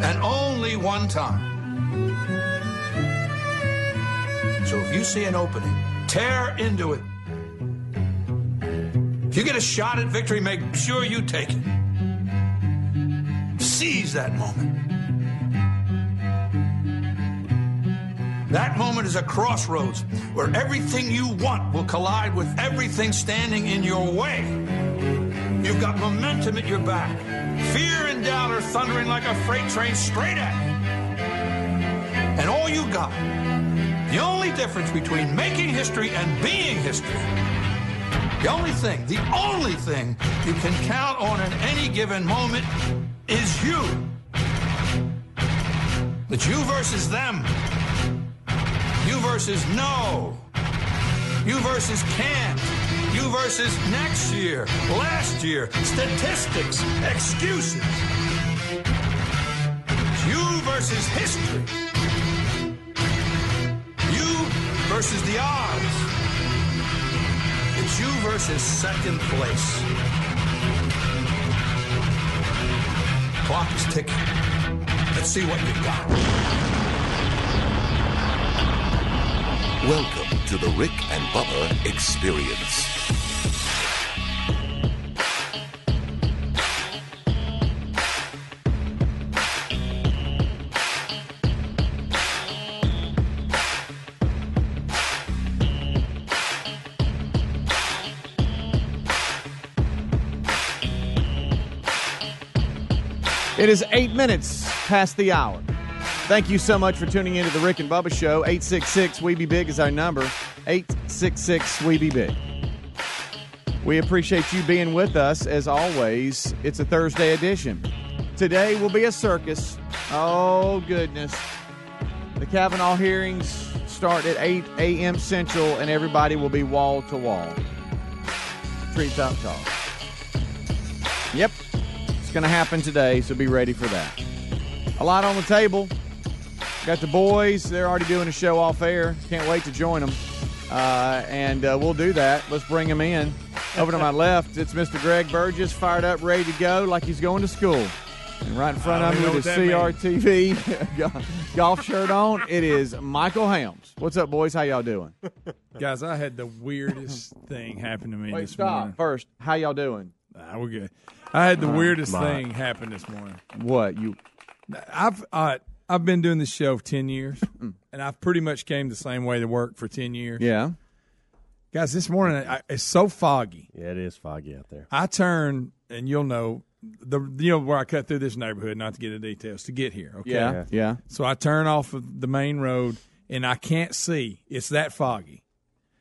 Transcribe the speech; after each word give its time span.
and 0.00 0.22
only 0.22 0.76
one 0.76 1.08
time. 1.08 1.50
So 4.66 4.78
if 4.78 4.94
you 4.94 5.04
see 5.04 5.24
an 5.24 5.34
opening, 5.34 5.74
tear 6.06 6.56
into 6.58 6.92
it. 6.94 7.00
If 9.28 9.36
you 9.36 9.44
get 9.44 9.56
a 9.56 9.60
shot 9.60 9.98
at 9.98 10.08
victory, 10.08 10.40
make 10.40 10.60
sure 10.74 11.04
you 11.04 11.22
take 11.22 11.50
it. 11.50 11.58
Seize 13.58 14.12
that 14.12 14.34
moment. 14.34 14.82
That 18.50 18.76
moment 18.76 19.06
is 19.06 19.16
a 19.16 19.22
crossroads 19.22 20.02
where 20.34 20.54
everything 20.54 21.10
you 21.10 21.28
want 21.28 21.72
will 21.72 21.84
collide 21.84 22.34
with 22.34 22.54
everything 22.58 23.12
standing 23.12 23.66
in 23.66 23.82
your 23.82 24.12
way. 24.12 24.42
You've 25.62 25.80
got 25.80 25.96
momentum 25.96 26.58
at 26.58 26.66
your 26.66 26.80
back. 26.80 27.18
Fear 27.72 28.08
doubt 28.22 28.52
are 28.52 28.60
thundering 28.60 29.08
like 29.08 29.24
a 29.24 29.34
freight 29.46 29.68
train 29.70 29.94
straight 29.94 30.38
at 30.38 30.54
you. 30.64 30.72
And 32.40 32.48
all 32.48 32.68
you 32.68 32.90
got, 32.92 33.10
the 34.10 34.18
only 34.18 34.52
difference 34.52 34.90
between 34.92 35.34
making 35.34 35.70
history 35.70 36.10
and 36.10 36.42
being 36.42 36.76
history, 36.78 37.10
the 38.42 38.48
only 38.48 38.70
thing, 38.70 39.04
the 39.06 39.18
only 39.34 39.74
thing 39.74 40.16
you 40.46 40.52
can 40.54 40.72
count 40.84 41.20
on 41.20 41.40
in 41.40 41.52
any 41.64 41.88
given 41.88 42.24
moment 42.24 42.64
is 43.28 43.64
you. 43.64 43.82
It's 46.30 46.46
you 46.46 46.62
versus 46.64 47.10
them. 47.10 47.44
You 49.06 49.18
versus 49.20 49.66
no. 49.74 50.36
You 51.44 51.58
versus 51.58 52.02
can't. 52.14 52.71
You 53.22 53.30
versus 53.30 53.78
next 53.88 54.34
year, 54.34 54.66
last 54.98 55.44
year, 55.44 55.70
statistics, 55.84 56.82
excuses. 57.04 57.80
You 60.26 60.42
versus 60.62 61.06
history. 61.06 61.62
You 64.10 64.28
versus 64.90 65.22
the 65.22 65.38
odds. 65.38 65.94
It's 67.78 68.00
you 68.00 68.10
versus 68.28 68.60
second 68.60 69.20
place. 69.30 69.82
Clock 73.46 73.72
is 73.76 73.84
ticking. 73.94 74.14
Let's 75.14 75.28
see 75.28 75.46
what 75.46 75.60
you 75.60 75.74
got. 75.84 76.08
Welcome 79.88 80.38
to 80.48 80.58
the 80.58 80.70
Rick 80.76 80.90
and 81.12 81.22
Bubba 81.32 81.86
Experience. 81.86 82.91
It 103.62 103.68
is 103.68 103.84
eight 103.92 104.10
minutes 104.10 104.64
past 104.88 105.16
the 105.16 105.30
hour. 105.30 105.62
Thank 106.26 106.50
you 106.50 106.58
so 106.58 106.76
much 106.76 106.96
for 106.96 107.06
tuning 107.06 107.36
into 107.36 107.56
the 107.56 107.64
Rick 107.64 107.78
and 107.78 107.88
Bubba 107.88 108.12
Show. 108.12 108.44
866 108.44 109.22
We 109.22 109.36
Be 109.36 109.46
Big 109.46 109.68
is 109.68 109.78
our 109.78 109.92
number. 109.92 110.28
866 110.66 111.80
We 111.82 111.96
Be 111.96 112.10
Big. 112.10 112.34
We 113.84 113.98
appreciate 113.98 114.52
you 114.52 114.64
being 114.64 114.94
with 114.94 115.14
us 115.14 115.46
as 115.46 115.68
always. 115.68 116.56
It's 116.64 116.80
a 116.80 116.84
Thursday 116.84 117.34
edition. 117.34 117.80
Today 118.36 118.80
will 118.80 118.90
be 118.90 119.04
a 119.04 119.12
circus. 119.12 119.78
Oh, 120.10 120.82
goodness. 120.88 121.32
The 122.40 122.46
Kavanaugh 122.46 122.96
hearings 122.96 123.72
start 123.86 124.24
at 124.24 124.38
8 124.40 124.64
a.m. 124.78 125.20
Central, 125.20 125.78
and 125.78 125.88
everybody 125.88 126.34
will 126.34 126.48
be 126.48 126.64
wall 126.64 127.02
to 127.02 127.16
wall. 127.16 127.46
Treetop 128.92 129.36
Talk. 129.40 129.72
Yep, 131.32 131.52
it's 132.32 132.40
going 132.40 132.44
to 132.44 132.48
happen 132.48 132.80
today, 132.80 133.20
so 133.20 133.34
be 133.34 133.46
ready 133.46 133.74
for 133.74 133.86
that. 133.88 134.24
A 135.00 135.04
lot 135.04 135.22
on 135.22 135.36
the 135.36 135.42
table. 135.42 135.86
Got 136.86 137.02
the 137.02 137.06
boys. 137.06 137.64
They're 137.64 137.86
already 137.86 138.06
doing 138.06 138.26
a 138.26 138.32
show 138.32 138.58
off 138.58 138.80
air. 138.80 139.14
Can't 139.28 139.46
wait 139.50 139.64
to 139.64 139.70
join 139.70 140.00
them. 140.00 140.10
Uh, 140.70 141.26
and 141.28 141.66
uh, 141.66 141.76
we'll 141.78 141.92
do 141.92 142.14
that. 142.14 142.42
Let's 142.50 142.64
bring 142.64 142.88
them 142.88 143.02
in. 143.02 143.34
Over 143.76 143.92
to 143.92 143.98
my 143.98 144.08
left, 144.10 144.56
it's 144.56 144.72
Mr. 144.72 144.98
Greg 145.02 145.30
Burgess, 145.30 145.74
fired 145.74 146.04
up, 146.04 146.22
ready 146.22 146.42
to 146.44 146.52
go, 146.52 146.86
like 146.88 147.04
he's 147.04 147.20
going 147.20 147.42
to 147.42 147.48
school. 147.48 147.86
And 148.40 148.56
right 148.56 148.74
in 148.74 148.80
front 148.80 149.04
of 149.04 149.20
me 149.20 149.26
with 149.26 149.44
his 149.44 149.54
CRTV 149.54 151.54
golf 151.54 151.84
shirt 151.84 152.10
on, 152.10 152.44
it 152.48 152.64
is 152.64 152.98
Michael 152.98 153.46
Helms. 153.46 153.92
What's 153.98 154.16
up, 154.16 154.30
boys? 154.30 154.54
How 154.54 154.62
y'all 154.62 154.82
doing? 154.82 155.12
Guys, 155.78 156.02
I 156.02 156.16
had 156.16 156.38
the 156.38 156.46
weirdest 156.46 157.34
thing 157.46 157.76
happen 157.76 158.10
to 158.10 158.16
me 158.16 158.32
Wait, 158.32 158.40
this 158.40 158.52
stop. 158.52 158.78
morning. 158.78 158.94
First, 158.94 159.26
how 159.38 159.52
y'all 159.52 159.74
doing? 159.74 160.14
Nah, 160.34 160.58
we're 160.58 160.68
good. 160.68 160.90
I 161.32 161.46
had 161.46 161.60
the 161.60 161.68
Uh, 161.68 161.72
weirdest 161.76 162.12
thing 162.12 162.50
happen 162.50 162.90
this 162.90 163.08
morning. 163.08 163.40
What 163.60 163.98
you? 163.98 164.16
I've 164.92 165.24
uh, 165.32 165.58
I've 165.88 166.04
been 166.04 166.20
doing 166.22 166.38
this 166.38 166.52
show 166.52 166.76
for 166.78 166.84
ten 166.84 167.08
years, 167.08 167.40
and 167.60 168.02
I've 168.02 168.20
pretty 168.20 168.40
much 168.40 168.66
came 168.66 168.88
the 168.88 168.94
same 168.96 169.24
way 169.24 169.40
to 169.40 169.46
work 169.46 169.76
for 169.76 169.88
ten 169.88 170.14
years. 170.14 170.40
Yeah. 170.40 170.72
Guys, 171.72 171.92
this 171.92 172.10
morning 172.10 172.46
I, 172.46 172.60
it's 172.68 172.82
so 172.82 173.08
foggy. 173.08 173.70
Yeah, 173.74 173.92
it 173.92 173.98
is 173.98 174.16
foggy 174.16 174.54
out 174.56 174.68
there. 174.68 174.86
I 174.90 175.06
turn, 175.06 175.72
and 175.88 176.08
you'll 176.08 176.24
know 176.24 176.64
the 177.00 177.20
you 177.38 177.50
know 177.52 177.58
where 177.58 177.78
I 177.78 177.84
cut 177.84 178.06
through 178.08 178.18
this 178.18 178.36
neighborhood. 178.36 178.76
Not 178.76 178.94
to 178.94 179.00
get 179.00 179.12
into 179.12 179.26
details 179.28 179.62
to 179.64 179.72
get 179.72 179.92
here. 179.94 180.14
Okay. 180.20 180.32
Yeah, 180.32 180.64
yeah. 180.70 180.96
So 181.08 181.24
I 181.24 181.34
turn 181.34 181.66
off 181.66 181.94
of 181.94 182.20
the 182.20 182.26
main 182.26 182.58
road, 182.58 182.98
and 183.30 183.46
I 183.46 183.54
can't 183.54 183.94
see. 183.94 184.42
It's 184.48 184.68
that 184.68 184.92
foggy. 184.92 185.44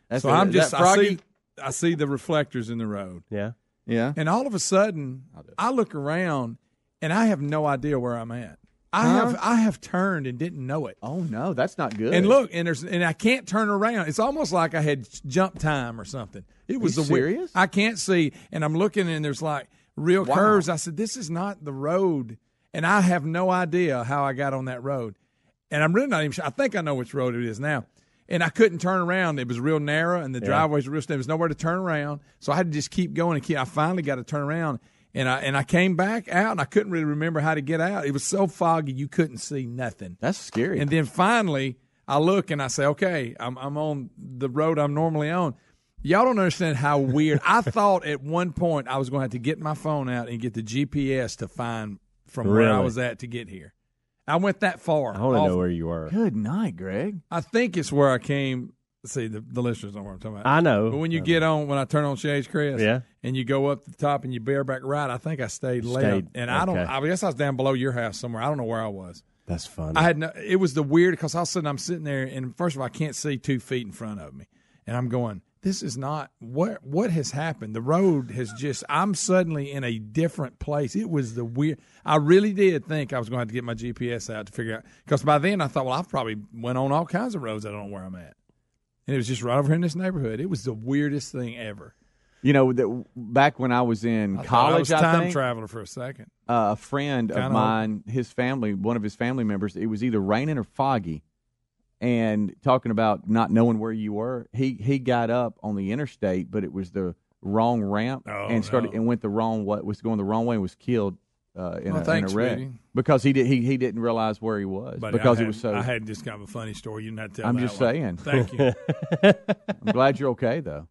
That's 0.09 0.23
so 0.23 0.29
I'm 0.29 0.51
just 0.51 0.73
I 0.73 0.95
see 0.95 1.19
I 1.63 1.69
see 1.71 1.95
the 1.95 2.07
reflectors 2.07 2.69
in 2.69 2.77
the 2.77 2.87
road. 2.87 3.23
Yeah. 3.29 3.51
Yeah. 3.85 4.13
And 4.15 4.29
all 4.29 4.45
of 4.47 4.53
a 4.53 4.59
sudden, 4.59 5.23
I 5.57 5.71
look 5.71 5.95
around, 5.95 6.57
and 7.01 7.11
I 7.11 7.25
have 7.27 7.41
no 7.41 7.65
idea 7.65 7.99
where 7.99 8.15
I'm 8.15 8.31
at. 8.31 8.57
I 8.93 9.03
Huh? 9.07 9.25
have 9.27 9.39
I 9.41 9.55
have 9.55 9.79
turned 9.79 10.27
and 10.27 10.37
didn't 10.37 10.65
know 10.65 10.87
it. 10.87 10.97
Oh 11.01 11.19
no, 11.19 11.53
that's 11.53 11.77
not 11.77 11.97
good. 11.97 12.13
And 12.13 12.27
look, 12.27 12.49
and 12.53 12.67
there's 12.67 12.83
and 12.83 13.03
I 13.05 13.13
can't 13.13 13.47
turn 13.47 13.69
around. 13.69 14.09
It's 14.09 14.19
almost 14.19 14.51
like 14.51 14.75
I 14.75 14.81
had 14.81 15.07
jump 15.25 15.59
time 15.59 15.99
or 15.99 16.03
something. 16.03 16.43
It 16.67 16.81
was 16.81 16.97
weird- 16.97 17.07
serious? 17.07 17.51
I 17.55 17.67
can't 17.67 17.97
see, 17.97 18.33
and 18.51 18.65
I'm 18.65 18.75
looking, 18.75 19.07
and 19.09 19.23
there's 19.23 19.41
like 19.41 19.69
real 19.95 20.25
Wow. 20.25 20.35
curves. 20.35 20.67
I 20.67 20.75
said, 20.75 20.97
"This 20.97 21.15
is 21.15 21.29
not 21.29 21.63
the 21.63 21.71
road," 21.71 22.37
and 22.73 22.85
I 22.85 22.99
have 23.01 23.25
no 23.25 23.49
idea 23.49 24.03
how 24.03 24.25
I 24.25 24.33
got 24.33 24.53
on 24.53 24.65
that 24.65 24.83
road. 24.83 25.15
And 25.71 25.81
I'm 25.81 25.93
really 25.93 26.07
not 26.09 26.19
even 26.23 26.33
sure. 26.33 26.45
I 26.45 26.49
think 26.49 26.75
I 26.75 26.81
know 26.81 26.95
which 26.95 27.13
road 27.13 27.33
it 27.33 27.45
is 27.45 27.61
now. 27.61 27.85
And 28.31 28.43
I 28.43 28.49
couldn't 28.49 28.79
turn 28.79 29.01
around. 29.01 29.39
It 29.39 29.47
was 29.47 29.59
real 29.59 29.79
narrow, 29.79 30.21
and 30.21 30.33
the 30.33 30.39
Yeah. 30.39 30.45
driveways 30.47 30.87
were 30.87 30.93
real. 30.93 31.01
There 31.05 31.17
was 31.17 31.27
nowhere 31.27 31.49
to 31.49 31.53
turn 31.55 31.77
around, 31.79 32.21
so 32.39 32.51
I 32.51 32.55
had 32.55 32.67
to 32.67 32.71
just 32.73 32.89
keep 32.89 33.13
going 33.13 33.35
and 33.35 33.43
keep. 33.43 33.57
I 33.57 33.65
finally 33.65 34.01
got 34.01 34.15
to 34.15 34.23
turn 34.23 34.41
around, 34.41 34.79
and 35.13 35.27
I 35.29 35.41
and 35.41 35.55
I 35.57 35.63
came 35.63 35.95
back 35.95 36.27
out, 36.29 36.51
and 36.51 36.61
I 36.61 36.65
couldn't 36.65 36.91
really 36.91 37.05
remember 37.05 37.41
how 37.41 37.53
to 37.53 37.61
get 37.61 37.81
out. 37.81 38.05
It 38.05 38.11
was 38.11 38.23
so 38.23 38.47
foggy, 38.47 38.93
you 38.93 39.07
couldn't 39.07 39.37
see 39.39 39.65
nothing. 39.65 40.17
That's 40.21 40.37
scary. 40.37 40.79
And 40.79 40.89
then 40.89 41.05
finally, 41.05 41.77
I 42.07 42.17
look 42.19 42.49
and 42.51 42.61
I 42.63 42.67
say, 42.67 42.85
okay, 42.85 43.35
I'm, 43.39 43.57
I'm 43.57 43.77
on 43.77 44.09
the 44.17 44.49
road 44.49 44.79
I'm 44.79 44.93
normally 44.93 45.29
on. 45.29 45.55
Y'all 46.01 46.25
don't 46.25 46.39
understand 46.39 46.77
how 46.77 46.97
weird. 46.97 47.39
I 47.45 47.61
thought 47.77 48.05
at 48.05 48.21
one 48.23 48.53
point 48.53 48.87
I 48.87 48.97
was 48.97 49.09
going 49.09 49.19
to 49.19 49.23
have 49.25 49.31
to 49.31 49.39
get 49.39 49.59
my 49.59 49.75
phone 49.75 50.09
out 50.09 50.29
and 50.29 50.39
get 50.39 50.53
the 50.53 50.63
GPS 50.63 51.37
to 51.37 51.47
find 51.47 51.99
from 52.27 52.47
where 52.47 52.71
I 52.73 52.79
was 52.79 52.97
at 52.97 53.19
to 53.19 53.27
get 53.27 53.49
here. 53.49 53.73
I 54.27 54.35
went 54.37 54.59
that 54.61 54.79
far. 54.79 55.15
I 55.15 55.19
want 55.21 55.37
to 55.37 55.47
know 55.47 55.57
where 55.57 55.67
you 55.67 55.87
were. 55.87 56.09
Good 56.09 56.35
night, 56.35 56.77
Greg. 56.77 57.21
I 57.29 57.41
think 57.41 57.75
it's 57.77 57.91
where 57.91 58.09
I 58.11 58.17
came. 58.17 58.73
See, 59.05 59.25
the, 59.27 59.41
the 59.45 59.63
listeners 59.63 59.95
know 59.95 60.03
what 60.03 60.11
I'm 60.11 60.19
talking 60.19 60.37
about. 60.37 60.45
I 60.47 60.59
know. 60.61 60.91
But 60.91 60.97
when 60.97 61.09
you 61.09 61.21
I 61.21 61.23
get 61.23 61.41
on, 61.41 61.67
when 61.67 61.79
I 61.79 61.85
turn 61.85 62.03
on 62.05 62.17
Shay's 62.17 62.47
Crest, 62.47 62.79
Yeah. 62.83 62.99
and 63.23 63.35
you 63.35 63.43
go 63.43 63.67
up 63.67 63.83
the 63.83 63.93
top 63.95 64.23
and 64.23 64.31
you 64.31 64.39
bear 64.39 64.63
back 64.63 64.81
right, 64.83 65.09
I 65.09 65.17
think 65.17 65.41
I 65.41 65.47
stayed 65.47 65.85
left. 65.85 66.05
Stayed, 66.05 66.27
And 66.35 66.51
I 66.51 66.65
don't. 66.65 66.77
I 66.77 67.01
guess 67.07 67.23
I 67.23 67.25
was 67.27 67.35
down 67.35 67.55
below 67.55 67.73
your 67.73 67.93
house 67.93 68.19
somewhere. 68.19 68.43
I 68.43 68.47
don't 68.47 68.57
know 68.57 68.63
where 68.63 68.81
I 68.83 68.87
was. 68.89 69.23
That's 69.47 69.65
fun. 69.65 69.97
I 69.97 70.03
had 70.03 70.19
no. 70.19 70.31
It 70.35 70.57
was 70.57 70.75
the 70.75 70.83
weird 70.83 71.13
because 71.13 71.33
all 71.33 71.41
of 71.41 71.47
a 71.47 71.51
sudden 71.51 71.65
I'm 71.67 71.79
sitting 71.79 72.03
there, 72.03 72.23
and 72.23 72.55
first 72.55 72.75
of 72.75 72.81
all, 72.81 72.85
I 72.85 72.89
can't 72.89 73.15
see 73.15 73.37
two 73.37 73.59
feet 73.59 73.85
in 73.87 73.91
front 73.91 74.21
of 74.21 74.35
me, 74.35 74.45
and 74.85 74.95
I'm 74.95 75.09
going, 75.09 75.41
this 75.63 75.83
is 75.83 75.97
not 75.97 76.31
what 76.39 76.83
what 76.83 77.11
has 77.11 77.31
happened. 77.31 77.75
The 77.75 77.81
road 77.81 78.31
has 78.31 78.51
just. 78.53 78.83
I'm 78.89 79.13
suddenly 79.13 79.71
in 79.71 79.83
a 79.83 79.99
different 79.99 80.59
place. 80.59 80.95
It 80.95 81.09
was 81.09 81.35
the 81.35 81.45
weird. 81.45 81.79
I 82.03 82.15
really 82.15 82.51
did 82.53 82.85
think 82.85 83.13
I 83.13 83.19
was 83.19 83.29
going 83.29 83.37
to 83.37 83.41
have 83.41 83.47
to 83.49 83.53
get 83.53 83.63
my 83.63 83.75
GPS 83.75 84.33
out 84.33 84.47
to 84.47 84.51
figure 84.51 84.77
out 84.77 84.85
because 85.05 85.23
by 85.23 85.37
then 85.37 85.61
I 85.61 85.67
thought, 85.67 85.85
well, 85.85 85.93
I've 85.93 86.09
probably 86.09 86.37
went 86.53 86.77
on 86.77 86.91
all 86.91 87.05
kinds 87.05 87.35
of 87.35 87.43
roads. 87.43 87.65
I 87.65 87.71
don't 87.71 87.87
know 87.87 87.93
where 87.93 88.03
I'm 88.03 88.15
at, 88.15 88.35
and 89.07 89.13
it 89.13 89.17
was 89.17 89.27
just 89.27 89.43
right 89.43 89.57
over 89.57 89.67
here 89.67 89.75
in 89.75 89.81
this 89.81 89.95
neighborhood. 89.95 90.39
It 90.39 90.49
was 90.49 90.63
the 90.63 90.73
weirdest 90.73 91.31
thing 91.31 91.57
ever. 91.57 91.93
You 92.43 92.53
know, 92.53 92.73
the, 92.73 93.05
back 93.15 93.59
when 93.59 93.71
I 93.71 93.83
was 93.83 94.03
in 94.03 94.39
I 94.39 94.41
thought 94.41 94.45
I 94.45 94.47
college, 94.47 94.79
was 94.79 94.91
I, 94.93 95.01
time 95.01 95.19
think, 95.19 95.33
traveler 95.33 95.67
for 95.67 95.81
a 95.81 95.85
second. 95.85 96.31
uh, 96.49 96.69
a 96.71 96.75
friend 96.75 97.29
Kinda 97.29 97.45
of 97.45 97.51
mine, 97.51 98.03
his 98.07 98.31
family, 98.31 98.73
one 98.73 98.97
of 98.97 99.03
his 99.03 99.13
family 99.13 99.43
members, 99.43 99.75
it 99.75 99.85
was 99.85 100.03
either 100.03 100.19
raining 100.19 100.57
or 100.57 100.63
foggy, 100.63 101.21
and 102.01 102.53
talking 102.63 102.91
about 102.91 103.29
not 103.29 103.51
knowing 103.51 103.79
where 103.79 103.91
you 103.93 104.11
were. 104.13 104.47
He 104.51 104.73
he 104.73 104.99
got 104.99 105.29
up 105.29 105.57
on 105.63 105.75
the 105.77 105.91
interstate, 105.93 106.51
but 106.51 106.63
it 106.65 106.73
was 106.73 106.91
the 106.91 107.15
wrong 107.41 107.81
ramp 107.81 108.23
Oh, 108.27 108.47
and 108.49 108.65
started 108.65 108.91
no. 108.91 108.97
and 108.97 109.07
went 109.07 109.21
the 109.21 109.29
wrong 109.29 109.63
way. 109.65 109.79
Was 109.81 110.01
going 110.01 110.17
the 110.17 110.23
wrong 110.25 110.45
way 110.45 110.55
and 110.55 110.61
was 110.61 110.75
killed 110.75 111.17
uh, 111.57 111.79
in, 111.83 111.93
Well, 111.93 112.01
a, 112.01 112.05
thanks, 112.05 112.31
in 112.33 112.37
a 112.37 112.41
wreck 112.41 112.57
Speedy. 112.57 112.71
because 112.95 113.23
he 113.23 113.33
did 113.33 113.45
he, 113.47 113.61
he 113.61 113.77
didn't 113.77 114.01
realize 114.01 114.41
where 114.41 114.57
he 114.59 114.65
was 114.65 114.99
But 114.99 115.11
because 115.13 115.39
I 115.39 115.43
it 115.43 115.47
was 115.47 115.59
so. 115.61 115.73
I 115.75 115.81
had 115.81 116.05
just 116.07 116.25
kind 116.25 116.35
of 116.41 116.49
a 116.49 116.51
funny 116.51 116.73
story. 116.73 117.03
You 117.05 117.11
didn't 117.11 117.19
have 117.21 117.33
to 117.33 117.41
tell 117.43 117.49
I'm 117.49 117.55
that 117.55 117.61
just 117.61 117.79
one. 117.79 117.93
saying. 117.93 118.17
Thank 118.17 118.53
you. 118.53 118.73
I'm 119.85 119.91
glad 119.93 120.19
you're 120.19 120.29
okay 120.31 120.59
though. 120.59 120.87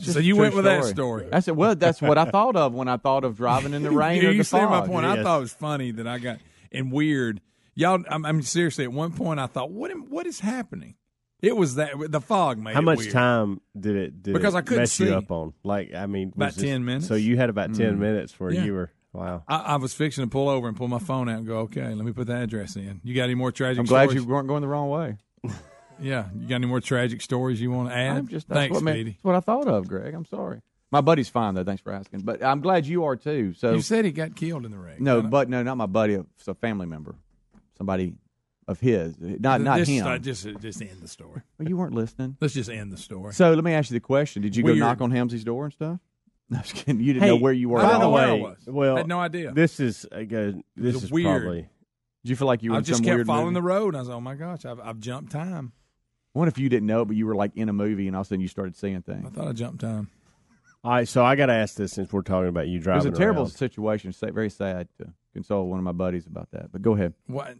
So 0.00 0.20
you 0.20 0.36
went 0.36 0.54
with 0.54 0.64
that 0.64 0.84
story. 0.84 1.28
I 1.32 1.40
said, 1.40 1.56
well, 1.56 1.74
that's 1.74 2.00
what 2.00 2.16
I 2.16 2.24
thought 2.26 2.56
of 2.56 2.72
when 2.72 2.88
I 2.88 2.96
thought 2.96 3.24
of 3.24 3.36
driving 3.36 3.74
in 3.74 3.82
the 3.82 3.90
rain 4.02 4.22
you 4.22 4.28
or 4.28 4.32
you 4.32 4.38
the 4.38 4.44
see 4.44 4.56
my 4.56 4.66
fog. 4.80 4.86
point. 4.86 5.04
I 5.04 5.22
thought 5.22 5.38
it 5.38 5.40
was 5.40 5.52
funny 5.52 5.90
that 5.92 6.06
I 6.06 6.18
got 6.18 6.38
and 6.72 6.90
weird. 6.92 7.40
Y'all, 7.74 8.02
I'm, 8.08 8.24
I'm 8.24 8.42
seriously. 8.42 8.84
At 8.84 8.92
one 8.92 9.12
point, 9.12 9.40
I 9.40 9.46
thought, 9.46 9.70
what 9.70 9.90
am, 9.90 10.10
what 10.10 10.26
is 10.26 10.40
happening? 10.40 10.94
It 11.42 11.56
was 11.56 11.74
that 11.74 11.90
the 12.08 12.20
fog 12.20 12.58
made 12.58 12.74
How 12.74 12.80
it 12.80 12.84
much 12.84 12.98
weird. 13.00 13.12
time 13.12 13.60
did 13.78 13.96
it 13.96 14.22
did 14.22 14.32
Because 14.34 14.54
it 14.54 14.58
I 14.58 14.60
couldn't 14.62 14.82
mess 14.82 14.92
see. 14.92 15.06
you 15.06 15.14
up 15.14 15.30
on? 15.30 15.52
Like 15.62 15.92
I 15.94 16.06
mean, 16.06 16.32
About 16.34 16.54
this- 16.54 16.62
10 16.64 16.84
minutes. 16.84 17.06
So 17.08 17.14
you 17.16 17.36
had 17.36 17.50
about 17.50 17.74
ten 17.74 17.96
Mm. 17.96 17.98
minutes 17.98 18.38
where 18.40 18.50
Yeah. 18.50 18.64
you 18.64 18.72
were 18.72 18.90
wow. 19.12 19.42
I, 19.46 19.56
I 19.58 19.76
was 19.76 19.92
fixing 19.92 20.24
to 20.24 20.30
pull 20.30 20.48
over 20.48 20.68
and 20.68 20.76
pull 20.76 20.88
my 20.88 20.98
phone 21.00 21.28
out 21.28 21.38
and 21.38 21.46
go, 21.46 21.58
okay, 21.60 21.92
let 21.94 22.04
me 22.06 22.12
put 22.12 22.28
the 22.28 22.34
address 22.36 22.76
in. 22.76 23.00
You 23.04 23.14
got 23.14 23.24
any 23.24 23.34
more 23.34 23.52
tragic? 23.52 23.78
I'm 23.80 23.84
glad 23.84 24.04
stories? 24.08 24.24
you 24.24 24.28
weren't 24.28 24.48
going 24.48 24.62
the 24.62 24.68
wrong 24.68 24.88
way. 24.88 25.18
Yeah, 26.00 26.26
you 26.36 26.48
got 26.48 26.56
any 26.56 26.66
more 26.66 26.80
tragic 26.80 27.20
stories 27.20 27.60
you 27.60 27.70
want 27.70 27.88
to 27.90 27.94
add? 27.94 28.16
I'm 28.16 28.26
just 28.26 28.48
that's 28.48 28.58
Thanks, 28.58 28.74
what, 28.74 28.82
ma- 28.82 28.90
Speedy. 28.90 29.10
that's 29.12 29.22
what 29.24 29.36
I 29.36 29.40
thought 29.40 29.68
of, 29.68 29.86
Greg. 29.86 30.12
I'm 30.12 30.24
sorry. 30.24 30.60
My 30.90 31.00
buddy's 31.00 31.28
fine 31.28 31.54
though. 31.54 31.62
Thanks 31.62 31.82
for 31.82 31.92
asking. 31.92 32.20
But 32.22 32.42
I'm 32.42 32.60
glad 32.60 32.84
you 32.86 33.04
are 33.04 33.14
too. 33.16 33.52
So 33.54 33.74
You 33.74 33.80
said 33.80 34.04
he 34.04 34.10
got 34.10 34.34
killed 34.34 34.64
in 34.64 34.72
the 34.72 34.78
wreck. 34.78 35.00
no, 35.00 35.22
but 35.22 35.48
no, 35.48 35.62
not 35.62 35.76
my 35.76 35.86
buddy. 35.86 36.14
It's 36.14 36.48
a 36.48 36.54
family 36.54 36.86
member, 36.86 37.14
somebody 37.76 38.14
of 38.66 38.80
his. 38.80 39.16
Not 39.18 39.60
not 39.60 39.78
this, 39.78 39.88
him. 39.88 40.06
uh, 40.06 40.18
just 40.18 40.46
just 40.60 40.80
end 40.82 41.00
the 41.02 41.08
story. 41.08 41.42
Well, 41.58 41.68
you 41.68 41.76
weren't 41.76 41.94
listening. 41.94 42.36
Let's 42.40 42.54
just 42.54 42.70
end 42.70 42.92
the 42.92 42.96
story. 42.96 43.32
So 43.34 43.52
let 43.52 43.64
me 43.64 43.72
ask 43.72 43.90
you 43.90 43.94
the 43.96 44.00
question: 44.00 44.42
Did 44.42 44.56
you 44.56 44.64
Weird. 44.64 44.78
go 44.78 44.86
knock 44.86 45.00
on 45.00 45.10
Helmsley's 45.10 45.44
door 45.44 45.64
and 45.64 45.72
stuff? 45.72 45.98
No, 46.50 46.58
I 46.58 46.60
was 46.60 46.72
kidding. 46.74 47.00
You 47.00 47.14
didn't 47.14 47.26
know 47.26 47.36
where 47.36 47.54
you 47.54 47.70
were. 47.70 47.78
I 47.78 47.84
By 47.84 47.90
don't 47.92 48.00
the 48.00 48.06
all. 48.06 48.10
know 48.10 48.16
where 48.16 48.26
I 48.28 48.32
way, 48.34 48.40
was. 48.42 48.58
well, 48.66 48.94
I 48.96 48.98
had 48.98 49.08
no 49.08 49.18
idea. 49.18 49.52
This 49.52 49.80
is 49.80 50.06
a 50.12 50.26
good. 50.26 50.62
This 50.76 51.02
is 51.02 51.10
weird. 51.10 51.24
Did 51.26 51.40
probably. 51.40 51.68
you 52.24 52.36
feel 52.36 52.46
like 52.46 52.62
you 52.62 52.72
were 52.72 52.76
I 52.76 52.80
just 52.80 52.98
some 52.98 53.04
kept 53.06 53.14
weird 53.16 53.26
following 53.26 53.46
movie? 53.46 53.54
the 53.54 53.62
road. 53.62 53.94
I 53.96 54.00
was, 54.00 54.08
like, 54.08 54.16
oh 54.18 54.20
my 54.20 54.34
gosh, 54.34 54.66
I've, 54.66 54.78
I've 54.78 54.98
jumped 54.98 55.32
time. 55.32 55.72
What 56.34 56.48
if 56.48 56.58
you 56.58 56.68
didn't 56.68 56.86
know, 56.86 57.06
but 57.06 57.16
you 57.16 57.24
were 57.26 57.34
like 57.34 57.52
in 57.56 57.70
a 57.70 57.72
movie, 57.72 58.08
and 58.08 58.14
all 58.14 58.20
of 58.20 58.26
a 58.26 58.28
sudden 58.28 58.42
you 58.42 58.48
started 58.48 58.76
seeing 58.76 59.00
things? 59.00 59.24
I 59.26 59.30
thought 59.30 59.48
I 59.48 59.52
jumped 59.52 59.80
time. 59.80 60.10
All 60.84 60.90
right, 60.90 61.08
so 61.08 61.24
I 61.24 61.34
got 61.34 61.46
to 61.46 61.54
ask 61.54 61.76
this 61.76 61.92
since 61.94 62.12
we're 62.12 62.20
talking 62.22 62.48
about 62.48 62.68
you 62.68 62.78
driving. 62.78 63.06
It 63.06 63.10
was 63.10 63.18
a 63.18 63.22
terrible 63.22 63.42
around. 63.44 63.50
situation. 63.50 64.12
Sa- 64.12 64.30
Very 64.30 64.50
sad 64.50 64.88
to 64.98 65.08
console 65.32 65.66
one 65.68 65.78
of 65.78 65.84
my 65.84 65.92
buddies 65.92 66.26
about 66.26 66.50
that. 66.50 66.70
But 66.72 66.82
go 66.82 66.92
ahead. 66.94 67.14
What? 67.26 67.54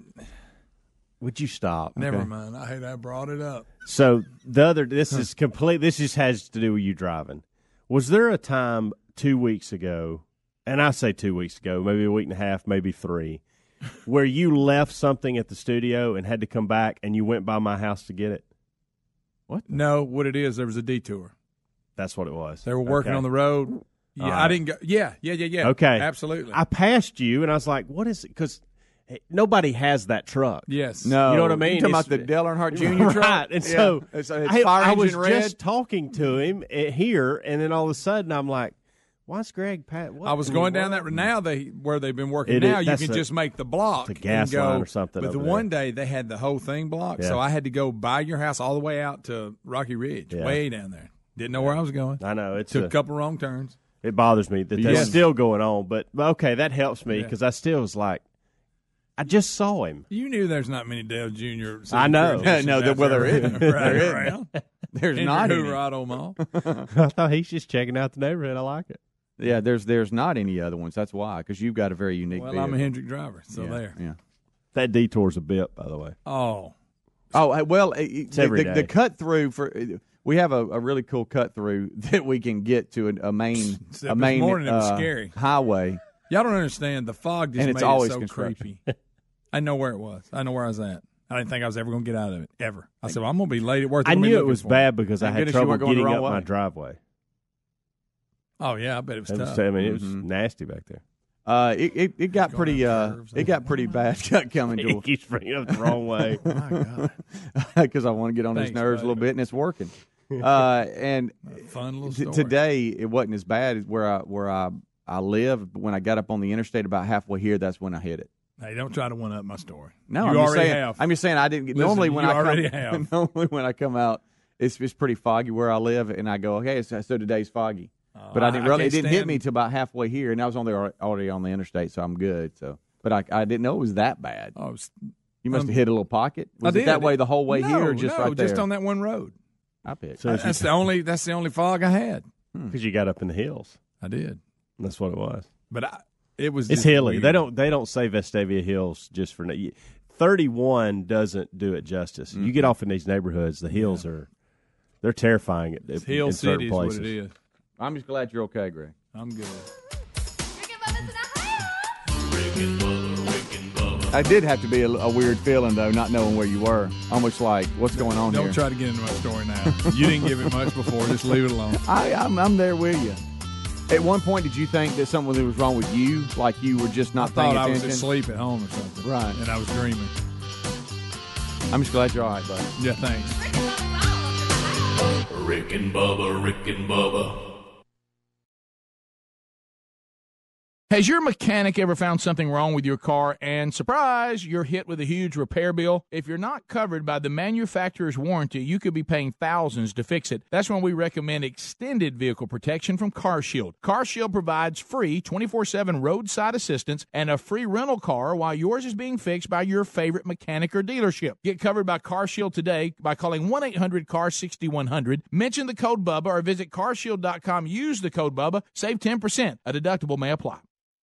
Would 1.21 1.41
you 1.41 1.47
stop? 1.47 1.97
Never 1.97 2.19
Okay. 2.19 2.26
mind. 2.26 2.55
I 2.55 2.67
hate 2.67 2.82
I 2.85 2.97
brought 2.97 3.31
it 3.31 3.41
up. 3.41 3.67
So 3.87 4.23
the 4.44 4.65
other, 4.67 4.85
this 4.85 5.15
is 5.15 5.32
complete. 5.32 5.79
This 5.81 5.97
just 5.97 6.17
has 6.17 6.50
to 6.50 6.61
do 6.61 6.75
with 6.75 6.82
you 6.82 6.93
driving. 6.93 7.43
Was 7.88 8.09
there 8.09 8.29
a 8.29 8.37
time 8.37 8.93
two 9.17 9.38
weeks 9.38 9.73
ago, 9.73 10.25
and 10.67 10.82
I 10.82 10.91
say 10.91 11.12
two 11.12 11.35
weeks 11.35 11.56
ago, 11.56 11.82
maybe 11.82 12.05
a 12.05 12.12
week 12.12 12.25
and 12.25 12.32
a 12.35 12.37
half, 12.37 12.67
maybe 12.67 12.93
three, 12.93 13.41
where 14.05 14.25
you 14.27 14.55
left 14.55 14.93
something 14.93 15.38
at 15.38 15.49
the 15.49 15.55
studio 15.55 16.15
and 16.15 16.27
had 16.27 16.43
to 16.43 16.47
come 16.47 16.67
back, 16.67 16.99
and 17.03 17.17
you 17.17 17.25
went 17.25 17.47
by 17.47 17.59
my 17.59 17.79
house 17.79 18.03
to 18.09 18.12
get 18.12 18.31
it? 18.32 18.44
What? 19.47 19.65
No, 19.69 20.03
what 20.03 20.27
it 20.27 20.37
is, 20.37 20.56
there 20.56 20.67
was 20.67 20.77
a 20.77 20.82
detour. 20.82 21.34
That's 21.96 22.17
what 22.17 22.26
it 22.26 22.35
was. 22.35 22.64
They 22.64 22.73
were 22.73 22.81
working 22.82 23.11
Okay. 23.12 23.17
on 23.17 23.23
the 23.23 23.31
road. 23.31 23.85
Yeah, 24.17 24.25
All 24.26 24.32
I 24.32 24.49
didn't 24.49 24.67
go. 24.67 24.75
Yeah, 24.82 25.14
yeah, 25.23 25.32
yeah, 25.35 25.46
yeah. 25.46 25.69
Okay. 25.70 25.87
absolutely. 26.00 26.52
I 26.55 26.64
passed 26.64 27.19
you, 27.20 27.43
and 27.43 27.50
I 27.50 27.55
was 27.55 27.67
like, 27.67 27.87
"What 27.87 28.06
is 28.06 28.25
it?" 28.25 28.29
Because 28.29 28.61
nobody 29.29 29.73
has 29.73 30.06
that 30.06 30.26
truck. 30.26 30.64
yes. 30.69 31.05
No, 31.05 31.31
You 31.32 31.37
know 31.37 31.43
what 31.43 31.52
I 31.52 31.56
mean? 31.56 31.73
You're 31.79 31.91
talking 31.91 31.91
It's- 31.91 32.06
about 32.06 32.19
the 32.20 32.25
Dale 32.25 32.44
Earnhardt 32.44 32.76
Jr. 32.76 33.12
truck? 33.12 33.17
Right, 33.17 33.46
and 33.50 33.64
Yeah. 33.64 33.70
so 33.70 34.05
it's, 34.12 34.31
it's 34.31 34.52
I, 34.52 34.62
fire 34.62 34.85
I 34.85 34.91
engine 34.93 34.99
was 34.99 35.14
red. 35.14 35.43
just 35.43 35.58
talking 35.58 36.12
to 36.12 36.38
him 36.38 36.64
eh, 36.70 36.91
here, 36.91 37.37
and 37.44 37.61
then 37.61 37.70
all 37.73 37.85
of 37.85 37.91
a 37.91 37.94
sudden 37.94 38.31
I'm 38.32 38.49
like, 38.49 38.73
"Why's 39.26 39.50
Greg 39.52 39.87
Pat?" 39.87 40.14
What? 40.14 40.29
I 40.29 40.32
was 40.35 40.49
going 40.49 40.73
down 40.73 40.93
what? 40.93 41.05
that 41.05 41.11
now. 41.12 41.41
They 41.41 41.64
where 41.67 41.99
they've 42.00 42.14
been 42.17 42.31
working 42.31 42.55
It 42.56 42.64
is- 42.64 42.70
now. 42.70 42.79
You 42.79 42.96
can 42.96 43.11
a- 43.11 43.14
just 43.14 43.32
make 43.32 43.56
the 43.56 43.64
block. 43.64 44.08
it's 44.11 44.19
a 44.19 44.23
gas 44.23 44.49
and 44.49 44.52
go, 44.52 44.64
line 44.69 44.81
or 44.82 44.87
something 44.87 45.23
But 45.23 45.32
the 45.32 45.38
over 45.38 45.49
one 45.49 45.69
day 45.69 45.91
they 45.91 46.06
had 46.06 46.29
the 46.29 46.38
whole 46.38 46.58
thing 46.58 46.88
blocked, 46.88 47.25
so 47.25 47.38
I 47.38 47.49
had 47.50 47.64
to 47.64 47.70
go 47.70 47.91
by 47.93 48.20
your 48.20 48.38
house 48.38 48.58
all 48.61 48.75
the 48.75 48.81
way 48.81 49.02
out 49.02 49.25
to 49.25 49.56
Rocky 49.64 49.96
Ridge, 49.96 50.32
Yeah. 50.32 50.44
way 50.46 50.69
down 50.69 50.91
there. 50.93 51.11
Didn't 51.37 51.53
know 51.53 51.63
where 51.63 51.77
I 51.77 51.81
was 51.81 51.91
going. 51.91 52.19
I 52.23 52.35
know 52.35 52.57
It 52.57 52.69
Took 52.69 52.85
a, 52.85 52.87
a 52.87 52.91
couple 52.91 53.15
wrong 53.17 53.39
turns. 53.39 53.77
it 54.03 54.15
bothers 54.15 54.51
me 54.51 54.63
that 54.63 54.77
that's 54.77 54.99
Yes. 54.99 55.09
still 55.09 55.33
going 55.33 55.61
on, 55.61 55.87
but, 55.89 56.07
but 56.15 56.29
okay, 56.31 56.55
that 56.55 56.71
helps 56.73 57.05
me 57.07 57.17
Yeah. 57.19 57.23
because 57.25 57.43
I 57.43 57.51
still 57.51 57.81
was 57.81 57.97
like, 57.97 58.23
I 59.17 59.23
just 59.25 59.51
saw 59.55 59.85
him. 59.85 60.07
You 60.09 60.29
knew 60.29 60.47
there's 60.49 60.69
not 60.69 60.89
many 60.89 61.03
Dale 61.05 61.31
Jr. 61.31 61.79
I 61.93 62.09
know. 62.09 62.37
No, 62.39 62.81
there- 62.81 62.95
well, 62.95 63.09
there 63.11 63.25
isn't. 63.25 63.53
Right 63.53 63.61
There 63.61 63.97
isn't. 63.97 64.15
around. 64.17 64.47
There's 64.93 65.19
In 65.19 65.25
not 65.25 65.51
your 65.51 65.59
any. 65.59 65.69
Hoorah 65.69 66.07
Mall. 66.07 66.37
I 66.55 67.09
thought 67.09 67.33
he's 67.33 67.49
just 67.49 67.69
checking 67.69 67.97
out 67.99 68.13
the 68.13 68.21
neighborhood. 68.21 68.57
I 68.57 68.61
like 68.61 68.91
it. 68.91 69.01
Yeah, 69.41 69.59
there's 69.61 69.87
there's 69.87 70.13
not 70.13 70.39
any 70.39 70.61
other 70.61 70.77
ones. 70.77 70.95
That's 70.95 71.13
why, 71.13 71.39
because 71.39 71.61
you've 71.61 71.75
got 71.75 71.91
a 71.91 71.97
very 71.97 72.17
unique. 72.17 72.41
Well, 72.45 72.57
I'm 72.57 72.73
a. 72.73 72.79
Hendrick 72.79 73.09
driver, 73.09 73.43
so 73.45 73.65
yeah, 73.65 73.71
there. 73.71 73.95
Yeah. 73.99 74.13
That 74.75 74.93
detour's 74.93 75.37
a 75.37 75.41
bit, 75.41 75.75
by 75.75 75.89
the 75.89 75.99
way. 75.99 76.13
Oh, 76.25 76.75
Oh 77.35 77.65
well, 77.65 77.91
the, 77.91 78.29
every 78.39 78.59
the, 78.63 78.65
day. 78.65 78.75
the 78.75 78.85
cut 78.87 79.19
through 79.19 79.51
for 79.51 79.77
uh, 79.77 79.99
we 80.25 80.37
have 80.38 80.53
a, 80.53 80.67
a 80.67 80.81
really 80.81 81.03
cool 81.03 81.25
cut 81.25 81.55
through 81.55 81.91
that 81.97 82.25
we 82.25 82.41
can 82.41 82.62
get 82.62 82.93
to 82.93 83.09
a, 83.09 83.29
a 83.29 83.32
main 83.32 83.56
Except 83.91 84.05
a 84.05 84.06
this 84.09 84.17
main 84.17 84.41
morning 84.41 84.69
uh, 84.69 84.97
scary. 84.97 85.32
highway. 85.37 85.99
y'all 86.31 86.43
don't 86.43 86.55
understand. 86.55 87.06
The 87.06 87.15
fog 87.15 87.53
just 87.53 87.61
And 87.61 87.71
it's 87.71 87.81
made 87.82 87.87
always 87.87 88.11
it 88.15 88.21
so 88.29 88.35
creepy. 88.35 88.79
I 89.53 89.61
know 89.61 89.76
where 89.76 89.93
it 89.93 89.99
was. 89.99 90.25
I 90.32 90.43
know 90.43 90.53
where 90.53 90.65
I 90.65 90.69
was 90.69 90.81
at. 90.81 91.03
I 91.31 91.38
didn't 91.38 91.50
think 91.50 91.62
I 91.65 91.67
was 91.67 91.76
ever 91.76 91.91
going 91.91 92.05
to 92.05 92.11
get 92.11 92.19
out 92.19 92.32
of 92.32 92.43
it 92.43 92.50
ever. 92.61 92.88
I 93.03 93.09
said, 93.09 93.21
well, 93.23 93.31
"I'm 93.31 93.38
going 93.38 93.49
to 93.49 93.55
be 93.55 93.61
late 93.61 93.82
at 93.82 93.88
work." 93.91 94.06
I 94.06 94.11
They're 94.11 94.17
gonna 94.17 94.26
be 94.26 94.32
knew 94.35 94.38
it 94.38 94.47
was 94.47 94.60
for 94.63 94.69
me. 94.69 94.70
bad 94.70 94.94
because 94.96 95.22
I 95.22 95.29
had 95.31 95.39
goodness 95.39 95.55
you 95.55 95.60
trouble 95.60 95.79
the 95.79 95.87
getting 95.87 96.05
wrong 96.05 96.17
up 96.17 96.32
my 96.32 96.41
driveway. 96.41 96.99
Oh 98.60 98.75
yeah, 98.77 98.99
I 98.99 99.01
bet 99.01 99.17
it 99.17 99.20
was 99.20 99.31
It 99.31 99.39
was- 99.39 99.49
tough. 99.51 99.58
I 99.58 99.70
mean, 99.70 99.84
it 99.84 99.93
was 99.93 100.03
Mhm. 100.03 100.25
nasty 100.25 100.65
back 100.65 100.84
there. 100.87 101.03
Uh, 101.46 101.75
it, 101.77 101.93
it, 101.94 102.15
it 102.19 102.32
got 102.32 102.53
pretty 102.53 102.87
up 102.87 103.13
uh, 103.13 103.15
curves, 103.17 103.32
it 103.37 103.44
got 103.44 103.67
pretty 103.67 103.87
bad 103.87 104.19
coming 104.53 104.79
He 104.79 104.84
to 104.94 105.01
keeps 105.03 105.25
bringing 105.27 105.55
up 105.55 105.69
the 105.69 105.75
wrong 105.75 106.06
way. 106.06 106.39
My 106.44 106.53
God, 106.53 107.10
because 107.77 108.06
I 108.06 108.10
want 108.13 108.34
to 108.34 108.34
get 108.34 108.46
on 108.46 108.56
his 108.56 108.67
Thanks, 108.67 108.75
nerves 108.77 109.03
a 109.03 109.05
little 109.05 109.20
bit, 109.20 109.31
and 109.31 109.41
it's 109.41 109.53
working. 109.53 109.91
Uh, 110.43 110.87
and 110.97 111.33
fun 111.69 112.01
little 112.01 112.33
t- 112.33 112.37
today 112.37 112.89
it 112.89 113.07
wasn't 113.07 113.35
as 113.35 113.45
bad 113.45 113.77
as 113.79 113.85
where 113.85 114.07
I 114.07 114.19
where 114.21 114.51
I 114.51 114.71
I 115.07 115.21
live. 115.21 115.73
But 115.73 115.83
when 115.83 115.95
I 115.95 116.01
got 116.01 116.19
up 116.19 116.31
on 116.31 116.41
the 116.41 116.53
interstate 116.53 116.87
about 116.87 117.07
halfway 117.07 117.41
here, 117.41 117.59
that's 117.59 117.81
when 117.81 117.95
I 117.95 118.01
hit 118.01 118.21
it. 118.21 118.31
Hey, 118.61 118.75
don't 118.75 118.93
try 118.93 119.09
to 119.09 119.15
one 119.15 119.33
up 119.33 119.45
my 119.45 119.57
story. 119.57 119.93
No, 120.09 120.23
you 120.25 120.29
I'm 120.31 120.35
just 120.37 120.49
already 120.49 120.69
saying. 120.71 120.77
have. 120.83 120.97
I'm 121.01 121.11
just 121.11 121.23
saying 121.23 121.37
I 121.37 121.49
didn't 121.49 121.67
get. 121.67 121.77
Listen, 121.77 121.87
normally 121.89 122.11
when 122.11 122.25
I 122.25 122.33
already 122.35 122.71
come, 122.71 122.81
have. 122.81 123.13
normally 123.13 123.47
when 123.49 123.65
I 123.65 123.73
come 123.73 123.97
out, 123.97 124.23
it's 124.59 124.81
it's 124.81 124.93
pretty 124.95 125.15
foggy 125.17 125.51
where 125.51 125.71
I 125.73 125.77
live, 125.79 126.11
and 126.11 126.29
I 126.31 126.39
go, 126.39 126.57
okay, 126.59 126.81
so, 126.83 127.01
so 127.01 127.19
today's 127.19 127.49
foggy. 127.49 127.91
Uh, 128.15 128.31
But 128.33 128.45
I 128.45 128.51
didn't 128.51 128.69
really. 128.69 128.85
it 128.87 128.93
can't 128.93 129.03
didn't 129.05 129.11
hit 129.13 129.27
me 129.27 129.39
till 129.41 129.49
about 129.51 129.73
halfway 129.73 130.09
here, 130.09 130.31
and 130.33 130.41
I 130.41 130.47
was 130.47 130.55
on 130.57 130.65
there 130.67 130.95
already 131.03 131.31
on 131.31 131.43
the 131.43 131.51
interstate, 131.51 131.91
so 131.91 132.03
I'm 132.03 132.15
good. 132.17 132.57
So, 132.57 132.79
but 133.03 133.13
I 133.13 133.25
I 133.33 133.45
didn't 133.45 133.63
know 133.63 133.75
it 133.75 133.81
was 133.81 133.95
that 133.95 134.23
bad. 134.23 134.53
Oh, 134.57 134.67
it's- 134.75 134.91
You 135.43 135.51
must 135.51 135.63
Um, 135.63 135.69
have 135.69 135.75
hit 135.77 135.89
a 135.89 135.91
little 135.91 136.05
pocket. 136.07 136.49
I 136.63 136.67
Was 136.69 136.77
it 136.77 136.79
did. 136.81 136.89
that 136.89 137.03
way 137.03 137.17
the 137.17 137.27
whole 137.27 137.45
way 137.45 137.61
no, 137.61 137.69
here, 137.69 137.91
or 137.91 137.95
just 137.95 138.17
no, 138.17 138.25
right 138.25 138.37
there? 138.37 138.47
just 138.49 138.59
on 138.59 138.69
that 138.71 138.81
one 138.83 139.01
road. 139.03 139.33
I 139.84 139.94
picked. 139.94 140.20
So 140.20 140.36
That's 140.36 140.58
the 140.60 140.70
only. 140.70 141.03
That's 141.03 141.24
the 141.24 141.32
only 141.32 141.50
fog 141.50 141.82
I 141.82 141.91
had. 141.91 142.24
Hmm. 142.56 142.67
because 142.67 142.84
you 142.84 142.93
got 142.93 143.08
up 143.08 143.20
in 143.22 143.29
the 143.29 143.34
hills. 143.34 143.79
I 144.00 144.08
did, 144.08 144.38
That's 144.79 145.00
what 145.00 145.12
it 145.12 145.19
was. 145.19 145.44
but 145.72 145.84
I, 145.84 146.00
it 146.38 146.53
was. 146.53 146.70
It's 146.70 146.82
hilly. 146.82 147.14
weird. 147.14 147.22
They 147.24 147.32
don't. 147.32 147.55
They 147.56 147.70
don't 147.70 147.86
say 147.86 148.08
Vestavia 148.08 148.62
Hills 148.62 149.08
just 149.12 149.34
for. 149.34 149.46
Thirty-one 150.17 151.05
doesn't 151.05 151.56
do 151.58 151.74
it 151.74 151.82
justice. 151.82 152.34
You 152.34 152.53
get 152.53 152.64
off 152.64 152.82
in 152.82 152.88
these 152.88 153.06
neighborhoods, 153.06 153.60
the 153.60 153.69
hills 153.69 154.06
are. 154.06 154.29
They're 155.00 155.12
terrifying. 155.12 155.74
At, 155.74 155.82
It's 155.88 156.05
in 156.05 156.12
Hill 156.12 156.32
certain 156.32 156.55
City 156.60 156.67
is 156.67 156.72
what 156.72 156.82
places. 156.84 156.98
it 157.00 157.06
is. 157.06 157.31
I'm 157.79 157.94
just 157.94 158.06
glad 158.06 158.32
you're 158.32 158.44
okay, 158.44 158.70
Greg. 158.70 158.93
I'm 159.14 159.31
good. 159.31 159.46
I 164.15 164.23
did 164.23 164.44
have 164.44 164.61
to 164.61 164.69
be 164.69 164.83
a, 164.83 164.89
a 164.89 165.09
weird 165.09 165.39
feeling 165.39 165.75
though, 165.75 165.91
not 165.91 166.13
knowing 166.13 166.37
where 166.37 166.47
you 166.47 166.61
were. 166.61 166.89
Almost 167.11 167.41
like, 167.41 167.67
what's 167.79 167.97
going 167.97 168.17
on 168.17 168.33
here? 168.33 168.43
Don't 168.43 168.47
here? 168.47 168.53
try 168.55 168.69
to 168.69 168.75
get 168.77 168.91
into 168.91 169.01
my 169.01 169.09
story 169.09 169.44
now. 169.44 169.75
you 169.93 170.06
didn't 170.06 170.29
give 170.29 170.41
it 170.41 170.53
much 170.53 170.73
before. 170.73 171.05
Just 171.09 171.25
leave 171.25 171.44
it 171.44 171.51
alone. 171.51 171.77
I, 171.89 172.15
I'm, 172.15 172.39
I'm 172.39 172.56
there 172.56 172.77
with 172.77 173.03
you. 173.03 173.13
At 173.94 174.01
one 174.01 174.21
point, 174.21 174.44
did 174.44 174.55
you 174.55 174.67
think 174.67 174.94
that 174.97 175.06
something 175.06 175.44
was 175.44 175.56
wrong 175.56 175.77
with 175.77 175.93
you? 175.93 176.25
Like 176.37 176.63
you 176.63 176.79
were 176.79 176.87
just 176.87 177.13
not 177.17 177.33
I 177.33 177.35
paying 177.35 177.55
thought 177.55 177.56
I 177.56 177.69
was 177.69 177.79
attention? 177.79 177.97
asleep 177.97 178.29
at 178.29 178.37
home 178.37 178.65
or 178.65 178.69
something. 178.69 179.11
Right. 179.11 179.35
And 179.35 179.49
I 179.49 179.59
was 179.59 179.67
dreaming. 179.73 180.09
I'm 181.73 181.83
just 181.83 181.91
glad 181.91 182.15
you're 182.15 182.23
all 182.23 182.31
right, 182.31 182.47
buddy. 182.47 182.65
Yeah, 182.81 182.93
thanks. 182.93 183.35
Rick 185.33 185.73
and 185.73 185.93
Bubba, 185.93 186.43
Rick 186.43 186.69
and 186.69 186.89
Bubba. 186.89 187.54
Has 190.94 191.08
your 191.08 191.20
mechanic 191.20 191.77
ever 191.77 191.96
found 191.96 192.20
something 192.20 192.48
wrong 192.48 192.72
with 192.72 192.86
your 192.86 192.96
car 192.96 193.36
and 193.41 193.74
surprise, 193.74 194.46
you're 194.46 194.63
hit 194.63 194.86
with 194.86 195.01
a 195.01 195.05
huge 195.05 195.34
repair 195.34 195.72
bill? 195.72 196.05
If 196.13 196.29
you're 196.29 196.39
not 196.39 196.69
covered 196.69 197.05
by 197.05 197.19
the 197.19 197.29
manufacturer's 197.29 198.17
warranty, 198.17 198.63
you 198.63 198.79
could 198.79 198.94
be 198.94 199.03
paying 199.03 199.34
thousands 199.41 199.93
to 199.94 200.05
fix 200.05 200.31
it. 200.31 200.44
That's 200.53 200.70
when 200.70 200.82
we 200.82 200.93
recommend 200.93 201.43
extended 201.43 202.17
vehicle 202.17 202.46
protection 202.46 202.96
from 202.96 203.10
CarShield. 203.10 203.72
CarShield 203.82 204.31
provides 204.31 204.79
free 204.79 205.20
24/7 205.20 206.01
roadside 206.01 206.55
assistance 206.55 207.06
and 207.13 207.29
a 207.29 207.39
free 207.39 207.67
rental 207.67 207.98
car 207.98 208.36
while 208.36 208.55
yours 208.55 208.84
is 208.84 208.94
being 208.94 209.19
fixed 209.19 209.51
by 209.51 209.63
your 209.63 209.82
favorite 209.82 210.27
mechanic 210.27 210.77
or 210.77 210.84
dealership. 210.84 211.32
Get 211.43 211.58
covered 211.58 211.86
by 211.86 211.98
CarShield 211.98 212.55
today 212.55 212.94
by 213.01 213.17
calling 213.17 213.48
1-800-CAR-6100. 213.48 215.22
Mention 215.32 215.67
the 215.67 215.74
code 215.74 216.05
BUBBA 216.05 216.27
or 216.27 216.41
visit 216.41 216.70
carshield.com. 216.70 217.67
Use 217.67 218.01
the 218.01 218.13
code 218.13 218.36
BUBBA. 218.36 218.63
Save 218.77 219.01
10%. 219.01 219.58
A 219.67 219.72
deductible 219.72 220.19
may 220.19 220.31
apply. 220.31 220.60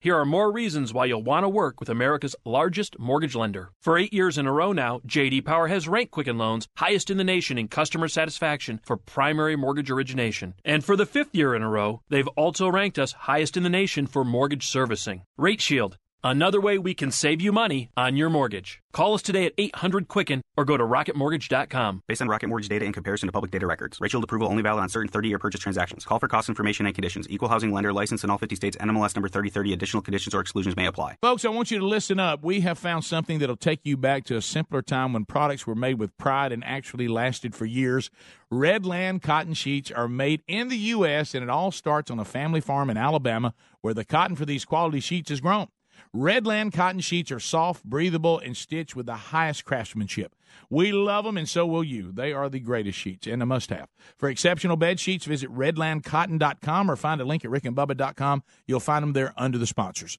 Here 0.00 0.16
are 0.16 0.24
more 0.24 0.52
reasons 0.52 0.94
why 0.94 1.06
you'll 1.06 1.24
want 1.24 1.42
to 1.42 1.48
work 1.48 1.80
with 1.80 1.88
America's 1.88 2.36
largest 2.44 3.00
mortgage 3.00 3.34
lender. 3.34 3.72
For 3.80 3.98
eight 3.98 4.12
years 4.12 4.38
in 4.38 4.46
a 4.46 4.52
row 4.52 4.70
now, 4.70 5.00
JD 5.00 5.44
Power 5.44 5.66
has 5.66 5.88
ranked 5.88 6.12
Quicken 6.12 6.38
Loans 6.38 6.68
highest 6.76 7.10
in 7.10 7.16
the 7.16 7.24
nation 7.24 7.58
in 7.58 7.66
customer 7.66 8.06
satisfaction 8.06 8.78
for 8.84 8.96
primary 8.96 9.56
mortgage 9.56 9.90
origination. 9.90 10.54
And 10.64 10.84
for 10.84 10.94
the 10.94 11.04
fifth 11.04 11.34
year 11.34 11.52
in 11.52 11.62
a 11.64 11.68
row, 11.68 12.02
they've 12.10 12.28
also 12.36 12.68
ranked 12.68 12.96
us 12.96 13.10
highest 13.10 13.56
in 13.56 13.64
the 13.64 13.68
nation 13.68 14.06
for 14.06 14.24
mortgage 14.24 14.68
servicing. 14.68 15.22
Rate 15.36 15.60
Shield. 15.60 15.98
Another 16.24 16.60
way 16.60 16.78
we 16.78 16.94
can 16.94 17.12
save 17.12 17.40
you 17.40 17.52
money 17.52 17.90
on 17.96 18.16
your 18.16 18.28
mortgage. 18.28 18.82
Call 18.92 19.14
us 19.14 19.22
today 19.22 19.46
at 19.46 19.52
800 19.56 20.08
Quicken 20.08 20.42
or 20.56 20.64
go 20.64 20.76
to 20.76 20.82
rocketmortgage.com. 20.82 22.02
Based 22.08 22.20
on 22.20 22.26
Rocket 22.26 22.48
Mortgage 22.48 22.68
data 22.68 22.84
in 22.84 22.92
comparison 22.92 23.28
to 23.28 23.32
public 23.32 23.52
data 23.52 23.68
records. 23.68 24.00
Rate 24.00 24.10
Shield 24.10 24.24
approval 24.24 24.48
only 24.48 24.62
valid 24.62 24.82
on 24.82 24.88
certain 24.88 25.08
30 25.08 25.28
year 25.28 25.38
purchase 25.38 25.60
transactions. 25.60 26.04
Call 26.04 26.18
for 26.18 26.26
cost 26.26 26.48
information 26.48 26.86
and 26.86 26.94
conditions. 26.94 27.28
Equal 27.30 27.48
housing 27.48 27.72
lender 27.72 27.92
license 27.92 28.24
in 28.24 28.30
all 28.30 28.38
50 28.38 28.56
states. 28.56 28.76
NMLS 28.78 29.14
number 29.14 29.28
3030. 29.28 29.72
Additional 29.72 30.02
conditions 30.02 30.34
or 30.34 30.40
exclusions 30.40 30.74
may 30.74 30.86
apply. 30.86 31.16
Folks, 31.22 31.44
I 31.44 31.50
want 31.50 31.70
you 31.70 31.78
to 31.78 31.86
listen 31.86 32.18
up. 32.18 32.42
We 32.42 32.62
have 32.62 32.80
found 32.80 33.04
something 33.04 33.38
that'll 33.38 33.56
take 33.56 33.80
you 33.84 33.96
back 33.96 34.24
to 34.24 34.36
a 34.36 34.42
simpler 34.42 34.82
time 34.82 35.12
when 35.12 35.24
products 35.24 35.68
were 35.68 35.76
made 35.76 36.00
with 36.00 36.16
pride 36.18 36.50
and 36.50 36.64
actually 36.64 37.06
lasted 37.06 37.54
for 37.54 37.64
years. 37.64 38.10
Redland 38.52 39.22
cotton 39.22 39.54
sheets 39.54 39.92
are 39.92 40.08
made 40.08 40.42
in 40.48 40.68
the 40.68 40.78
U.S., 40.78 41.34
and 41.34 41.44
it 41.44 41.50
all 41.50 41.70
starts 41.70 42.10
on 42.10 42.18
a 42.18 42.24
family 42.24 42.60
farm 42.60 42.90
in 42.90 42.96
Alabama 42.96 43.54
where 43.82 43.94
the 43.94 44.04
cotton 44.04 44.34
for 44.34 44.44
these 44.44 44.64
quality 44.64 44.98
sheets 44.98 45.30
is 45.30 45.40
grown. 45.40 45.68
Redland 46.14 46.72
cotton 46.72 47.00
sheets 47.00 47.30
are 47.30 47.40
soft, 47.40 47.84
breathable, 47.84 48.38
and 48.38 48.56
stitched 48.56 48.96
with 48.96 49.06
the 49.06 49.14
highest 49.14 49.64
craftsmanship. 49.64 50.34
We 50.70 50.92
love 50.92 51.24
them, 51.24 51.36
and 51.36 51.48
so 51.48 51.66
will 51.66 51.84
you. 51.84 52.12
They 52.12 52.32
are 52.32 52.48
the 52.48 52.60
greatest 52.60 52.98
sheets 52.98 53.26
and 53.26 53.42
a 53.42 53.46
must 53.46 53.70
have. 53.70 53.88
For 54.16 54.28
exceptional 54.28 54.76
bed 54.76 55.00
sheets, 55.00 55.24
visit 55.24 55.50
redlandcotton.com 55.50 56.90
or 56.90 56.96
find 56.96 57.20
a 57.20 57.24
link 57.24 57.44
at 57.44 57.50
rickandbubba.com. 57.50 58.42
You'll 58.66 58.80
find 58.80 59.02
them 59.02 59.12
there 59.12 59.34
under 59.36 59.58
the 59.58 59.66
sponsors. 59.66 60.18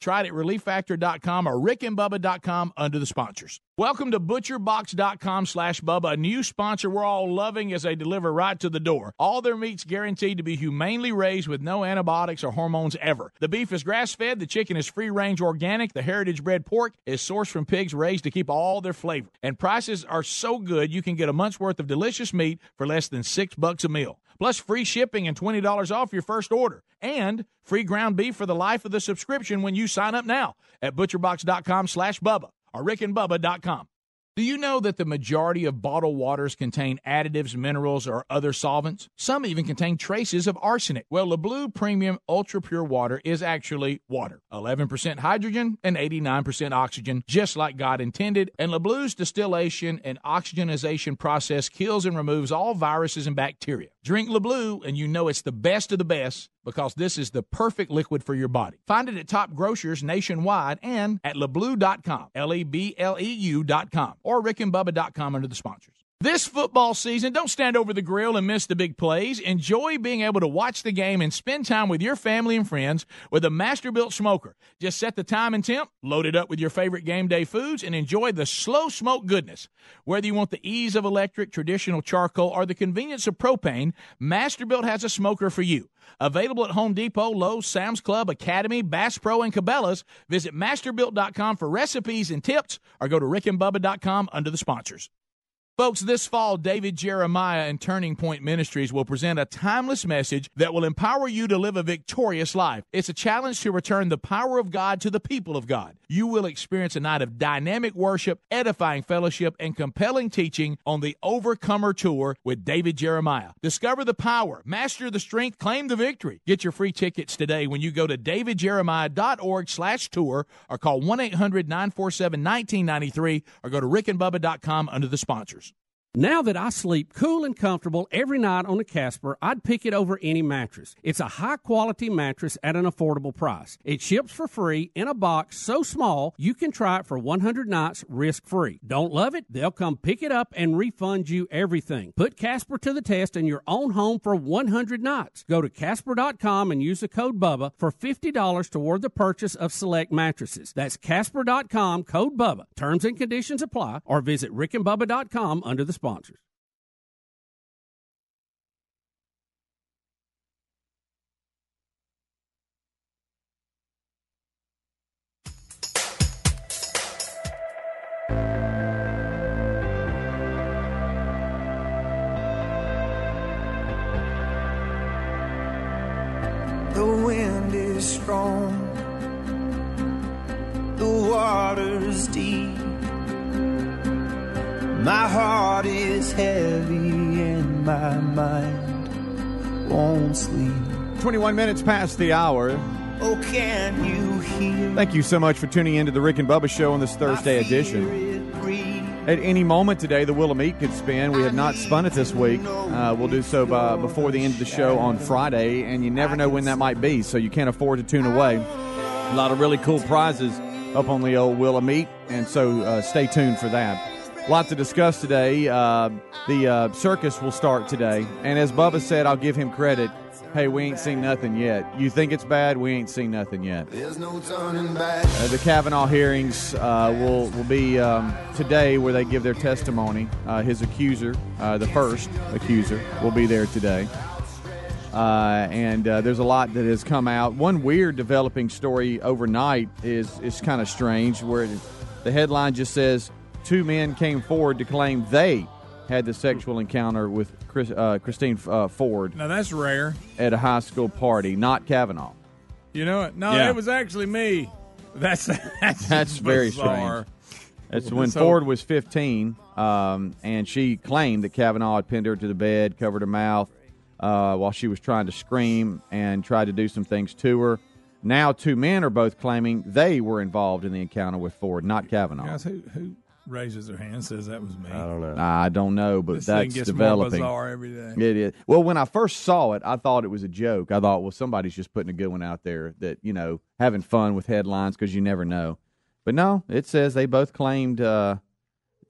Try 0.00 0.20
it 0.20 0.26
at 0.26 0.32
relieffactor.com 0.32 1.46
or 1.46 1.54
rickandbubba.com 1.54 2.72
under 2.76 2.98
the 2.98 3.06
sponsors. 3.06 3.60
Welcome 3.80 4.10
to 4.10 4.20
butcherbox.com 4.20 5.46
slash 5.46 5.80
Bubba, 5.80 6.12
a 6.12 6.16
new 6.18 6.42
sponsor 6.42 6.90
we're 6.90 7.02
all 7.02 7.32
loving 7.32 7.72
as 7.72 7.84
they 7.84 7.94
deliver 7.94 8.30
right 8.30 8.60
to 8.60 8.68
the 8.68 8.78
door. 8.78 9.14
All 9.18 9.40
their 9.40 9.56
meat's 9.56 9.84
guaranteed 9.84 10.36
to 10.36 10.42
be 10.42 10.54
humanely 10.54 11.12
raised 11.12 11.48
with 11.48 11.62
no 11.62 11.82
antibiotics 11.82 12.44
or 12.44 12.52
hormones 12.52 12.94
ever. 13.00 13.32
The 13.40 13.48
beef 13.48 13.72
is 13.72 13.82
grass 13.82 14.14
fed, 14.14 14.38
the 14.38 14.46
chicken 14.46 14.76
is 14.76 14.86
free 14.86 15.08
range 15.08 15.40
organic, 15.40 15.94
the 15.94 16.02
heritage 16.02 16.44
bred 16.44 16.66
pork 16.66 16.92
is 17.06 17.22
sourced 17.22 17.48
from 17.48 17.64
pigs 17.64 17.94
raised 17.94 18.24
to 18.24 18.30
keep 18.30 18.50
all 18.50 18.82
their 18.82 18.92
flavor. 18.92 19.30
And 19.42 19.58
prices 19.58 20.04
are 20.04 20.22
so 20.22 20.58
good 20.58 20.92
you 20.92 21.00
can 21.00 21.16
get 21.16 21.30
a 21.30 21.32
month's 21.32 21.58
worth 21.58 21.80
of 21.80 21.86
delicious 21.86 22.34
meat 22.34 22.60
for 22.76 22.86
less 22.86 23.08
than 23.08 23.22
six 23.22 23.54
bucks 23.54 23.82
a 23.84 23.88
meal 23.88 24.18
plus 24.38 24.58
free 24.58 24.84
shipping 24.84 25.26
and 25.28 25.38
$20 25.38 25.94
off 25.94 26.14
your 26.14 26.22
first 26.22 26.50
order, 26.50 26.82
and 27.02 27.44
free 27.62 27.82
ground 27.82 28.16
beef 28.16 28.34
for 28.34 28.46
the 28.46 28.54
life 28.54 28.86
of 28.86 28.90
the 28.90 28.98
subscription 28.98 29.60
when 29.60 29.74
you 29.74 29.86
sign 29.86 30.14
up 30.14 30.24
now 30.24 30.54
at 30.80 30.96
butcherbox.com 30.96 31.86
slash 31.86 32.20
Bubba 32.20 32.48
or 32.72 32.84
rickandbubba.com. 32.84 33.88
Do 34.36 34.44
you 34.46 34.56
know 34.56 34.78
that 34.80 34.96
the 34.96 35.04
majority 35.04 35.64
of 35.64 35.82
bottled 35.82 36.16
waters 36.16 36.54
contain 36.54 37.00
additives, 37.06 37.56
minerals, 37.56 38.06
or 38.06 38.24
other 38.30 38.52
solvents? 38.52 39.08
Some 39.16 39.44
even 39.44 39.66
contain 39.66 39.98
traces 39.98 40.46
of 40.46 40.56
arsenic. 40.62 41.04
Well, 41.10 41.26
LeBleu 41.26 41.74
Premium 41.74 42.18
Ultra 42.28 42.62
Pure 42.62 42.84
Water 42.84 43.20
is 43.24 43.42
actually 43.42 44.00
water 44.08 44.40
11% 44.52 45.18
hydrogen 45.18 45.78
and 45.82 45.96
89% 45.96 46.72
oxygen, 46.72 47.24
just 47.26 47.56
like 47.56 47.76
God 47.76 48.00
intended. 48.00 48.52
And 48.56 48.70
LeBleu's 48.70 49.16
distillation 49.16 50.00
and 50.04 50.18
oxygenization 50.22 51.18
process 51.18 51.68
kills 51.68 52.06
and 52.06 52.16
removes 52.16 52.52
all 52.52 52.74
viruses 52.74 53.26
and 53.26 53.34
bacteria. 53.34 53.88
Drink 54.04 54.30
LeBleu, 54.30 54.86
and 54.86 54.96
you 54.96 55.08
know 55.08 55.26
it's 55.26 55.42
the 55.42 55.52
best 55.52 55.90
of 55.90 55.98
the 55.98 56.04
best 56.04 56.48
because 56.64 56.94
this 56.94 57.18
is 57.18 57.30
the 57.30 57.42
perfect 57.42 57.90
liquid 57.90 58.24
for 58.24 58.34
your 58.34 58.48
body. 58.48 58.78
Find 58.86 59.08
it 59.08 59.16
at 59.16 59.28
top 59.28 59.54
grocers 59.54 60.02
nationwide 60.02 60.78
and 60.82 61.20
at 61.24 61.36
lebleu.com, 61.36 62.28
L 62.34 62.54
E 62.54 62.64
B 62.64 62.94
L 62.98 63.16
E 63.18 63.32
U.com, 63.32 64.14
or 64.22 64.42
rickandbubba.com 64.42 65.34
under 65.34 65.48
the 65.48 65.54
sponsors. 65.54 65.99
This 66.22 66.46
football 66.46 66.92
season, 66.92 67.32
don't 67.32 67.48
stand 67.48 67.78
over 67.78 67.94
the 67.94 68.02
grill 68.02 68.36
and 68.36 68.46
miss 68.46 68.66
the 68.66 68.76
big 68.76 68.98
plays. 68.98 69.40
Enjoy 69.40 69.96
being 69.96 70.20
able 70.20 70.40
to 70.40 70.46
watch 70.46 70.82
the 70.82 70.92
game 70.92 71.22
and 71.22 71.32
spend 71.32 71.64
time 71.64 71.88
with 71.88 72.02
your 72.02 72.14
family 72.14 72.56
and 72.56 72.68
friends 72.68 73.06
with 73.30 73.42
a 73.46 73.48
Masterbuilt 73.48 74.12
smoker. 74.12 74.54
Just 74.78 74.98
set 74.98 75.16
the 75.16 75.24
time 75.24 75.54
and 75.54 75.64
temp, 75.64 75.88
load 76.02 76.26
it 76.26 76.36
up 76.36 76.50
with 76.50 76.60
your 76.60 76.68
favorite 76.68 77.06
game 77.06 77.26
day 77.26 77.44
foods, 77.44 77.82
and 77.82 77.94
enjoy 77.94 78.32
the 78.32 78.44
slow 78.44 78.90
smoke 78.90 79.24
goodness. 79.24 79.70
Whether 80.04 80.26
you 80.26 80.34
want 80.34 80.50
the 80.50 80.60
ease 80.62 80.94
of 80.94 81.06
electric, 81.06 81.52
traditional 81.52 82.02
charcoal, 82.02 82.48
or 82.50 82.66
the 82.66 82.74
convenience 82.74 83.26
of 83.26 83.38
propane, 83.38 83.94
Masterbuilt 84.20 84.84
has 84.84 85.02
a 85.02 85.08
smoker 85.08 85.48
for 85.48 85.62
you. 85.62 85.88
Available 86.20 86.66
at 86.66 86.72
Home 86.72 86.92
Depot, 86.92 87.30
Lowe's, 87.30 87.66
Sam's 87.66 88.02
Club, 88.02 88.28
Academy, 88.28 88.82
Bass 88.82 89.16
Pro, 89.16 89.40
and 89.40 89.54
Cabela's. 89.54 90.04
Visit 90.28 90.54
masterbuilt.com 90.54 91.56
for 91.56 91.70
recipes 91.70 92.30
and 92.30 92.44
tips 92.44 92.78
or 93.00 93.08
go 93.08 93.18
to 93.18 93.24
rickandbubba.com 93.24 94.28
under 94.34 94.50
the 94.50 94.58
sponsors. 94.58 95.08
Folks, 95.80 96.00
this 96.00 96.26
fall, 96.26 96.58
David 96.58 96.94
Jeremiah 96.94 97.66
and 97.66 97.80
Turning 97.80 98.14
Point 98.14 98.42
Ministries 98.42 98.92
will 98.92 99.06
present 99.06 99.38
a 99.38 99.46
timeless 99.46 100.04
message 100.04 100.50
that 100.54 100.74
will 100.74 100.84
empower 100.84 101.26
you 101.26 101.48
to 101.48 101.56
live 101.56 101.74
a 101.74 101.82
victorious 101.82 102.54
life. 102.54 102.84
It's 102.92 103.08
a 103.08 103.14
challenge 103.14 103.62
to 103.62 103.72
return 103.72 104.10
the 104.10 104.18
power 104.18 104.58
of 104.58 104.70
God 104.70 105.00
to 105.00 105.08
the 105.08 105.20
people 105.20 105.56
of 105.56 105.66
God. 105.66 105.96
You 106.10 106.26
will 106.26 106.44
experience 106.44 106.94
a 106.96 107.00
night 107.00 107.22
of 107.22 107.38
dynamic 107.38 107.94
worship, 107.94 108.40
edifying 108.50 109.04
fellowship, 109.04 109.54
and 109.60 109.76
compelling 109.76 110.28
teaching 110.28 110.76
on 110.84 111.02
the 111.02 111.16
Overcomer 111.22 111.92
Tour 111.92 112.34
with 112.42 112.64
David 112.64 112.96
Jeremiah. 112.96 113.50
Discover 113.62 114.04
the 114.04 114.12
power, 114.12 114.60
master 114.64 115.08
the 115.08 115.20
strength, 115.20 115.58
claim 115.58 115.86
the 115.86 115.94
victory. 115.94 116.40
Get 116.48 116.64
your 116.64 116.72
free 116.72 116.90
tickets 116.90 117.36
today 117.36 117.68
when 117.68 117.80
you 117.80 117.92
go 117.92 118.08
to 118.08 118.18
davidjeremiah.org 118.18 119.68
slash 119.68 120.10
tour 120.10 120.48
or 120.68 120.78
call 120.78 121.00
1-800-947-1993 121.00 123.42
or 123.62 123.70
go 123.70 123.78
to 123.78 123.86
rickandbubba.com 123.86 124.88
under 124.88 125.06
the 125.06 125.16
sponsors. 125.16 125.72
Now 126.16 126.42
that 126.42 126.56
I 126.56 126.70
sleep 126.70 127.14
cool 127.14 127.44
and 127.44 127.56
comfortable 127.56 128.08
every 128.10 128.40
night 128.40 128.66
on 128.66 128.80
a 128.80 128.84
Casper, 128.84 129.38
I'd 129.40 129.62
pick 129.62 129.86
it 129.86 129.94
over 129.94 130.18
any 130.20 130.42
mattress. 130.42 130.96
It's 131.04 131.20
a 131.20 131.28
high 131.28 131.56
quality 131.56 132.10
mattress 132.10 132.58
at 132.64 132.74
an 132.74 132.84
affordable 132.84 133.32
price. 133.32 133.78
It 133.84 134.00
ships 134.00 134.32
for 134.32 134.48
free 134.48 134.90
in 134.96 135.06
a 135.06 135.14
box 135.14 135.56
so 135.58 135.84
small 135.84 136.34
you 136.36 136.52
can 136.52 136.72
try 136.72 136.98
it 136.98 137.06
for 137.06 137.16
100 137.16 137.68
nights 137.68 138.04
risk 138.08 138.44
free. 138.44 138.80
Don't 138.84 139.12
love 139.12 139.36
it? 139.36 139.44
They'll 139.48 139.70
come 139.70 139.96
pick 139.96 140.20
it 140.20 140.32
up 140.32 140.52
and 140.56 140.76
refund 140.76 141.30
you 141.30 141.46
everything. 141.48 142.12
Put 142.16 142.36
Casper 142.36 142.76
to 142.78 142.92
the 142.92 143.02
test 143.02 143.36
in 143.36 143.46
your 143.46 143.62
own 143.68 143.90
home 143.90 144.18
for 144.18 144.34
100 144.34 145.04
nights. 145.04 145.44
Go 145.48 145.60
to 145.60 145.70
Casper.com 145.70 146.72
and 146.72 146.82
use 146.82 146.98
the 146.98 147.08
code 147.08 147.38
BUBBA 147.38 147.74
for 147.78 147.92
$50 147.92 148.68
toward 148.68 149.02
the 149.02 149.10
purchase 149.10 149.54
of 149.54 149.72
select 149.72 150.10
mattresses. 150.10 150.72
That's 150.72 150.96
Casper.com, 150.96 152.02
code 152.02 152.36
BUBBA. 152.36 152.64
Terms 152.74 153.04
and 153.04 153.16
conditions 153.16 153.62
apply 153.62 154.00
or 154.04 154.20
visit 154.20 154.50
rickandbubba.com 154.50 155.62
under 155.64 155.84
the 155.84 155.99
sponsors. 156.00 156.36
The 176.94 177.04
wind 177.04 177.74
is 177.74 178.08
strong, 178.08 178.79
My 185.02 185.26
heart 185.26 185.86
is 185.86 186.30
heavy 186.32 187.40
and 187.40 187.86
my 187.86 188.18
mind 188.18 189.88
won't 189.88 190.36
sleep. 190.36 190.74
21 191.20 191.54
minutes 191.56 191.80
past 191.80 192.18
the 192.18 192.34
hour. 192.34 192.78
Oh, 193.22 193.40
can 193.50 194.04
you 194.04 194.40
hear? 194.40 194.94
Thank 194.94 195.14
you 195.14 195.22
so 195.22 195.40
much 195.40 195.56
for 195.56 195.68
tuning 195.68 195.94
in 195.94 196.04
to 196.04 196.12
the 196.12 196.20
Rick 196.20 196.38
and 196.38 196.46
Bubba 196.46 196.68
Show 196.68 196.92
on 196.92 197.00
this 197.00 197.16
Thursday 197.16 197.60
edition. 197.60 198.52
At 199.26 199.38
any 199.38 199.64
moment 199.64 200.00
today, 200.00 200.26
the 200.26 200.34
wheel 200.34 200.50
of 200.50 200.58
meat 200.58 200.78
could 200.78 200.92
spin. 200.92 201.32
We 201.32 201.44
have 201.44 201.54
not 201.54 201.76
spun 201.76 202.04
it 202.04 202.12
this 202.12 202.34
week. 202.34 202.60
Uh, 202.66 203.16
we'll 203.18 203.28
do 203.28 203.40
so 203.40 203.64
by, 203.64 203.96
before 203.96 204.30
the 204.30 204.44
end 204.44 204.52
of 204.54 204.58
the 204.58 204.66
show 204.66 204.98
on 204.98 205.18
Friday, 205.18 205.82
and 205.82 206.04
you 206.04 206.10
never 206.10 206.36
know 206.36 206.50
when 206.50 206.64
that 206.66 206.76
might 206.76 207.00
be, 207.00 207.22
so 207.22 207.38
you 207.38 207.48
can't 207.48 207.70
afford 207.70 208.00
to 208.00 208.02
tune 208.04 208.26
away. 208.26 208.56
A 208.56 209.34
lot 209.34 209.50
of 209.50 209.60
really 209.60 209.78
cool 209.78 210.00
prizes 210.00 210.58
up 210.94 211.08
on 211.08 211.22
the 211.22 211.36
old 211.36 211.58
wheel 211.58 211.78
of 211.78 211.84
meat, 211.84 212.08
and 212.28 212.46
so 212.46 212.82
uh, 212.82 213.00
stay 213.00 213.26
tuned 213.26 213.58
for 213.58 213.70
that. 213.70 214.19
Lot 214.48 214.68
to 214.68 214.74
discuss 214.74 215.20
today. 215.20 215.68
Uh, 215.68 216.10
the 216.48 216.66
uh, 216.66 216.92
circus 216.92 217.40
will 217.40 217.52
start 217.52 217.86
today, 217.86 218.26
and 218.42 218.58
as 218.58 218.72
Bubba 218.72 219.00
said, 219.00 219.26
I'll 219.26 219.36
give 219.36 219.54
him 219.54 219.70
credit. 219.70 220.10
Hey, 220.54 220.66
we 220.66 220.82
ain't 220.82 220.98
seen 220.98 221.20
nothing 221.20 221.54
yet. 221.54 221.86
You 222.00 222.10
think 222.10 222.32
it's 222.32 222.44
bad? 222.44 222.76
We 222.76 222.92
ain't 222.92 223.08
seen 223.08 223.30
nothing 223.30 223.62
yet. 223.62 223.88
There's 223.90 224.18
no 224.18 224.40
turning 224.40 224.92
back. 224.94 225.24
Uh, 225.24 225.46
the 225.46 225.58
Kavanaugh 225.58 226.06
hearings 226.06 226.74
uh, 226.74 227.14
will 227.20 227.48
will 227.50 227.64
be 227.64 228.00
um, 228.00 228.34
today, 228.56 228.98
where 228.98 229.12
they 229.12 229.24
give 229.24 229.44
their 229.44 229.54
testimony. 229.54 230.26
Uh, 230.46 230.62
his 230.62 230.82
accuser, 230.82 231.36
uh, 231.60 231.78
the 231.78 231.86
first 231.88 232.28
accuser, 232.52 233.00
will 233.22 233.30
be 233.30 233.46
there 233.46 233.66
today. 233.66 234.08
Uh, 235.12 235.68
and 235.70 236.08
uh, 236.08 236.20
there's 236.22 236.40
a 236.40 236.44
lot 236.44 236.74
that 236.74 236.84
has 236.84 237.04
come 237.04 237.28
out. 237.28 237.54
One 237.54 237.84
weird 237.84 238.16
developing 238.16 238.68
story 238.68 239.20
overnight 239.20 239.88
is 240.02 240.40
is 240.40 240.60
kind 240.60 240.80
of 240.80 240.88
strange, 240.88 241.40
where 241.44 241.68
the 242.24 242.32
headline 242.32 242.74
just 242.74 242.92
says 242.92 243.30
two 243.64 243.84
men 243.84 244.14
came 244.14 244.40
forward 244.40 244.78
to 244.78 244.84
claim 244.84 245.24
they 245.30 245.66
had 246.08 246.24
the 246.24 246.34
sexual 246.34 246.78
encounter 246.78 247.28
with 247.28 247.52
Chris, 247.68 247.90
uh, 247.90 248.18
Christine 248.22 248.58
uh, 248.66 248.88
Ford 248.88 249.36
Now 249.36 249.46
that's 249.46 249.72
rare. 249.72 250.14
at 250.38 250.52
a 250.52 250.58
high 250.58 250.80
school 250.80 251.08
party, 251.08 251.54
not 251.56 251.86
Kavanaugh. 251.86 252.32
You 252.92 253.04
know 253.04 253.18
what? 253.20 253.36
No, 253.36 253.52
Yeah. 253.52 253.68
it 253.70 253.76
was 253.76 253.86
actually 253.88 254.26
me. 254.26 254.68
That's 255.14 255.46
that's, 255.80 256.06
That's 256.08 256.38
very 256.38 256.70
strange. 256.70 257.26
That's 257.90 258.10
when 258.10 258.30
So- 258.30 258.40
Ford 258.40 258.66
was 258.66 258.82
15, 258.82 259.56
um, 259.76 260.34
and 260.42 260.66
she 260.68 260.96
claimed 260.96 261.44
that 261.44 261.50
Kavanaugh 261.50 261.96
had 261.96 262.08
pinned 262.08 262.26
her 262.26 262.36
to 262.36 262.48
the 262.48 262.54
bed, 262.54 262.98
covered 262.98 263.22
her 263.22 263.26
mouth 263.26 263.70
uh, 264.20 264.56
while 264.56 264.70
she 264.72 264.86
was 264.88 265.00
trying 265.00 265.26
to 265.26 265.32
scream, 265.32 266.02
and 266.10 266.44
tried 266.44 266.66
to 266.66 266.72
do 266.72 266.88
some 266.88 267.04
things 267.04 267.34
to 267.34 267.60
her. 267.60 267.80
Now, 268.22 268.52
two 268.52 268.76
men 268.76 269.02
are 269.02 269.10
both 269.10 269.40
claiming 269.40 269.82
they 269.86 270.20
were 270.20 270.40
involved 270.42 270.84
in 270.84 270.92
the 270.92 271.00
encounter 271.00 271.38
with 271.38 271.54
Ford, 271.54 271.84
not 271.84 272.08
Kavanaugh. 272.08 272.44
Guys, 272.46 272.64
who 272.64 272.82
who 272.92 273.14
raises 273.50 273.86
their 273.86 273.96
hand 273.96 274.14
and 274.14 274.24
says 274.24 274.46
that 274.46 274.62
was 274.62 274.76
me? 274.78 274.90
I 274.90 274.98
don't 274.98 275.20
know. 275.20 275.34
I 275.36 275.68
don't 275.68 275.94
know, 275.94 276.22
but 276.22 276.34
This 276.36 276.46
thing 276.46 276.54
that's 276.56 276.74
gets 276.74 276.86
developing. 276.86 277.40
more 277.40 277.48
bizarre 277.48 277.68
every 277.68 277.90
day. 277.90 278.14
It 278.16 278.36
is. 278.36 278.52
Well, 278.66 278.82
when 278.82 278.96
I 278.96 279.04
first 279.04 279.38
saw 279.42 279.72
it, 279.72 279.82
I 279.84 279.96
thought 279.96 280.24
it 280.24 280.28
was 280.28 280.42
a 280.42 280.48
joke. 280.48 280.90
I 280.92 281.00
thought, 281.00 281.22
well, 281.22 281.30
somebody's 281.30 281.74
just 281.74 281.92
putting 281.92 282.10
a 282.10 282.14
good 282.14 282.28
one 282.28 282.42
out 282.42 282.62
there 282.62 282.94
that, 283.00 283.18
you 283.22 283.32
know, 283.32 283.60
having 283.78 284.00
fun 284.02 284.34
with 284.34 284.46
headlines 284.46 284.96
because 284.96 285.14
you 285.14 285.20
never 285.20 285.44
know. 285.44 285.78
But 286.24 286.34
no, 286.34 286.62
it 286.68 286.86
says 286.86 287.14
they 287.14 287.26
both 287.26 287.52
claimed 287.52 288.00
uh, 288.00 288.36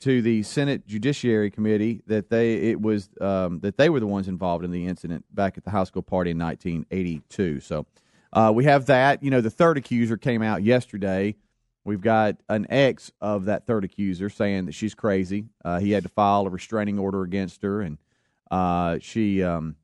to 0.00 0.22
the 0.22 0.42
Senate 0.42 0.86
Judiciary 0.86 1.50
Committee 1.50 2.02
that 2.06 2.30
they 2.30 2.54
it 2.54 2.80
was 2.80 3.10
um, 3.20 3.60
that 3.60 3.76
they 3.76 3.90
were 3.90 4.00
the 4.00 4.06
ones 4.06 4.28
involved 4.28 4.64
in 4.64 4.70
the 4.70 4.86
incident 4.86 5.24
back 5.34 5.58
at 5.58 5.64
the 5.64 5.70
high 5.70 5.84
school 5.84 6.02
party 6.02 6.30
in 6.30 6.38
1982. 6.38 7.60
So 7.60 7.86
uh, 8.32 8.52
we 8.54 8.64
have 8.64 8.86
that. 8.86 9.22
You 9.22 9.30
know, 9.30 9.40
the 9.40 9.50
third 9.50 9.76
accuser 9.76 10.16
came 10.16 10.40
out 10.42 10.62
yesterday. 10.62 11.36
We've 11.84 12.00
got 12.00 12.36
an 12.48 12.66
ex 12.68 13.10
of 13.20 13.46
that 13.46 13.66
third 13.66 13.84
accuser 13.84 14.28
saying 14.28 14.66
that 14.66 14.72
she's 14.72 14.94
crazy. 14.94 15.46
Uh, 15.64 15.80
he 15.80 15.92
had 15.92 16.02
to 16.02 16.08
file 16.10 16.46
a 16.46 16.50
restraining 16.50 16.98
order 16.98 17.22
against 17.22 17.62
her, 17.62 17.80
and 17.80 17.96
uh, 18.50 18.98
she 19.00 19.42
um, 19.42 19.76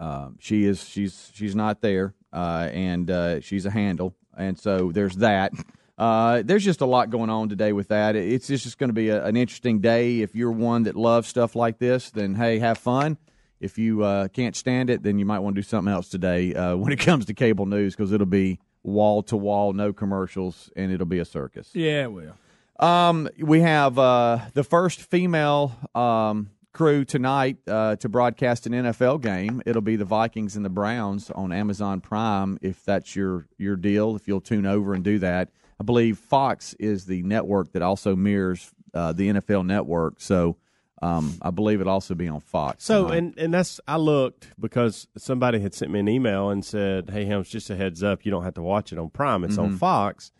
uh, 0.00 0.30
she 0.38 0.64
is 0.64 0.88
she's 0.88 1.30
she's 1.34 1.54
not 1.54 1.82
there, 1.82 2.14
uh, 2.32 2.68
and 2.72 3.10
uh, 3.10 3.40
she's 3.40 3.66
a 3.66 3.70
handle, 3.70 4.14
and 4.36 4.58
so 4.58 4.90
there's 4.90 5.16
that. 5.16 5.52
Uh, 5.98 6.42
there's 6.44 6.64
just 6.64 6.82
a 6.82 6.86
lot 6.86 7.10
going 7.10 7.30
on 7.30 7.48
today 7.48 7.72
with 7.72 7.88
that. 7.88 8.16
It's 8.16 8.48
just 8.48 8.76
going 8.78 8.88
to 8.90 8.94
be 8.94 9.08
a, 9.08 9.24
an 9.24 9.36
interesting 9.36 9.80
day. 9.80 10.20
If 10.20 10.34
you're 10.34 10.52
one 10.52 10.82
that 10.84 10.94
loves 10.94 11.28
stuff 11.28 11.54
like 11.54 11.78
this, 11.78 12.10
then 12.10 12.34
hey, 12.34 12.58
have 12.58 12.78
fun. 12.78 13.18
If 13.60 13.78
you 13.78 14.00
can't 14.34 14.54
stand 14.54 14.90
it, 14.90 15.02
then 15.02 15.18
you 15.18 15.24
might 15.24 15.38
want 15.38 15.56
to 15.56 15.62
do 15.62 15.66
something 15.66 15.92
else 15.92 16.08
today 16.08 16.52
when 16.74 16.92
it 16.92 17.00
comes 17.00 17.26
to 17.26 17.34
cable 17.34 17.66
news 17.66 17.94
because 17.94 18.12
it'll 18.12 18.26
be 18.26 18.60
wall 18.86 19.22
to 19.24 19.36
wall, 19.36 19.72
no 19.72 19.92
commercials, 19.92 20.70
and 20.76 20.92
it'll 20.92 21.06
be 21.06 21.18
a 21.18 21.24
circus. 21.24 21.70
Yeah, 21.74 22.04
it 22.04 22.12
will. 22.12 22.34
Um, 22.78 23.28
we 23.38 23.60
have 23.60 23.98
uh, 23.98 24.40
the 24.54 24.64
first 24.64 25.00
female 25.00 25.72
um, 25.94 26.50
crew 26.72 27.04
tonight 27.04 27.56
uh, 27.66 27.96
to 27.96 28.08
broadcast 28.08 28.66
an 28.66 28.72
NFL 28.72 29.22
game. 29.22 29.62
It'll 29.66 29.82
be 29.82 29.96
the 29.96 30.04
Vikings 30.04 30.56
and 30.56 30.64
the 30.64 30.70
Browns 30.70 31.30
on 31.30 31.52
Amazon 31.52 32.00
Prime. 32.00 32.58
If 32.62 32.84
that's 32.84 33.16
your 33.16 33.46
your 33.58 33.76
deal, 33.76 34.14
if 34.14 34.28
you'll 34.28 34.40
tune 34.40 34.66
over 34.66 34.94
and 34.94 35.02
do 35.02 35.18
that, 35.20 35.50
I 35.80 35.84
believe 35.84 36.18
Fox 36.18 36.74
is 36.74 37.06
the 37.06 37.22
network 37.22 37.72
that 37.72 37.82
also 37.82 38.14
mirrors 38.14 38.72
uh, 38.94 39.12
the 39.12 39.28
NFL 39.28 39.66
network. 39.66 40.20
So. 40.20 40.56
Um, 41.02 41.34
I 41.42 41.50
believe 41.50 41.80
it'll 41.80 41.92
also 41.92 42.14
be 42.14 42.26
on 42.28 42.40
Fox. 42.40 42.84
So 42.84 43.04
tonight. 43.04 43.16
and 43.18 43.38
and 43.38 43.54
that's 43.54 43.80
I 43.86 43.96
looked 43.98 44.48
because 44.58 45.06
somebody 45.18 45.60
had 45.60 45.74
sent 45.74 45.90
me 45.90 46.00
an 46.00 46.08
email 46.08 46.48
and 46.50 46.64
said, 46.64 47.10
"Hey, 47.10 47.26
Helms, 47.26 47.48
just 47.50 47.68
a 47.70 47.76
heads 47.76 48.02
up, 48.02 48.24
you 48.24 48.30
don't 48.30 48.44
have 48.44 48.54
to 48.54 48.62
watch 48.62 48.92
it 48.92 48.98
on 48.98 49.10
Prime; 49.10 49.44
it's 49.44 49.58
on 49.58 49.72
Mhm. 49.74 49.78
Fox." 49.78 50.32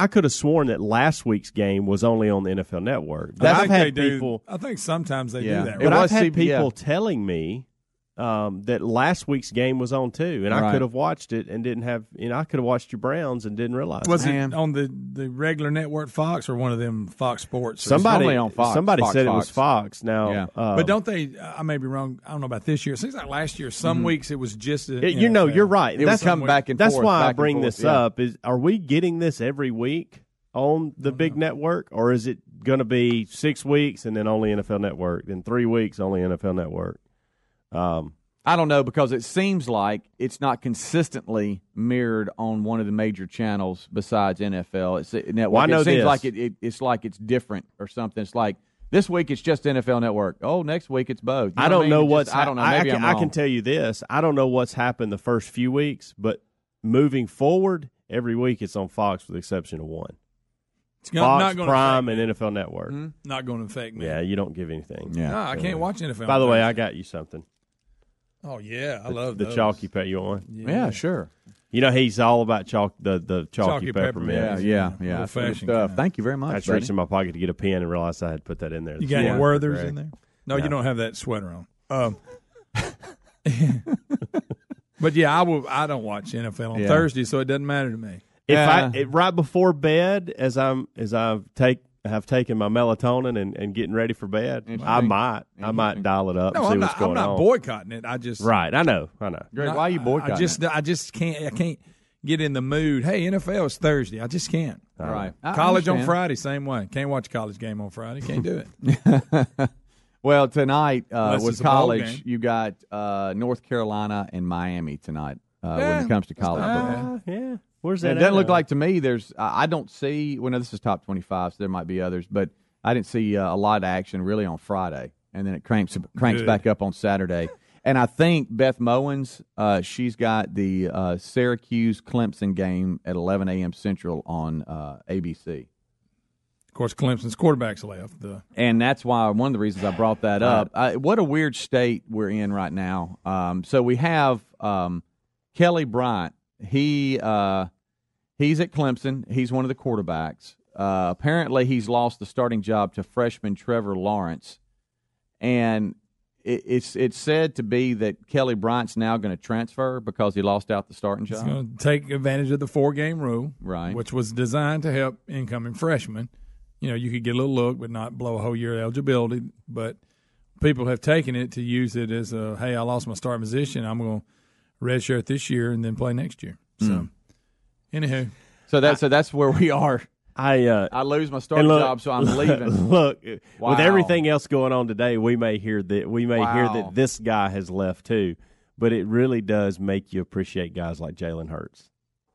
I 0.00 0.06
could 0.06 0.22
have 0.22 0.32
sworn 0.32 0.68
that 0.68 0.80
last 0.80 1.26
week's 1.26 1.50
game 1.50 1.84
was 1.84 2.04
only 2.04 2.30
on 2.30 2.44
the 2.44 2.50
NFL 2.50 2.80
Network, 2.84 3.34
but 3.36 3.48
I 3.48 3.50
I've 3.50 3.58
think 3.62 3.70
had 3.72 3.82
they 3.86 3.90
do- 4.02 4.10
people. 4.14 4.42
I 4.46 4.56
think 4.56 4.78
sometimes 4.78 5.32
they 5.32 5.40
Yeah. 5.40 5.58
do 5.58 5.64
that. 5.64 5.80
It 5.80 5.84
But 5.84 5.92
I've 5.92 6.10
had 6.10 6.22
C- 6.22 6.30
people 6.30 6.70
telling 6.70 7.26
me 7.26 7.66
um, 8.18 8.62
that 8.64 8.80
last 8.82 9.28
week's 9.28 9.52
game 9.52 9.78
was 9.78 9.92
on 9.92 10.10
too, 10.10 10.42
and 10.44 10.52
I 10.52 10.72
could 10.72 10.80
have 10.82 10.92
watched 10.92 11.32
it 11.32 11.46
and 11.48 11.62
didn't 11.62 11.84
have. 11.84 12.04
You 12.16 12.28
know, 12.28 12.36
I 12.36 12.44
could 12.44 12.58
have 12.58 12.64
watched 12.64 12.90
your 12.90 12.98
Browns 12.98 13.46
and 13.46 13.56
didn't 13.56 13.76
realize. 13.76 14.02
Was 14.08 14.26
Man. 14.26 14.52
it 14.52 14.56
on 14.56 14.72
the, 14.72 14.90
the 15.12 15.30
regular 15.30 15.70
network 15.70 16.08
Fox 16.08 16.48
or 16.48 16.56
one 16.56 16.72
of 16.72 16.78
them 16.78 17.06
Fox 17.06 17.42
Sports? 17.42 17.82
somebody 17.84 18.34
on 18.36 18.50
Fox. 18.50 18.74
Somebody 18.74 19.02
Fox, 19.02 19.12
said 19.12 19.26
it 19.26 19.30
was 19.30 19.48
Fox. 19.50 19.98
Fox. 19.98 20.02
Now, 20.04 20.32
Yeah. 20.32 20.46
uh, 20.56 20.76
But 20.76 20.86
don't 20.86 21.04
they? 21.04 21.30
I 21.40 21.62
may 21.62 21.76
be 21.76 21.86
wrong. 21.86 22.20
I 22.26 22.32
don't 22.32 22.40
know 22.40 22.46
about 22.46 22.64
this 22.64 22.84
year. 22.86 22.94
It 22.94 22.98
seems 22.98 23.14
like 23.14 23.28
last 23.28 23.58
year, 23.58 23.70
some 23.70 24.02
weeks 24.02 24.30
it 24.30 24.36
was 24.38 24.54
just. 24.56 24.88
A, 24.88 24.92
Mm-hmm. 24.92 25.04
It- 25.04 25.14
you 25.14 25.28
know, 25.28 25.46
NFL. 25.46 25.54
you're 25.54 25.66
right. 25.66 26.00
It 26.00 26.04
that's 26.04 26.22
would 26.22 26.28
come 26.28 26.40
back 26.44 26.68
and 26.68 26.78
that's 26.78 26.94
forth, 26.94 27.04
why 27.04 27.26
I 27.26 27.32
bring 27.32 27.56
forth, 27.56 27.64
this 27.76 27.84
yeah. 27.84 27.92
up. 28.00 28.18
Is 28.20 28.36
are 28.42 28.58
we 28.58 28.78
getting 28.78 29.18
this 29.20 29.40
every 29.40 29.70
week 29.70 30.22
on 30.54 30.92
the 30.98 31.12
big 31.12 31.36
network, 31.36 31.88
or 31.92 32.10
is 32.12 32.26
it 32.26 32.38
going 32.64 32.80
to 32.80 32.84
be 32.84 33.26
six 33.26 33.64
weeks 33.64 34.04
and 34.06 34.16
then 34.16 34.26
only 34.26 34.50
NFL 34.50 34.80
Network, 34.80 35.26
then 35.26 35.42
three 35.42 35.66
weeks 35.66 36.00
only 36.00 36.20
NFL 36.22 36.54
Network? 36.56 37.00
Um, 37.72 38.14
I 38.44 38.56
don't 38.56 38.68
know 38.68 38.82
because 38.82 39.12
it 39.12 39.24
seems 39.24 39.68
like 39.68 40.02
it's 40.18 40.40
not 40.40 40.62
consistently 40.62 41.60
mirrored 41.74 42.30
on 42.38 42.64
one 42.64 42.80
of 42.80 42.86
the 42.86 42.92
major 42.92 43.26
channels 43.26 43.88
besides 43.92 44.40
NFL. 44.40 45.00
It's 45.00 45.12
it, 45.12 45.34
network. 45.34 45.54
Well, 45.54 45.62
I 45.62 45.66
know 45.66 45.80
it 45.80 45.84
seems 45.84 45.98
this. 45.98 46.06
like 46.06 46.24
it, 46.24 46.36
it, 46.36 46.52
it's 46.62 46.80
like 46.80 47.04
it's 47.04 47.18
different 47.18 47.66
or 47.78 47.86
something. 47.86 48.22
It's 48.22 48.34
like 48.34 48.56
this 48.90 49.10
week 49.10 49.30
it's 49.30 49.42
just 49.42 49.64
NFL 49.64 50.00
Network. 50.00 50.38
Oh, 50.40 50.62
next 50.62 50.88
week 50.88 51.10
it's 51.10 51.20
both. 51.20 51.48
You 51.50 51.62
I 51.62 51.68
don't 51.68 51.80
what 51.80 51.88
know 51.88 52.00
mean? 52.00 52.08
It 52.08 52.12
what's. 52.12 52.30
just- 52.30 52.36
I 52.36 52.44
don't 52.46 52.56
know. 52.56 52.62
I, 52.62 52.78
Maybe 52.78 52.92
I, 52.92 52.94
am 52.94 53.00
can, 53.02 53.10
I 53.10 53.18
can 53.18 53.30
tell 53.30 53.46
you 53.46 53.60
this. 53.60 54.02
I 54.08 54.22
don't 54.22 54.34
know 54.34 54.46
what's 54.46 54.72
happened 54.72 55.12
the 55.12 55.18
first 55.18 55.50
few 55.50 55.70
weeks, 55.70 56.14
but 56.16 56.42
moving 56.82 57.26
forward, 57.26 57.90
every 58.08 58.34
week 58.34 58.62
it's 58.62 58.76
on 58.76 58.88
Fox 58.88 59.26
with 59.26 59.34
the 59.34 59.38
exception 59.38 59.80
of 59.80 59.86
one. 59.86 60.16
It's 61.02 61.10
Fox, 61.10 61.40
not 61.42 61.56
gonna 61.56 61.70
Prime, 61.70 62.08
and 62.08 62.32
NFL 62.32 62.52
Network. 62.52 62.92
Not 63.24 63.44
going 63.44 63.58
to 63.60 63.66
affect 63.66 63.94
me. 63.94 64.06
Yeah, 64.06 64.20
you 64.20 64.36
don't 64.36 64.54
give 64.54 64.70
anything. 64.70 65.12
Yeah. 65.12 65.30
No, 65.30 65.42
I 65.42 65.56
can't 65.56 65.78
watch 65.78 65.98
NFL. 65.98 66.26
By 66.26 66.38
the 66.38 66.46
way, 66.46 66.62
I 66.62 66.72
got 66.72 66.94
you 66.94 67.04
something. 67.04 67.44
Oh 68.44 68.58
yeah, 68.58 69.00
I 69.04 69.08
love 69.08 69.36
the 69.38 69.44
those. 69.46 69.54
chalky 69.54 69.88
pepper. 69.88 70.04
You 70.06 70.20
want 70.20 70.48
one? 70.48 70.68
Yeah, 70.68 70.90
sure. 70.90 71.30
You 71.70 71.80
know 71.82 71.90
he's 71.90 72.18
all 72.18 72.40
about 72.42 72.66
chalk. 72.66 72.94
The 73.00 73.18
the 73.18 73.46
chalky, 73.52 73.86
Chalky 73.86 73.92
peppermint. 73.92 74.62
Yeah, 74.62 74.92
yeah, 74.98 75.06
yeah. 75.06 75.20
Old 75.20 75.30
fashioned 75.30 75.56
stuff. 75.70 75.88
kind. 75.90 75.96
Thank 75.96 76.18
you 76.18 76.24
very 76.24 76.34
I 76.34 76.36
much. 76.36 76.54
just 76.56 76.68
reached 76.68 76.88
in 76.90 76.96
my 76.96 77.04
pocket 77.04 77.32
to 77.32 77.38
get 77.38 77.50
a 77.50 77.54
pen 77.54 77.74
and 77.82 77.90
realized 77.90 78.22
I 78.22 78.30
had 78.30 78.44
put 78.44 78.60
that 78.60 78.72
in 78.72 78.84
there. 78.84 78.94
You 78.94 79.02
this 79.02 79.10
got 79.10 79.24
any 79.24 79.36
morning. 79.36 79.60
Werthers 79.70 79.84
in 79.84 79.94
there? 79.96 80.10
No, 80.46 80.56
No. 80.56 80.62
you 80.64 80.70
don't 80.70 80.84
have 80.84 80.96
that 80.98 81.16
sweater 81.16 81.48
on. 81.52 81.66
Um, 81.90 82.16
but 85.00 85.14
yeah, 85.14 85.38
I 85.38 85.42
will. 85.42 85.66
I 85.68 85.86
don't 85.86 86.02
watch 86.02 86.32
NFL 86.32 86.72
on 86.74 86.80
Yeah. 86.80 86.88
Thursday, 86.88 87.24
so 87.24 87.40
it 87.40 87.46
doesn't 87.46 87.66
matter 87.66 87.90
to 87.90 87.96
me. 87.96 88.20
If 88.46 88.54
Yeah. 88.54 88.90
I 88.94 88.96
it, 88.96 89.04
right 89.12 89.30
before 89.34 89.72
bed, 89.72 90.32
as 90.38 90.56
I'm 90.56 90.88
as 90.96 91.12
I've 91.14 91.44
take 91.54 91.80
have 92.04 92.26
taken 92.26 92.56
my 92.58 92.68
melatonin 92.68 93.40
and, 93.40 93.56
and 93.56 93.74
getting 93.74 93.92
ready 93.94 94.14
for 94.14 94.26
bed, 94.26 94.64
I 94.84 95.00
might 95.00 95.42
I 95.62 95.72
might 95.72 96.02
dial 96.02 96.30
it 96.30 96.36
up 96.36 96.54
No, 96.54 96.60
and 96.60 96.68
see 96.68 96.72
I'm 96.74 96.80
what's 96.80 96.92
not. 96.94 96.98
going 96.98 97.18
I'm 97.18 97.24
not 97.24 97.30
on. 97.30 97.36
boycotting 97.38 97.92
it. 97.92 98.04
I 98.06 98.16
just 98.18 98.40
Right, 98.40 98.72
I 98.74 98.82
know, 98.82 99.10
I 99.20 99.28
know. 99.30 99.46
Greg, 99.54 99.74
why 99.74 99.82
are 99.82 99.90
you 99.90 100.00
boycotting? 100.00 100.34
I 100.34 100.38
just 100.38 100.64
I 100.64 100.80
just 100.80 101.12
can't. 101.12 101.44
I 101.44 101.50
can't 101.50 101.78
get 102.24 102.40
in 102.40 102.52
the 102.52 102.62
mood. 102.62 103.04
Hey, 103.04 103.22
NFL 103.22 103.66
is 103.66 103.76
Thursday. 103.78 104.20
I 104.20 104.26
just 104.26 104.50
can't. 104.50 104.80
it? 104.98 105.02
right. 105.02 105.32
I 105.42 105.54
college 105.54 105.88
on. 105.88 106.04
Friday, 106.04 106.34
same 106.36 106.66
way. 106.66 106.88
Can't 106.90 107.10
watch 107.10 107.26
a 107.26 107.30
college 107.30 107.58
game 107.58 107.80
on 107.80 107.90
Friday. 107.90 108.20
Can't 108.20 108.42
do 108.42 108.62
it. 108.82 109.70
Well, 110.20 110.48
tonight 110.48 111.04
uh, 111.12 111.38
with 111.40 111.50
it's 111.52 111.60
a 111.60 111.62
bowl 111.62 111.72
college, 111.72 112.22
you 112.26 112.38
got 112.38 112.74
uh, 112.90 113.34
North 113.36 113.62
Carolina 113.62 114.28
and 114.32 114.46
Miami 114.46 114.96
tonight. 114.96 115.38
Uh, 115.62 115.76
Yeah, 115.78 115.96
when 115.96 116.04
it 116.04 116.08
comes 116.08 116.26
to 116.26 116.34
college. 116.34 116.62
Uh, 116.64 117.18
yeah, 117.24 117.56
where's 117.80 118.04
It 118.04 118.14
doesn't 118.14 118.34
look 118.34 118.48
like 118.48 118.68
to 118.68 118.74
me. 118.74 119.00
There's 119.00 119.32
I 119.38 119.66
don't 119.66 119.90
see. 119.90 120.38
Well, 120.38 120.50
no, 120.50 120.58
this 120.58 120.72
is 120.72 120.80
top 120.80 121.04
twenty-five, 121.04 121.52
so 121.52 121.56
there 121.58 121.68
might 121.68 121.86
be 121.86 122.00
others, 122.00 122.26
but 122.30 122.50
I 122.84 122.94
didn't 122.94 123.06
see 123.06 123.36
uh, 123.36 123.54
a 123.54 123.56
lot 123.56 123.78
of 123.78 123.84
action 123.84 124.22
really 124.22 124.44
on 124.44 124.58
Friday, 124.58 125.12
and 125.32 125.46
then 125.46 125.54
it 125.54 125.64
cranks 125.64 125.96
cranks 126.16 126.40
Good. 126.40 126.46
back 126.46 126.66
up 126.66 126.82
on 126.82 126.92
Saturday. 126.92 127.48
And 127.84 127.96
I 127.96 128.06
think 128.06 128.48
Beth 128.50 128.78
Mowins, 128.78 129.40
uh, 129.56 129.80
she's 129.80 130.14
got 130.14 130.54
the 130.54 130.90
uh, 130.92 131.16
Syracuse 131.16 132.02
Clemson 132.02 132.54
game 132.54 133.00
at 133.04 133.16
11 133.16 133.48
a.m. 133.48 133.72
Central 133.72 134.22
on 134.26 134.62
uh, 134.64 134.98
ABC. 135.08 135.68
Of 136.66 136.74
course, 136.74 136.92
Clemson's 136.92 137.34
quarterback's 137.34 137.82
left. 137.82 138.20
The 138.20 138.42
and 138.56 138.78
that's 138.80 139.04
why 139.04 139.30
one 139.30 139.48
of 139.48 139.52
the 139.54 139.58
reasons 139.58 139.84
I 139.84 139.90
brought 139.90 140.20
that 140.20 140.42
up. 140.42 140.70
I, 140.74 140.96
what 140.96 141.18
a 141.18 141.24
weird 141.24 141.56
state 141.56 142.04
we're 142.10 142.30
in 142.30 142.52
right 142.52 142.72
now. 142.72 143.18
Um, 143.24 143.64
so 143.64 143.82
we 143.82 143.96
have 143.96 144.44
um, 144.60 145.02
Kelly 145.54 145.84
Bryant. 145.84 146.34
He 146.64 147.18
uh, 147.20 147.66
he's 148.36 148.60
at 148.60 148.72
Clemson. 148.72 149.30
He's 149.30 149.52
one 149.52 149.64
of 149.64 149.68
the 149.68 149.74
quarterbacks. 149.74 150.56
Uh, 150.74 151.08
apparently, 151.10 151.64
he's 151.64 151.88
lost 151.88 152.18
the 152.20 152.26
starting 152.26 152.62
job 152.62 152.94
to 152.94 153.02
freshman 153.02 153.54
Trevor 153.54 153.96
Lawrence, 153.96 154.58
and 155.40 155.94
it, 156.44 156.62
it's 156.64 156.96
it's 156.96 157.18
said 157.18 157.54
to 157.56 157.62
be 157.62 157.94
that 157.94 158.26
Kelly 158.28 158.54
Bryant's 158.54 158.96
now 158.96 159.16
going 159.16 159.36
to 159.36 159.42
transfer 159.42 160.00
because 160.00 160.34
he 160.34 160.42
lost 160.42 160.70
out 160.70 160.88
the 160.88 160.94
starting 160.94 161.26
job. 161.26 161.44
He's 161.44 161.52
going 161.52 161.76
to 161.76 161.82
take 161.82 162.10
advantage 162.10 162.50
of 162.50 162.60
the 162.60 162.68
four 162.68 162.92
game 162.92 163.18
rule, 163.18 163.54
Right. 163.60 163.94
Which 163.94 164.12
was 164.12 164.32
designed 164.32 164.82
to 164.84 164.92
help 164.92 165.18
incoming 165.28 165.74
freshmen. 165.74 166.28
You 166.80 166.90
know, 166.90 166.94
you 166.94 167.10
could 167.10 167.24
get 167.24 167.34
a 167.34 167.36
little 167.38 167.54
look, 167.54 167.78
but 167.78 167.90
not 167.90 168.16
blow 168.16 168.36
a 168.36 168.42
whole 168.42 168.54
year 168.54 168.74
of 168.74 168.80
eligibility. 168.80 169.42
But 169.66 169.96
people 170.60 170.86
have 170.86 171.00
taken 171.00 171.34
it 171.34 171.50
to 171.52 171.60
use 171.62 171.96
it 171.96 172.10
as 172.12 172.32
a 172.32 172.56
hey, 172.56 172.76
I 172.76 172.82
lost 172.82 173.06
my 173.08 173.14
starting 173.14 173.40
position. 173.42 173.84
I'm 173.84 173.98
going 173.98 174.20
to 174.20 174.26
redshirt 174.82 175.26
this 175.26 175.50
year 175.50 175.72
and 175.72 175.84
then 175.84 175.96
play 175.96 176.12
next 176.12 176.42
year. 176.42 176.58
So, 176.80 176.86
Mm. 176.86 177.08
anywho, 177.92 178.30
So 178.66 178.80
that's 178.80 179.00
so 179.00 179.08
that's 179.08 179.32
where 179.32 179.50
we 179.50 179.70
are. 179.70 180.02
I 180.36 180.66
uh, 180.66 180.88
I 180.92 181.02
lose 181.02 181.30
my 181.32 181.36
and 181.38 181.42
starting 181.42 181.66
look- 181.66 181.80
job, 181.80 182.00
so 182.00 182.12
I'm 182.12 182.24
leaving. 182.36 182.68
Look, 182.88 183.18
Wow. 183.58 183.70
with 183.70 183.80
everything 183.80 184.28
else 184.28 184.46
going 184.46 184.72
on 184.72 184.86
today, 184.86 185.18
we 185.18 185.34
may 185.36 185.58
hear 185.58 185.82
that 185.82 186.08
we 186.08 186.26
may 186.26 186.38
hear 186.38 186.68
that 186.68 186.90
this 186.94 187.18
guy 187.18 187.48
has 187.48 187.70
left 187.70 188.06
too. 188.06 188.36
But 188.80 188.92
it 188.92 189.04
really 189.08 189.40
does 189.40 189.80
make 189.80 190.12
you 190.12 190.20
appreciate 190.20 190.72
guys 190.74 191.00
like 191.00 191.16
Jalen 191.16 191.48
Hurts. 191.48 191.90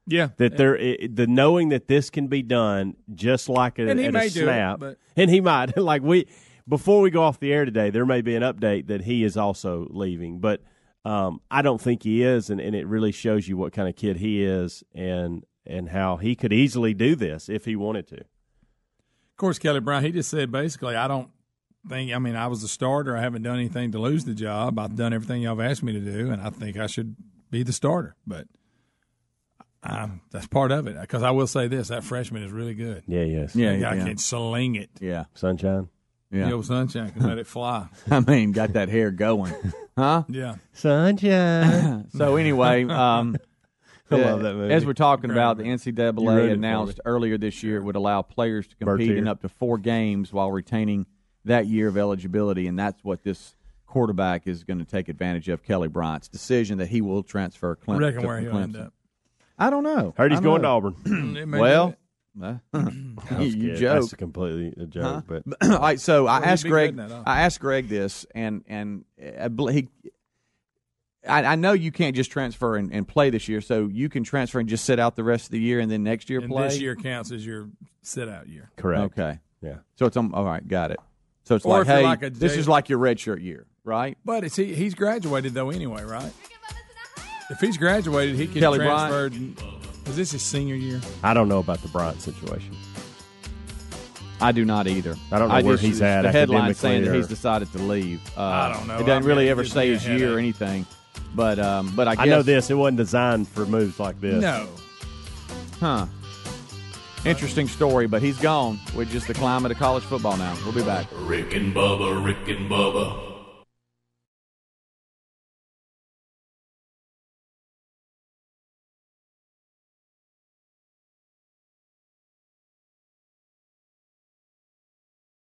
yeah, 0.06 0.28
That 0.36 0.58
there, 0.58 0.76
it, 0.76 1.16
the 1.16 1.26
knowing 1.28 1.70
that 1.70 1.88
this 1.88 2.10
can 2.10 2.28
be 2.28 2.42
done 2.42 2.98
just 3.16 3.48
like 3.48 3.80
a, 3.80 3.88
And 3.90 3.98
he 3.98 4.08
at 4.08 4.12
may 4.14 4.28
a 4.28 4.30
do 4.30 4.42
it, 4.42 4.44
snap, 4.44 4.80
but- 4.82 4.98
and 5.16 5.30
he 5.32 5.40
might. 5.40 5.78
like 5.78 6.02
we, 6.02 6.28
before 6.68 7.00
we 7.00 7.10
go 7.12 7.24
off 7.24 7.40
the 7.40 7.54
air 7.54 7.64
today, 7.64 7.90
there 7.92 8.06
may 8.06 8.20
be 8.22 8.36
an 8.36 8.44
update 8.44 8.88
that 8.88 9.04
he 9.04 9.24
is 9.24 9.38
also 9.38 9.88
leaving, 9.92 10.40
but 10.40 10.62
um, 11.06 11.42
I 11.52 11.62
don't 11.62 11.82
think 11.82 12.04
he 12.04 12.24
is, 12.24 12.50
and, 12.50 12.62
and 12.62 12.76
it 12.76 12.88
really 12.88 13.12
shows 13.12 13.48
you 13.48 13.58
what 13.58 13.74
kind 13.74 13.90
of 13.90 13.96
kid 13.96 14.18
he 14.18 14.44
is, 14.44 14.84
and 14.94 15.46
and 15.66 15.90
how 15.90 16.18
he 16.18 16.36
could 16.36 16.54
easily 16.54 16.94
do 16.94 17.16
this 17.16 17.50
if 17.50 17.66
he 17.66 17.76
wanted 17.76 18.08
to. 18.10 18.18
Of 18.18 19.38
course, 19.38 19.58
Kelly 19.58 19.80
Brown, 19.80 20.04
he 20.04 20.12
just 20.12 20.30
said 20.30 20.52
basically, 20.52 20.96
I 20.96 21.08
don't 21.08 21.30
think, 21.88 22.14
I 22.14 22.20
mean, 22.20 22.36
I 22.36 22.48
was 22.48 22.64
a 22.64 22.68
starter. 22.68 23.18
I 23.18 23.22
haven't 23.22 23.44
done 23.44 23.56
anything 23.56 23.92
to 23.94 24.00
lose 24.00 24.26
the 24.26 24.34
job. 24.34 24.78
I've 24.78 24.96
done 24.96 25.14
everything 25.14 25.42
y'all 25.42 25.58
have 25.58 25.72
asked 25.72 25.84
me 25.84 25.94
to 25.94 26.00
do, 26.00 26.32
and 26.32 26.42
I 26.42 26.50
think 26.50 26.78
I 26.78 26.88
should 26.88 27.16
be 27.50 27.64
the 27.64 27.74
starter. 27.74 28.16
But 28.28 28.48
um, 29.84 30.22
that's 30.32 30.48
part 30.48 30.72
of 30.72 30.88
it. 30.88 31.00
Because 31.00 31.24
I 31.24 31.32
will 31.32 31.48
say 31.48 31.68
this 31.68 31.90
that 31.90 32.04
freshman 32.04 32.44
is 32.44 32.52
really 32.52 32.74
good. 32.74 33.04
Yeah, 33.08 33.24
yes, 33.24 33.56
Yeah, 33.56 33.74
That 33.74 33.82
guy 33.82 33.96
yeah. 33.96 34.06
can 34.06 34.18
sling 34.18 34.76
it. 34.76 34.90
Yeah, 35.00 35.26
sunshine, 35.34 35.90
yeah. 36.34 36.48
The 36.48 36.54
old 36.54 36.66
sunshine 36.66 37.12
can 37.12 37.24
let 37.24 37.38
it 37.38 37.48
fly. 37.48 37.88
I 38.12 38.20
mean, 38.20 38.52
got 38.52 38.74
that 38.74 38.90
hair 38.90 39.12
going, 39.12 39.54
huh? 39.98 40.24
Yeah. 40.30 40.56
sunshine. 40.74 42.08
So 42.18 42.36
anyway, 42.36 42.84
um, 42.86 43.38
I 44.12 44.16
uh, 44.16 44.18
love 44.18 44.42
that 44.42 44.54
movie. 44.56 44.74
As 44.74 44.86
we're 44.86 44.94
talking 44.94 45.30
Great 45.30 45.38
about, 45.38 45.58
the 45.58 45.64
NCAA 45.64 46.52
announced 46.52 46.98
me. 46.98 47.02
earlier 47.06 47.38
this 47.38 47.64
year 47.64 47.78
it 47.78 47.84
would 47.84 47.96
allow 47.96 48.22
players 48.22 48.68
to 48.68 48.76
compete 48.76 49.08
Bertier. 49.10 49.18
in 49.18 49.28
up 49.28 49.42
to 49.42 49.50
four 49.50 49.78
games 49.78 50.34
while 50.34 50.52
retaining 50.52 51.06
that 51.46 51.68
year 51.68 51.88
of 51.88 51.98
eligibility, 51.98 52.68
and 52.68 52.78
that's 52.78 53.04
what 53.04 53.24
this 53.24 53.56
quarterback 53.86 54.48
is 54.48 54.64
going 54.64 54.80
to 54.80 54.86
take 54.86 55.10
advantage 55.10 55.50
of. 55.50 55.64
Kelly 55.64 55.88
Bryant's 55.88 56.28
decision 56.28 56.80
that 56.80 56.88
he 56.88 57.02
will 57.02 57.22
transfer 57.24 57.76
Clemson. 57.76 58.00
Reckon 58.00 58.22
to 58.22 58.28
where 58.28 58.40
he'll 58.40 58.52
Clemson. 58.54 58.64
end 58.64 58.78
up. 58.78 58.94
I 59.58 59.70
don't 59.70 59.84
know. 59.84 60.14
Heard 60.18 60.32
he's 60.32 60.40
I 60.40 60.44
don't 60.44 60.62
going 60.62 60.62
to. 60.64 60.68
Auburn. 60.68 61.52
Well, 61.60 61.90
do 61.90 61.96
uh, 62.42 62.56
I 62.74 62.80
you, 62.80 63.16
was 63.38 63.56
you 63.56 63.62
kidding. 63.62 63.76
joke. 63.76 64.02
That's 64.02 64.14
a 64.14 64.18
completely 64.18 64.74
a 64.84 64.86
joke, 64.88 65.26
but 65.28 65.44
All 65.64 65.80
right, 65.80 66.00
so 66.00 66.26
I 66.28 66.40
Well, 66.40 66.42
he'd 66.42 66.48
asked 66.50 66.66
Greg. 66.66 66.96
that, 66.98 67.12
huh? 67.12 67.24
I 67.26 67.42
asked 67.42 67.60
Greg 67.60 67.88
this, 67.90 68.26
and 68.34 68.64
and 68.68 69.06
I, 69.40 69.48
bel- 69.50 69.68
he. 69.68 69.90
I, 71.28 71.44
I 71.44 71.56
know 71.56 71.72
you 71.74 71.92
can't 71.92 72.16
just 72.18 72.32
transfer 72.32 72.76
and, 72.76 72.92
and 72.94 73.08
play 73.08 73.30
this 73.30 73.48
year, 73.48 73.62
so 73.62 73.88
you 73.88 74.10
can 74.10 74.24
transfer 74.26 74.60
and 74.60 74.68
just 74.68 74.84
sit 74.84 75.00
out 75.00 75.16
the 75.16 75.24
rest 75.24 75.46
of 75.46 75.52
the 75.52 75.60
year, 75.60 75.80
and 75.80 75.90
then 75.90 76.04
next 76.04 76.30
year 76.30 76.40
And 76.42 76.50
play. 76.50 76.68
this 76.68 76.80
year 76.82 76.96
counts 76.98 77.32
as 77.32 77.46
your 77.46 77.70
sit 78.02 78.28
out 78.28 78.48
year. 78.50 78.70
correct. 78.76 79.18
okay. 79.18 79.40
Yeah. 79.62 79.78
So 79.96 80.06
it's 80.06 80.18
um, 80.18 80.34
all 80.36 80.44
right. 80.44 80.68
Got 80.68 80.92
it. 80.92 81.00
So 81.46 81.56
it's 81.56 81.64
Or 81.66 81.78
like, 81.80 81.88
hey, 81.88 82.04
like 82.04 82.24
a 82.24 82.30
this 82.30 82.58
is 82.58 82.68
like 82.68 82.90
your 82.90 82.98
red 83.00 83.20
shirt 83.22 83.40
year, 83.42 83.66
right? 83.86 84.18
But 84.26 84.44
it's, 84.44 84.58
he, 84.58 84.74
he's 84.76 84.96
graduated, 84.96 85.54
though, 85.54 85.70
anyway, 85.70 86.04
right? 86.04 86.32
If 87.50 87.60
he's 87.62 87.78
graduated, 87.78 88.36
he 88.36 88.48
can 88.48 88.60
Kelly 88.60 88.80
transfer. 88.80 89.30
Is 90.06 90.16
this 90.16 90.32
his 90.32 90.42
senior 90.42 90.76
year? 90.76 91.02
I 91.24 91.34
don't 91.34 91.48
know 91.48 91.60
about 91.60 91.82
the 91.82 91.88
Bryant 91.88 92.22
situation. 92.22 92.76
I 94.42 94.52
do 94.52 94.66
not 94.66 94.88
either. 94.88 95.16
I 95.32 95.40
don't 95.40 95.48
know 95.48 95.62
where 95.62 95.78
he's 95.78 96.02
at 96.02 96.24
The 96.24 96.32
headline 96.32 96.58
academically 96.58 96.74
saying 96.74 97.06
that 97.06 97.16
he's 97.16 97.28
decided 97.28 97.72
to 97.72 97.78
leave. 97.78 98.22
Uh, 98.38 98.42
I 98.42 98.74
don't 98.74 98.88
know. 98.88 98.96
It 98.96 99.00
doesn't 99.00 99.12
I 99.12 99.20
mean, 99.20 99.28
really 99.28 99.48
it 99.48 99.52
ever 99.52 99.64
say 99.64 99.88
his 99.90 100.06
year 100.06 100.36
or 100.36 100.40
anything. 100.40 100.86
But 101.34 101.60
um, 101.60 101.94
but 101.96 102.08
I 102.08 102.16
guess 102.16 102.24
I 102.24 102.26
know 102.26 102.42
this. 102.42 102.70
It 102.70 102.76
wasn't 102.76 102.98
designed 102.98 103.48
for 103.48 103.66
moves 103.66 104.00
like 104.00 104.20
this. 104.20 104.42
No. 104.42 104.68
Huh. 105.80 106.06
Interesting 107.26 107.70
story, 107.70 108.06
but 108.06 108.22
he's 108.22 108.38
gone 108.38 108.80
with 108.96 109.10
just 109.10 109.28
the 109.28 109.34
climate 109.34 109.72
of 109.72 109.78
college 109.78 110.04
football 110.04 110.36
now. 110.36 110.58
We'll 110.66 110.74
be 110.74 110.84
back. 110.84 111.08
Rick 111.14 111.54
and 111.54 111.74
Bubba, 111.74 112.24
Rick 112.24 112.50
and 112.50 112.70
Bubba. 112.70 113.33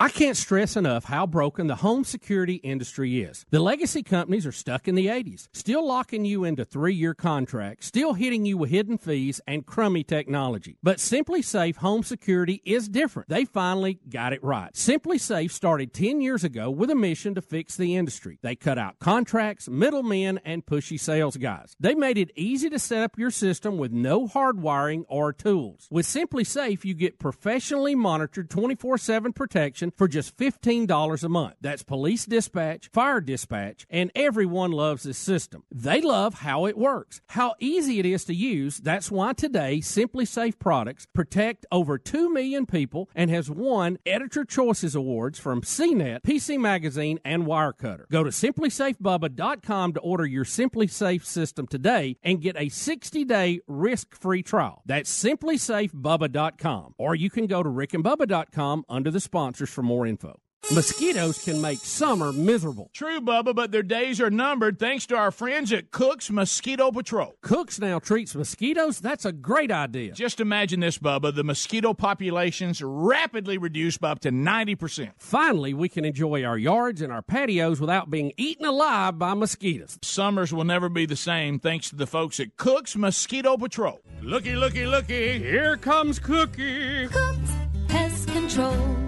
I 0.00 0.10
can't 0.10 0.36
stress 0.36 0.76
enough 0.76 1.02
how 1.02 1.26
broken 1.26 1.66
the 1.66 1.74
home 1.74 2.04
security 2.04 2.54
industry 2.54 3.20
is. 3.20 3.44
The 3.50 3.58
legacy 3.58 4.04
companies 4.04 4.46
are 4.46 4.52
stuck 4.52 4.86
in 4.86 4.94
the 4.94 5.06
80s, 5.08 5.48
still 5.52 5.84
locking 5.84 6.24
you 6.24 6.44
into 6.44 6.64
three 6.64 6.94
year 6.94 7.14
contracts, 7.14 7.88
still 7.88 8.12
hitting 8.12 8.44
you 8.44 8.56
with 8.56 8.70
hidden 8.70 8.96
fees 8.96 9.40
and 9.48 9.66
crummy 9.66 10.04
technology. 10.04 10.78
But 10.84 10.98
SimpliSafe 10.98 11.74
Home 11.78 12.04
Security 12.04 12.62
is 12.64 12.88
different. 12.88 13.28
They 13.28 13.44
finally 13.44 13.98
got 14.08 14.32
it 14.32 14.44
right. 14.44 14.72
SimpliSafe 14.72 15.50
started 15.50 15.92
10 15.92 16.20
years 16.20 16.44
ago 16.44 16.70
with 16.70 16.90
a 16.90 16.94
mission 16.94 17.34
to 17.34 17.42
fix 17.42 17.76
the 17.76 17.96
industry. 17.96 18.38
They 18.40 18.54
cut 18.54 18.78
out 18.78 19.00
contracts, 19.00 19.68
middlemen, 19.68 20.38
and 20.44 20.64
pushy 20.64 21.00
sales 21.00 21.36
guys. 21.36 21.74
They 21.80 21.96
made 21.96 22.18
it 22.18 22.30
easy 22.36 22.70
to 22.70 22.78
set 22.78 23.02
up 23.02 23.18
your 23.18 23.32
system 23.32 23.78
with 23.78 23.90
no 23.90 24.28
hardwiring 24.28 25.06
or 25.08 25.32
tools. 25.32 25.88
With 25.90 26.06
SimpliSafe, 26.06 26.84
you 26.84 26.94
get 26.94 27.18
professionally 27.18 27.96
monitored 27.96 28.48
24 28.48 28.98
7 28.98 29.32
protection 29.32 29.87
for 29.96 30.08
just 30.08 30.36
$15 30.36 31.24
a 31.24 31.28
month. 31.28 31.54
That's 31.60 31.82
police 31.82 32.24
dispatch, 32.26 32.88
fire 32.92 33.20
dispatch, 33.20 33.86
and 33.90 34.10
everyone 34.14 34.72
loves 34.72 35.02
this 35.02 35.18
system. 35.18 35.64
They 35.70 36.00
love 36.00 36.34
how 36.34 36.66
it 36.66 36.76
works, 36.76 37.20
how 37.28 37.54
easy 37.60 37.98
it 37.98 38.06
is 38.06 38.24
to 38.24 38.34
use. 38.34 38.78
That's 38.78 39.10
why 39.10 39.32
today 39.32 39.78
SimpliSafe 39.78 40.58
products 40.58 41.06
protect 41.12 41.66
over 41.70 41.98
2 41.98 42.32
million 42.32 42.66
people 42.66 43.08
and 43.14 43.30
has 43.30 43.50
won 43.50 43.98
Editor 44.06 44.44
Choices 44.44 44.94
Awards 44.94 45.38
from 45.38 45.62
CNET, 45.62 46.22
PC 46.22 46.58
Magazine, 46.58 47.18
and 47.24 47.44
Wirecutter. 47.44 48.08
Go 48.10 48.24
to 48.24 48.30
simplisafebubba.com 48.30 49.92
to 49.94 50.00
order 50.00 50.26
your 50.26 50.44
SimpliSafe 50.44 51.24
system 51.24 51.66
today 51.66 52.16
and 52.22 52.40
get 52.40 52.56
a 52.56 52.66
60-day 52.66 53.60
risk-free 53.66 54.42
trial. 54.42 54.82
That's 54.86 55.24
simplisafebubba.com. 55.24 56.94
Or 56.98 57.14
you 57.14 57.30
can 57.30 57.46
go 57.46 57.62
to 57.62 57.68
rickandbubba.com 57.68 58.84
under 58.88 59.10
the 59.10 59.20
sponsors 59.20 59.70
for 59.78 59.84
more 59.84 60.08
info. 60.08 60.40
Mosquitoes 60.72 61.38
can 61.38 61.60
make 61.60 61.78
summer 61.78 62.32
miserable. 62.32 62.90
True, 62.92 63.20
Bubba, 63.20 63.54
but 63.54 63.70
their 63.70 63.84
days 63.84 64.20
are 64.20 64.28
numbered 64.28 64.76
thanks 64.76 65.06
to 65.06 65.16
our 65.16 65.30
friends 65.30 65.72
at 65.72 65.92
Cook's 65.92 66.30
Mosquito 66.30 66.90
Patrol. 66.90 67.36
Cooks 67.42 67.78
now 67.78 68.00
treats 68.00 68.34
mosquitoes? 68.34 68.98
That's 68.98 69.24
a 69.24 69.30
great 69.30 69.70
idea. 69.70 70.14
Just 70.14 70.40
imagine 70.40 70.80
this, 70.80 70.98
Bubba. 70.98 71.32
The 71.32 71.44
mosquito 71.44 71.94
populations 71.94 72.82
rapidly 72.82 73.56
reduced 73.56 74.00
by 74.00 74.10
up 74.10 74.18
to 74.20 74.32
90%. 74.32 75.12
Finally, 75.16 75.74
we 75.74 75.88
can 75.88 76.04
enjoy 76.04 76.42
our 76.42 76.58
yards 76.58 77.00
and 77.02 77.12
our 77.12 77.22
patios 77.22 77.80
without 77.80 78.10
being 78.10 78.32
eaten 78.36 78.66
alive 78.66 79.16
by 79.16 79.34
mosquitoes. 79.34 79.96
Summers 80.02 80.52
will 80.52 80.64
never 80.64 80.88
be 80.88 81.06
the 81.06 81.14
same 81.14 81.60
thanks 81.60 81.88
to 81.90 81.96
the 81.96 82.06
folks 82.08 82.40
at 82.40 82.56
Cook's 82.56 82.96
Mosquito 82.96 83.56
Patrol. 83.56 84.00
Looky, 84.22 84.56
looky, 84.56 84.86
looky. 84.86 85.38
Here 85.38 85.76
comes 85.76 86.18
Cookie. 86.18 87.06
Cooks 87.06 87.52
Pest 87.86 88.28
Control. 88.28 89.07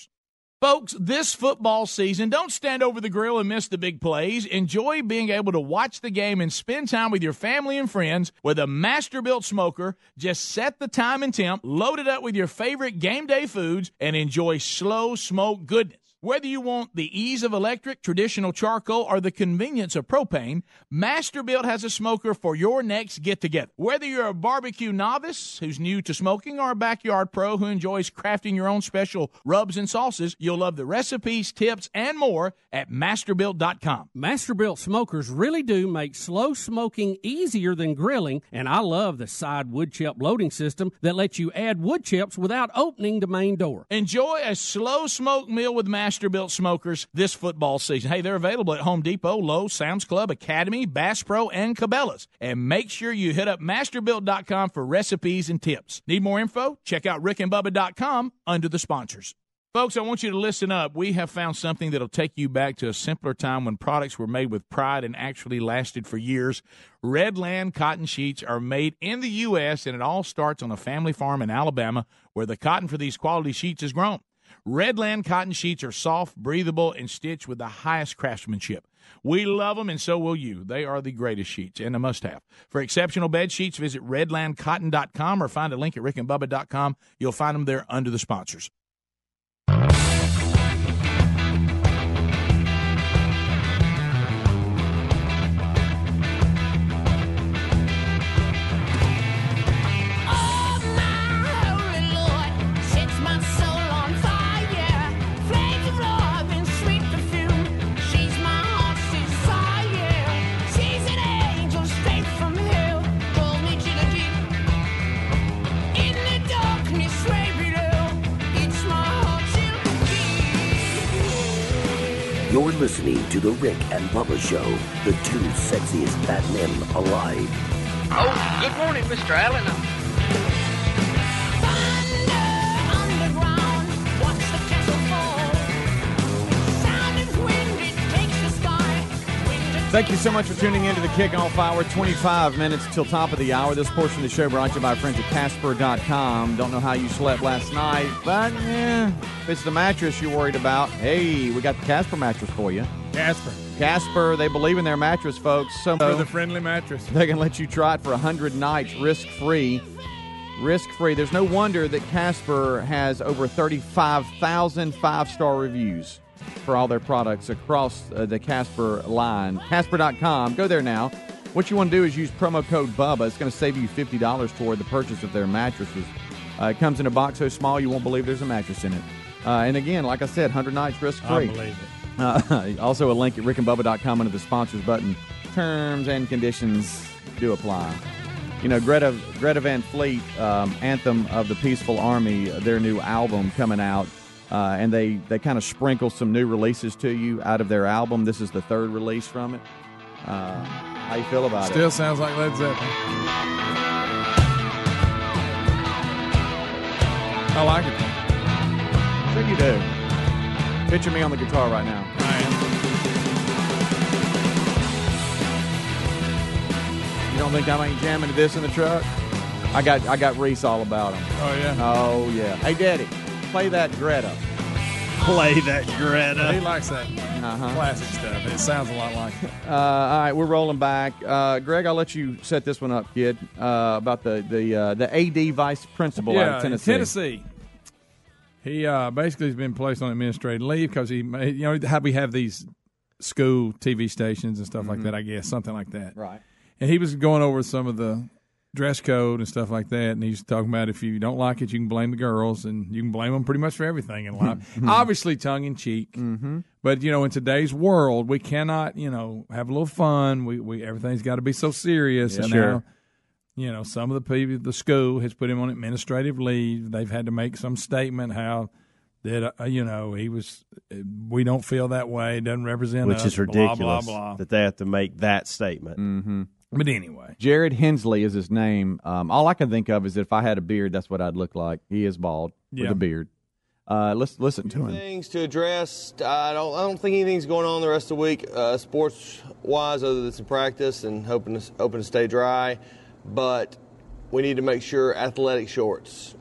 Folks, 0.61 0.95
this 0.99 1.33
football 1.33 1.87
season, 1.87 2.29
don't 2.29 2.51
stand 2.51 2.83
over 2.83 3.01
the 3.01 3.09
grill 3.09 3.39
and 3.39 3.49
miss 3.49 3.67
the 3.67 3.79
big 3.79 3.99
plays. 3.99 4.45
Enjoy 4.45 5.01
being 5.01 5.29
able 5.29 5.51
to 5.51 5.59
watch 5.59 6.01
the 6.01 6.11
game 6.11 6.39
and 6.39 6.53
spend 6.53 6.87
time 6.87 7.09
with 7.09 7.23
your 7.23 7.33
family 7.33 7.79
and 7.79 7.89
friends 7.89 8.31
with 8.43 8.59
a 8.59 8.67
Masterbuilt 8.67 9.43
smoker. 9.43 9.97
Just 10.19 10.45
set 10.45 10.77
the 10.77 10.87
time 10.87 11.23
and 11.23 11.33
temp, 11.33 11.61
load 11.63 11.97
it 11.97 12.07
up 12.07 12.21
with 12.21 12.35
your 12.35 12.45
favorite 12.45 12.99
game 12.99 13.25
day 13.25 13.47
foods, 13.47 13.91
and 13.99 14.15
enjoy 14.15 14.59
slow 14.59 15.15
smoke 15.15 15.65
goodness. 15.65 15.97
Whether 16.23 16.45
you 16.45 16.61
want 16.61 16.95
the 16.95 17.19
ease 17.19 17.41
of 17.41 17.51
electric, 17.51 18.03
traditional 18.03 18.53
charcoal, 18.53 19.07
or 19.09 19.19
the 19.19 19.31
convenience 19.31 19.95
of 19.95 20.07
propane, 20.07 20.61
Masterbuilt 20.93 21.65
has 21.65 21.83
a 21.83 21.89
smoker 21.89 22.35
for 22.35 22.55
your 22.55 22.83
next 22.83 23.23
get 23.23 23.41
together. 23.41 23.71
Whether 23.75 24.05
you're 24.05 24.27
a 24.27 24.33
barbecue 24.35 24.91
novice 24.91 25.57
who's 25.57 25.79
new 25.79 25.99
to 26.03 26.13
smoking 26.13 26.59
or 26.59 26.69
a 26.69 26.75
backyard 26.75 27.31
pro 27.31 27.57
who 27.57 27.65
enjoys 27.65 28.11
crafting 28.11 28.53
your 28.53 28.67
own 28.67 28.81
special 28.81 29.31
rubs 29.43 29.77
and 29.77 29.89
sauces, 29.89 30.35
you'll 30.37 30.59
love 30.59 30.75
the 30.75 30.85
recipes, 30.85 31.51
tips, 31.51 31.89
and 31.91 32.19
more 32.19 32.53
at 32.71 32.91
masterbuilt.com. 32.91 34.11
Masterbuilt 34.15 34.77
smokers 34.77 35.27
really 35.31 35.63
do 35.63 35.87
make 35.87 36.13
slow 36.13 36.53
smoking 36.53 37.17
easier 37.23 37.73
than 37.73 37.95
grilling, 37.95 38.43
and 38.51 38.69
I 38.69 38.81
love 38.81 39.17
the 39.17 39.25
side 39.25 39.71
wood 39.71 39.91
chip 39.91 40.17
loading 40.19 40.51
system 40.51 40.91
that 41.01 41.15
lets 41.15 41.39
you 41.39 41.51
add 41.53 41.81
wood 41.81 42.03
chips 42.03 42.37
without 42.37 42.69
opening 42.75 43.21
the 43.21 43.27
main 43.27 43.55
door. 43.55 43.87
Enjoy 43.89 44.39
a 44.43 44.53
slow 44.55 45.07
smoke 45.07 45.49
meal 45.49 45.73
with 45.73 45.87
Masterbuilt 45.87 46.10
smokers 46.11 47.07
this 47.13 47.33
football 47.33 47.79
season. 47.79 48.11
Hey, 48.11 48.21
they're 48.21 48.35
available 48.35 48.73
at 48.73 48.81
Home 48.81 49.01
Depot, 49.01 49.37
Lowe's, 49.37 49.73
Sam's 49.73 50.05
Club, 50.05 50.29
Academy, 50.31 50.85
Bass 50.85 51.23
Pro, 51.23 51.49
and 51.49 51.75
Cabela's. 51.75 52.27
And 52.39 52.67
make 52.67 52.89
sure 52.89 53.11
you 53.11 53.33
hit 53.33 53.47
up 53.47 53.59
masterbuilt.com 53.59 54.69
for 54.69 54.85
recipes 54.85 55.49
and 55.49 55.61
tips. 55.61 56.01
Need 56.07 56.23
more 56.23 56.39
info? 56.39 56.77
Check 56.83 57.05
out 57.05 57.23
rickandbubba.com 57.23 58.33
under 58.45 58.69
the 58.69 58.79
sponsors. 58.79 59.35
Folks, 59.73 59.95
I 59.95 60.01
want 60.01 60.21
you 60.21 60.29
to 60.31 60.37
listen 60.37 60.69
up. 60.69 60.97
We 60.97 61.13
have 61.13 61.31
found 61.31 61.55
something 61.55 61.91
that'll 61.91 62.09
take 62.09 62.33
you 62.35 62.49
back 62.49 62.75
to 62.77 62.89
a 62.89 62.93
simpler 62.93 63.33
time 63.33 63.63
when 63.63 63.77
products 63.77 64.19
were 64.19 64.27
made 64.27 64.51
with 64.51 64.69
pride 64.69 65.05
and 65.05 65.15
actually 65.15 65.61
lasted 65.61 66.05
for 66.05 66.17
years. 66.17 66.61
Redland 67.01 67.73
cotton 67.73 68.05
sheets 68.05 68.43
are 68.43 68.59
made 68.59 68.97
in 68.99 69.21
the 69.21 69.29
U.S., 69.29 69.85
and 69.85 69.95
it 69.95 70.01
all 70.01 70.23
starts 70.23 70.61
on 70.61 70.71
a 70.71 70.77
family 70.77 71.13
farm 71.13 71.41
in 71.41 71.49
Alabama 71.49 72.05
where 72.33 72.45
the 72.45 72.57
cotton 72.57 72.89
for 72.89 72.97
these 72.97 73.15
quality 73.15 73.53
sheets 73.53 73.81
is 73.81 73.93
grown. 73.93 74.19
Redland 74.67 75.25
cotton 75.25 75.53
sheets 75.53 75.83
are 75.83 75.91
soft, 75.91 76.35
breathable, 76.35 76.91
and 76.91 77.09
stitched 77.09 77.47
with 77.47 77.57
the 77.57 77.67
highest 77.67 78.17
craftsmanship. 78.17 78.87
We 79.23 79.45
love 79.45 79.77
them, 79.77 79.89
and 79.89 79.99
so 79.99 80.19
will 80.19 80.35
you. 80.35 80.63
They 80.63 80.85
are 80.85 81.01
the 81.01 81.11
greatest 81.11 81.49
sheets 81.49 81.79
and 81.79 81.95
a 81.95 81.99
must 81.99 82.23
have. 82.23 82.41
For 82.69 82.79
exceptional 82.81 83.27
bed 83.27 83.51
sheets, 83.51 83.77
visit 83.77 84.03
redlandcotton.com 84.03 85.41
or 85.41 85.47
find 85.47 85.73
a 85.73 85.77
link 85.77 85.97
at 85.97 86.03
rickandbubba.com. 86.03 86.95
You'll 87.19 87.31
find 87.31 87.55
them 87.55 87.65
there 87.65 87.85
under 87.89 88.11
the 88.11 88.19
sponsors. 88.19 88.69
Listening 122.81 123.23
to 123.29 123.39
The 123.39 123.51
Rick 123.51 123.77
and 123.91 124.09
Bubba 124.09 124.39
Show, 124.39 124.63
the 125.05 125.11
two 125.23 125.37
sexiest 125.53 126.25
fat 126.25 126.43
men 126.51 126.81
alive. 126.95 127.47
Oh, 128.09 128.59
good 128.59 128.75
morning, 128.83 129.03
Mr. 129.03 129.37
Allen. 129.37 130.60
Thank 139.91 140.09
you 140.09 140.15
so 140.15 140.31
much 140.31 140.45
for 140.45 140.57
tuning 140.57 140.85
in 140.85 140.95
to 140.95 141.01
the 141.01 141.09
kickoff 141.09 141.57
hour. 141.57 141.83
25 141.83 142.57
minutes 142.57 142.85
till 142.93 143.03
top 143.03 143.33
of 143.33 143.39
the 143.39 143.51
hour. 143.51 143.75
This 143.75 143.89
portion 143.89 144.19
of 144.19 144.23
the 144.23 144.29
show 144.29 144.47
brought 144.47 144.69
to 144.69 144.75
you 144.75 144.81
by 144.81 144.91
our 144.91 144.95
friends 144.95 145.19
at 145.19 145.25
Casper.com. 145.25 146.55
Don't 146.55 146.71
know 146.71 146.79
how 146.79 146.93
you 146.93 147.09
slept 147.09 147.41
last 147.41 147.73
night, 147.73 148.09
but 148.23 148.53
eh, 148.53 149.11
if 149.41 149.49
it's 149.49 149.65
the 149.65 149.71
mattress 149.71 150.21
you're 150.21 150.33
worried 150.33 150.55
about, 150.55 150.89
hey, 150.91 151.51
we 151.51 151.59
got 151.59 151.77
the 151.77 151.85
Casper 151.85 152.15
mattress 152.15 152.49
for 152.51 152.71
you. 152.71 152.85
Casper. 153.11 153.51
Casper, 153.77 154.37
they 154.37 154.47
believe 154.47 154.77
in 154.77 154.85
their 154.85 154.95
mattress, 154.95 155.37
folks. 155.37 155.83
So 155.83 155.97
For 155.97 156.15
the 156.15 156.25
friendly 156.25 156.61
mattress. 156.61 157.05
they 157.11 157.27
can 157.27 157.37
let 157.37 157.59
you 157.59 157.67
try 157.67 157.95
it 157.95 158.01
for 158.01 158.11
100 158.11 158.55
nights 158.55 158.95
risk 158.95 159.27
free. 159.27 159.81
Risk 160.61 160.89
free. 160.91 161.15
There's 161.15 161.33
no 161.33 161.43
wonder 161.43 161.89
that 161.89 162.01
Casper 162.03 162.79
has 162.87 163.21
over 163.21 163.45
35,000 163.45 164.95
five 164.95 165.27
star 165.27 165.57
reviews 165.57 166.20
for 166.61 166.75
all 166.75 166.87
their 166.87 166.99
products 166.99 167.49
across 167.49 168.11
uh, 168.11 168.25
the 168.25 168.39
Casper 168.39 169.01
line. 169.07 169.59
Casper.com. 169.69 170.55
Go 170.55 170.67
there 170.67 170.81
now. 170.81 171.09
What 171.53 171.69
you 171.69 171.75
want 171.75 171.91
to 171.91 171.97
do 171.97 172.03
is 172.05 172.15
use 172.15 172.31
promo 172.31 172.65
code 172.65 172.89
BUBBA. 172.91 173.27
It's 173.27 173.37
going 173.37 173.51
to 173.51 173.57
save 173.57 173.75
you 173.75 173.87
$50 173.87 174.57
toward 174.57 174.77
the 174.79 174.85
purchase 174.85 175.23
of 175.23 175.33
their 175.33 175.47
mattresses. 175.47 176.05
Uh, 176.59 176.67
it 176.67 176.79
comes 176.79 176.99
in 176.99 177.07
a 177.07 177.09
box 177.09 177.39
so 177.39 177.49
small 177.49 177.79
you 177.79 177.89
won't 177.89 178.03
believe 178.03 178.25
there's 178.25 178.41
a 178.41 178.45
mattress 178.45 178.83
in 178.83 178.93
it. 178.93 179.01
Uh, 179.45 179.63
and 179.63 179.75
again, 179.75 180.03
like 180.05 180.21
I 180.21 180.27
said, 180.27 180.45
100 180.45 180.73
nights 180.73 181.01
risk 181.01 181.21
free. 181.23 181.35
I 181.35 181.47
believe 181.47 181.69
it. 181.69 181.89
Uh, 182.19 182.75
also, 182.79 183.09
a 183.09 183.13
link 183.13 183.37
at 183.39 183.43
rickandbubba.com 183.45 184.19
under 184.19 184.31
the 184.31 184.37
sponsors 184.37 184.81
button. 184.81 185.15
Terms 185.55 186.07
and 186.07 186.27
conditions 186.29 187.09
do 187.39 187.53
apply. 187.53 187.97
You 188.61 188.69
know, 188.69 188.79
Greta, 188.79 189.17
Greta 189.39 189.59
Van 189.61 189.81
Fleet, 189.81 190.21
um, 190.39 190.75
Anthem 190.81 191.25
of 191.27 191.47
the 191.47 191.55
Peaceful 191.55 191.99
Army, 191.99 192.49
their 192.49 192.79
new 192.79 192.99
album 192.99 193.49
coming 193.51 193.79
out. 193.79 194.07
Uh, 194.51 194.75
and 194.77 194.91
they, 194.91 195.15
they 195.29 195.39
kind 195.39 195.57
of 195.57 195.63
sprinkle 195.63 196.09
some 196.09 196.31
new 196.33 196.45
releases 196.45 196.95
to 196.97 197.09
you 197.09 197.41
out 197.43 197.61
of 197.61 197.69
their 197.69 197.85
album. 197.85 198.25
This 198.25 198.41
is 198.41 198.51
the 198.51 198.61
third 198.61 198.89
release 198.89 199.25
from 199.27 199.53
it. 199.55 199.61
Uh, 200.25 200.61
how 200.63 201.15
you 201.15 201.23
feel 201.25 201.45
about 201.45 201.65
Still 201.65 201.87
it? 201.87 201.91
Still 201.91 201.91
sounds 201.91 202.19
like 202.19 202.35
Led 202.37 202.55
Zeppelin. 202.57 202.77
I 207.53 207.63
like 207.63 207.85
it. 207.85 207.95
Sure 209.33 209.47
you 209.47 209.55
do. 209.55 210.89
Picture 210.89 211.11
me 211.11 211.21
on 211.21 211.31
the 211.31 211.37
guitar 211.37 211.69
right 211.69 211.85
now. 211.85 212.05
You 217.31 217.37
don't 217.39 217.51
think 217.51 217.67
I 217.67 217.87
ain't 217.87 217.99
jamming 218.01 218.29
to 218.29 218.35
this 218.35 218.55
in 218.55 218.61
the 218.61 218.67
truck? 218.69 219.03
I 219.73 219.81
got 219.81 220.05
I 220.07 220.17
got 220.17 220.37
Reese 220.37 220.63
all 220.63 220.81
about 220.81 221.13
him. 221.13 221.23
Oh 221.39 221.55
yeah. 221.57 221.75
Oh 221.79 222.29
yeah. 222.29 222.55
Hey 222.57 222.73
Daddy, 222.73 223.07
play 223.51 223.69
that 223.69 223.91
Greta. 223.93 224.35
Play 225.19 225.59
that 225.61 225.85
Greta. 225.97 226.51
He 226.53 226.59
likes 226.59 226.89
that 226.89 227.05
Uh-huh. 227.43 227.73
classic 227.75 228.07
stuff. 228.07 228.45
It 228.53 228.57
sounds 228.59 228.89
a 228.89 228.93
lot 228.95 229.13
like 229.13 229.33
it. 229.43 229.49
Uh, 229.67 229.71
all 229.75 230.19
right, 230.19 230.31
we're 230.33 230.45
rolling 230.45 230.77
back. 230.77 231.13
Uh, 231.25 231.59
Greg, 231.59 231.85
I'll 231.85 231.93
let 231.95 232.15
you 232.15 232.37
set 232.43 232.65
this 232.65 232.81
one 232.81 232.91
up, 232.91 233.13
kid. 233.13 233.37
Uh, 233.59 233.95
about 233.97 234.23
the 234.23 234.43
the 234.49 234.75
uh, 234.75 234.93
the 234.95 235.13
AD 235.15 235.53
vice 235.53 235.85
principal 235.85 236.37
out 236.39 236.55
of 236.57 236.61
Tennessee. 236.63 236.91
Tennessee. 236.91 237.43
He 238.63 238.85
uh, 238.85 239.09
basically 239.11 239.47
has 239.47 239.55
been 239.55 239.73
placed 239.73 240.01
on 240.03 240.11
administrative 240.11 240.61
leave 240.61 240.89
because 240.89 241.09
he, 241.09 241.23
made, 241.23 241.55
you 241.55 241.63
know, 241.63 241.87
how 241.87 241.97
we 241.99 242.11
have 242.13 242.31
these 242.31 242.65
school 243.19 243.73
TV 243.73 244.07
stations 244.09 244.59
and 244.59 244.67
stuff 244.67 244.87
like 244.87 244.99
Mhm. 244.99 245.03
that. 245.03 245.15
I 245.15 245.23
guess 245.23 245.47
something 245.47 245.73
like 245.73 245.89
that. 245.91 246.15
Right. 246.15 246.41
And 246.79 246.89
he 246.89 246.97
was 246.99 247.15
going 247.15 247.41
over 247.41 247.63
some 247.63 247.87
of 247.87 247.97
the 247.97 248.27
dress 248.73 249.01
code 249.01 249.39
and 249.39 249.47
stuff 249.47 249.69
like 249.69 249.89
that, 249.89 250.11
and 250.11 250.23
he's 250.23 250.43
talking 250.43 250.69
about 250.69 250.89
if 250.89 251.03
you 251.03 251.19
don't 251.19 251.37
like 251.37 251.61
it, 251.61 251.71
you 251.73 251.79
can 251.79 251.87
blame 251.87 252.11
the 252.11 252.17
girls, 252.17 252.65
and 252.65 252.93
you 252.93 253.01
can 253.01 253.11
blame 253.11 253.33
them 253.33 253.43
pretty 253.43 253.59
much 253.59 253.75
for 253.75 253.85
everything 253.85 254.25
in 254.25 254.37
life. 254.37 254.79
Obviously, 254.87 255.35
tongue 255.35 255.65
in 255.65 255.75
cheek. 255.75 256.13
Mm-hmm. 256.13 256.59
But 256.83 257.01
you 257.03 257.11
know, 257.11 257.23
in 257.23 257.31
today's 257.31 257.73
world, 257.73 258.29
we 258.29 258.39
cannot, 258.39 258.97
you 258.97 259.11
know, 259.11 259.45
have 259.51 259.69
a 259.69 259.71
little 259.71 259.85
fun. 259.85 260.45
We, 260.45 260.59
we 260.59 260.83
everything's 260.83 261.21
got 261.21 261.35
to 261.35 261.41
be 261.41 261.53
so 261.53 261.71
serious. 261.71 262.35
Yeah, 262.35 262.43
and 262.43 262.51
sure. 262.51 262.71
now, 262.71 262.83
you 263.55 263.71
know, 263.71 263.83
some 263.83 264.09
of 264.09 264.15
the 264.15 264.21
people, 264.21 264.57
the 264.63 264.73
school 264.73 265.19
has 265.19 265.33
put 265.33 265.49
him 265.49 265.59
on 265.59 265.69
administrative 265.69 266.39
leave. 266.39 266.91
They've 266.91 267.11
had 267.11 267.25
to 267.25 267.31
make 267.31 267.57
some 267.57 267.75
statement 267.75 268.33
how 268.33 268.69
that 269.23 269.53
uh, 269.59 269.65
you 269.65 269.83
know 269.83 270.13
he 270.13 270.29
was. 270.29 270.63
We 271.29 271.43
don't 271.43 271.63
feel 271.63 271.89
that 271.89 272.09
way. 272.09 272.39
Doesn't 272.39 272.63
represent 272.63 273.07
Which 273.07 273.17
us, 273.17 273.25
is 273.25 273.35
blah, 273.35 273.41
ridiculous 273.43 274.05
Blah 274.05 274.17
blah. 274.19 274.35
that 274.37 274.49
they 274.49 274.61
have 274.61 274.77
to 274.77 274.85
make 274.85 275.17
that 275.17 275.47
statement. 275.47 275.99
Mm-hmm. 275.99 276.43
But 276.73 276.87
anyway, 276.87 277.35
Jared 277.37 277.73
Hensley 277.73 278.23
is 278.23 278.33
his 278.33 278.49
name. 278.49 279.01
Um, 279.03 279.29
all 279.29 279.47
I 279.47 279.53
can 279.53 279.69
think 279.69 279.89
of 279.89 280.05
is 280.05 280.13
that 280.13 280.21
if 280.21 280.31
I 280.31 280.41
had 280.41 280.57
a 280.57 280.61
beard, 280.61 280.93
that's 280.93 281.09
what 281.09 281.21
I'd 281.21 281.35
look 281.35 281.53
like. 281.53 281.81
He 281.89 282.05
is 282.05 282.17
bald 282.17 282.53
with 282.71 282.89
a 282.89 282.95
beard. 282.95 283.27
Uh, 283.87 284.13
let's 284.15 284.39
listen 284.39 284.69
to 284.69 284.85
him. 284.85 284.91
things 284.95 285.27
to 285.29 285.41
address. 285.41 286.13
I 286.23 286.53
don't. 286.53 286.73
I 286.73 286.81
don't 286.83 286.97
think 286.97 287.15
anything's 287.15 287.45
going 287.45 287.65
on 287.65 287.81
the 287.81 287.89
rest 287.89 288.05
of 288.05 288.17
the 288.17 288.21
week, 288.21 288.45
uh, 288.53 288.77
sports 288.77 289.41
wise, 289.63 290.01
other 290.01 290.21
than 290.21 290.31
some 290.31 290.45
practice 290.45 291.03
and 291.03 291.25
hoping 291.25 291.59
to, 291.59 291.71
hoping 291.77 291.99
to 291.99 292.03
stay 292.05 292.27
dry. 292.27 292.79
But 293.25 293.75
we 294.31 294.41
need 294.43 294.55
to 294.57 294.61
make 294.61 294.81
sure 294.81 295.13
athletic 295.17 295.67
shorts. 295.67 296.35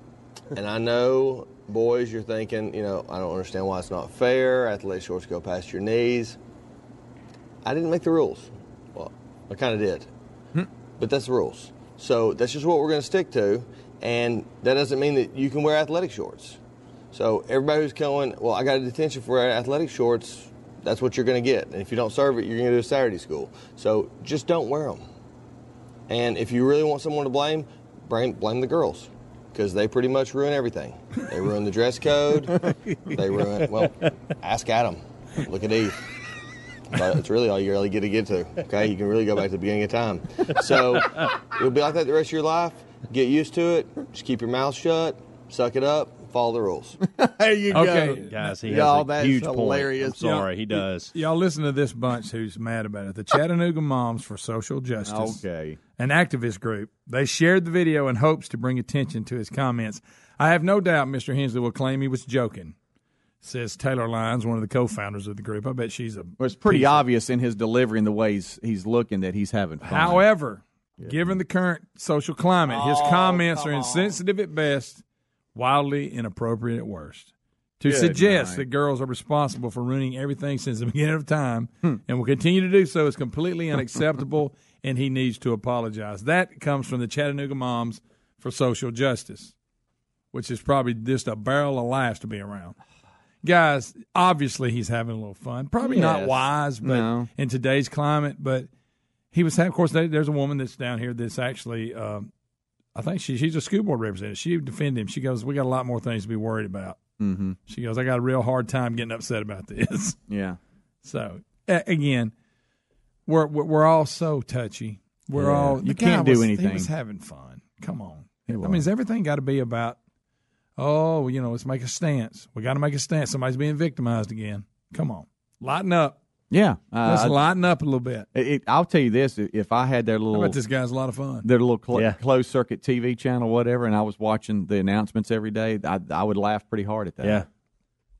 and 0.56 0.64
I 0.64 0.78
know, 0.78 1.48
boys, 1.68 2.12
you're 2.12 2.22
thinking, 2.22 2.72
you 2.72 2.82
know, 2.82 3.04
I 3.08 3.18
don't 3.18 3.32
understand 3.32 3.66
why 3.66 3.80
it's 3.80 3.90
not 3.90 4.12
fair. 4.12 4.68
Athletic 4.68 5.02
shorts 5.02 5.26
go 5.26 5.40
past 5.40 5.72
your 5.72 5.82
knees. 5.82 6.38
I 7.66 7.74
didn't 7.74 7.90
make 7.90 8.02
the 8.02 8.10
rules. 8.12 8.48
Well, 8.94 9.10
I 9.50 9.54
kind 9.54 9.74
of 9.74 9.80
did, 9.80 10.06
but 11.00 11.10
that's 11.10 11.26
the 11.26 11.32
rules. 11.32 11.72
So 11.96 12.32
that's 12.34 12.52
just 12.52 12.64
what 12.64 12.78
we're 12.78 12.88
going 12.88 13.00
to 13.00 13.06
stick 13.06 13.30
to, 13.32 13.64
and 14.00 14.44
that 14.62 14.74
doesn't 14.74 15.00
mean 15.00 15.16
that 15.16 15.36
you 15.36 15.50
can 15.50 15.62
wear 15.62 15.76
athletic 15.76 16.10
shorts. 16.10 16.58
So 17.10 17.44
everybody 17.48 17.82
who's 17.82 17.92
going, 17.92 18.36
well, 18.38 18.54
I 18.54 18.62
got 18.62 18.76
a 18.76 18.80
detention 18.80 19.22
for 19.22 19.40
athletic 19.40 19.90
shorts. 19.90 20.46
That's 20.84 21.02
what 21.02 21.16
you're 21.16 21.26
going 21.26 21.42
to 21.42 21.50
get, 21.50 21.66
and 21.66 21.82
if 21.82 21.90
you 21.90 21.96
don't 21.96 22.12
serve 22.12 22.38
it, 22.38 22.44
you're 22.44 22.56
going 22.56 22.70
to 22.70 22.76
do 22.76 22.78
a 22.78 22.82
Saturday 22.82 23.18
school. 23.18 23.50
So 23.76 24.10
just 24.22 24.46
don't 24.46 24.68
wear 24.68 24.84
them. 24.84 25.02
And 26.08 26.38
if 26.38 26.52
you 26.52 26.66
really 26.66 26.82
want 26.82 27.02
someone 27.02 27.24
to 27.24 27.30
blame, 27.30 27.66
blame, 28.08 28.32
blame 28.32 28.60
the 28.60 28.66
girls, 28.66 29.10
because 29.52 29.74
they 29.74 29.86
pretty 29.88 30.08
much 30.08 30.32
ruin 30.32 30.52
everything. 30.52 30.94
They 31.30 31.40
ruin 31.40 31.64
the 31.64 31.70
dress 31.70 31.98
code. 31.98 32.46
They 33.06 33.28
ruin. 33.28 33.70
Well, 33.70 33.92
ask 34.42 34.68
Adam. 34.70 34.96
Look 35.48 35.64
at 35.64 35.72
Eve. 35.72 35.94
But 36.90 37.16
it's 37.18 37.30
really 37.30 37.48
all 37.48 37.60
you 37.60 37.70
really 37.70 37.88
get 37.88 38.00
to 38.00 38.08
get 38.08 38.26
to. 38.26 38.46
Okay, 38.58 38.86
you 38.86 38.96
can 38.96 39.06
really 39.06 39.24
go 39.24 39.36
back 39.36 39.46
to 39.46 39.50
the 39.52 39.58
beginning 39.58 39.84
of 39.84 39.90
time. 39.90 40.20
So 40.62 41.00
it'll 41.56 41.70
be 41.70 41.80
like 41.80 41.94
that 41.94 42.06
the 42.06 42.12
rest 42.12 42.28
of 42.28 42.32
your 42.32 42.42
life. 42.42 42.72
Get 43.12 43.28
used 43.28 43.54
to 43.54 43.62
it. 43.76 44.12
Just 44.12 44.24
keep 44.24 44.40
your 44.40 44.50
mouth 44.50 44.74
shut. 44.74 45.18
Suck 45.48 45.76
it 45.76 45.84
up. 45.84 46.08
Follow 46.32 46.52
the 46.52 46.62
rules. 46.62 46.96
there 47.38 47.52
you 47.52 47.72
go. 47.72 47.80
Okay. 47.80 48.28
Guys, 48.30 48.60
he 48.60 48.74
Y'all, 48.74 49.04
has 49.04 49.24
a 49.24 49.26
huge 49.26 49.42
hilarious. 49.42 50.20
point. 50.20 50.32
I'm 50.32 50.38
sorry, 50.38 50.56
he 50.56 50.64
does. 50.64 51.10
Y'all 51.12 51.36
listen 51.36 51.64
to 51.64 51.72
this 51.72 51.92
bunch 51.92 52.30
who's 52.30 52.56
mad 52.56 52.86
about 52.86 53.06
it. 53.06 53.14
The 53.16 53.24
Chattanooga 53.24 53.80
Moms 53.80 54.22
for 54.24 54.36
Social 54.36 54.80
Justice. 54.80 55.44
Okay. 55.44 55.78
An 55.98 56.10
activist 56.10 56.60
group. 56.60 56.90
They 57.08 57.24
shared 57.24 57.64
the 57.64 57.72
video 57.72 58.06
in 58.06 58.16
hopes 58.16 58.48
to 58.50 58.56
bring 58.56 58.78
attention 58.78 59.24
to 59.24 59.34
his 59.36 59.50
comments. 59.50 60.00
I 60.38 60.50
have 60.50 60.62
no 60.62 60.80
doubt 60.80 61.08
Mr. 61.08 61.34
Hensley 61.34 61.60
will 61.60 61.72
claim 61.72 62.00
he 62.00 62.08
was 62.08 62.24
joking, 62.24 62.74
says 63.40 63.76
Taylor 63.76 64.08
Lyons, 64.08 64.44
one 64.46 64.56
of 64.56 64.62
the 64.62 64.68
co 64.68 64.86
founders 64.86 65.26
of 65.26 65.36
the 65.36 65.42
group. 65.42 65.66
I 65.66 65.72
bet 65.72 65.90
she's 65.92 66.16
a. 66.16 66.22
Well, 66.38 66.46
it's 66.46 66.54
pretty 66.54 66.80
piece 66.80 66.86
obvious 66.88 67.30
in 67.30 67.38
his 67.38 67.54
delivery 67.54 67.98
and 67.98 68.06
the 68.06 68.12
way 68.12 68.34
he's, 68.34 68.58
he's 68.62 68.86
looking 68.86 69.20
that 69.20 69.34
he's 69.34 69.50
having 69.50 69.78
fun. 69.78 69.88
However, 69.88 70.62
given 71.08 71.38
the 71.38 71.44
current 71.44 71.86
social 71.96 72.34
climate, 72.34 72.82
his 72.84 72.98
Oh, 73.00 73.08
comments 73.10 73.62
come 73.62 73.70
are 73.70 73.74
on. 73.74 73.78
insensitive 73.78 74.38
at 74.40 74.54
best, 74.54 75.02
wildly 75.54 76.12
inappropriate 76.12 76.78
at 76.78 76.86
worst. 76.86 77.32
To 77.80 77.88
Good 77.90 77.98
suggest 77.98 78.52
night. 78.52 78.56
that 78.58 78.64
girls 78.66 79.00
are 79.00 79.06
responsible 79.06 79.70
for 79.70 79.82
ruining 79.82 80.14
everything 80.18 80.58
since 80.58 80.80
the 80.80 80.86
beginning 80.92 81.14
of 81.14 81.24
time 81.24 81.70
Hmm. 81.80 81.96
and 82.08 82.18
will 82.18 82.26
continue 82.26 82.60
to 82.60 82.68
do 82.68 82.84
so 82.84 83.06
is 83.06 83.16
completely 83.16 83.70
unacceptable, 83.70 84.54
and 84.84 84.98
he 84.98 85.08
needs 85.08 85.38
to 85.38 85.54
apologize. 85.54 86.24
That 86.24 86.60
comes 86.60 86.86
from 86.86 87.00
the 87.00 87.06
Chattanooga 87.08 87.54
Moms 87.54 88.02
for 88.38 88.50
Social 88.50 88.90
Justice, 88.90 89.54
which 90.30 90.50
is 90.50 90.60
probably 90.60 90.92
just 90.92 91.26
a 91.26 91.34
barrel 91.36 91.78
of 91.78 91.86
laughs 91.86 92.18
to 92.20 92.26
be 92.26 92.38
around. 92.40 92.74
Guys, 93.44 93.94
obviously 94.14 94.70
he's 94.70 94.88
having 94.88 95.14
a 95.14 95.18
little 95.18 95.34
fun. 95.34 95.68
Probably 95.68 95.98
not 95.98 96.26
wise, 96.26 96.78
but 96.80 96.88
No. 96.96 97.28
in 97.38 97.48
today's 97.48 97.88
climate, 97.88 98.36
but 98.38 98.66
he 99.30 99.42
was. 99.42 99.58
Of 99.58 99.72
course, 99.72 99.92
there's 99.92 100.28
a 100.28 100.32
woman 100.32 100.58
that's 100.58 100.76
down 100.76 100.98
here 100.98 101.14
that's 101.14 101.38
actually. 101.38 101.94
Um, 101.94 102.32
I 102.94 103.02
think 103.02 103.20
she, 103.20 103.36
she's 103.36 103.54
a 103.56 103.60
school 103.60 103.82
board 103.82 104.00
representative. 104.00 104.36
She 104.36 104.58
defended 104.58 105.00
him. 105.02 105.06
She 105.06 105.20
goes, 105.20 105.44
"We 105.44 105.54
got 105.54 105.62
a 105.64 105.68
lot 105.68 105.86
more 105.86 106.00
things 106.00 106.24
to 106.24 106.28
be 106.28 106.36
worried 106.36 106.66
about." 106.66 106.98
Mm-hmm. 107.20 107.52
She 107.64 107.82
goes, 107.82 107.96
"I 107.96 108.04
got 108.04 108.18
a 108.18 108.22
real 108.22 108.42
hard 108.42 108.68
time 108.68 108.94
getting 108.96 109.12
upset 109.12 109.42
about 109.42 109.66
this." 109.68 110.16
Yeah. 110.28 110.56
So 111.02 111.40
a- 111.68 111.84
again, 111.86 112.32
we're 113.26 113.46
we're, 113.46 113.84
all 113.86 114.04
so 114.06 114.42
touchy. 114.42 115.00
We're 115.30 115.44
Yeah. 115.50 115.56
all 115.56 115.82
You 115.82 115.94
can't 115.94 116.26
do 116.26 116.32
was- 116.32 116.42
anything. 116.42 116.66
He 116.68 116.72
was 116.74 116.88
having 116.88 117.20
fun. 117.20 117.62
Come 117.80 118.02
on. 118.02 118.24
I 118.48 118.52
mean, 118.54 118.74
has 118.74 118.88
everything 118.88 119.22
got 119.22 119.36
to 119.36 119.42
be 119.42 119.60
about? 119.60 119.98
Oh, 120.82 121.28
you 121.28 121.42
know, 121.42 121.50
let's 121.50 121.66
make 121.66 121.82
a 121.82 121.88
stance. 121.88 122.48
We 122.54 122.62
got 122.62 122.74
to 122.74 122.80
make 122.80 122.94
a 122.94 122.98
stance. 122.98 123.30
Somebody's 123.30 123.56
being 123.56 123.76
victimized 123.76 124.32
again. 124.32 124.64
Come 124.94 125.10
on, 125.10 125.26
lighten 125.60 125.92
up. 125.92 126.16
Yeah, 126.52 126.76
uh, 126.92 127.14
Let's 127.16 127.30
lighten 127.30 127.64
up 127.64 127.82
a 127.82 127.84
little 127.84 128.00
bit. 128.00 128.26
It, 128.34 128.46
it- 128.48 128.62
I'll 128.66 128.84
tell 128.84 129.00
you 129.00 129.10
this: 129.10 129.38
if 129.38 129.70
I 129.70 129.86
had 129.86 130.04
their 130.06 130.16
I 130.16 130.18
little 130.18 130.40
bet 130.42 130.52
this 130.52 130.66
guy's 130.66 130.90
a 130.90 130.94
lot 130.94 131.08
of 131.08 131.14
fun. 131.14 131.42
their 131.44 131.60
little 131.60 131.80
cl- 131.84 132.00
Yeah. 132.00 132.12
closed 132.14 132.50
circuit 132.50 132.82
TV 132.82 133.16
channel, 133.16 133.48
whatever, 133.50 133.84
and 133.86 133.94
I 133.94 134.02
was 134.02 134.18
watching 134.18 134.66
the 134.66 134.78
announcements 134.78 135.30
every 135.30 135.52
day, 135.52 135.78
I, 135.84 136.00
I 136.10 136.24
would 136.24 136.36
laugh 136.36 136.66
pretty 136.68 136.82
hard 136.82 137.06
at 137.06 137.16
that. 137.16 137.26
Yeah. 137.26 137.44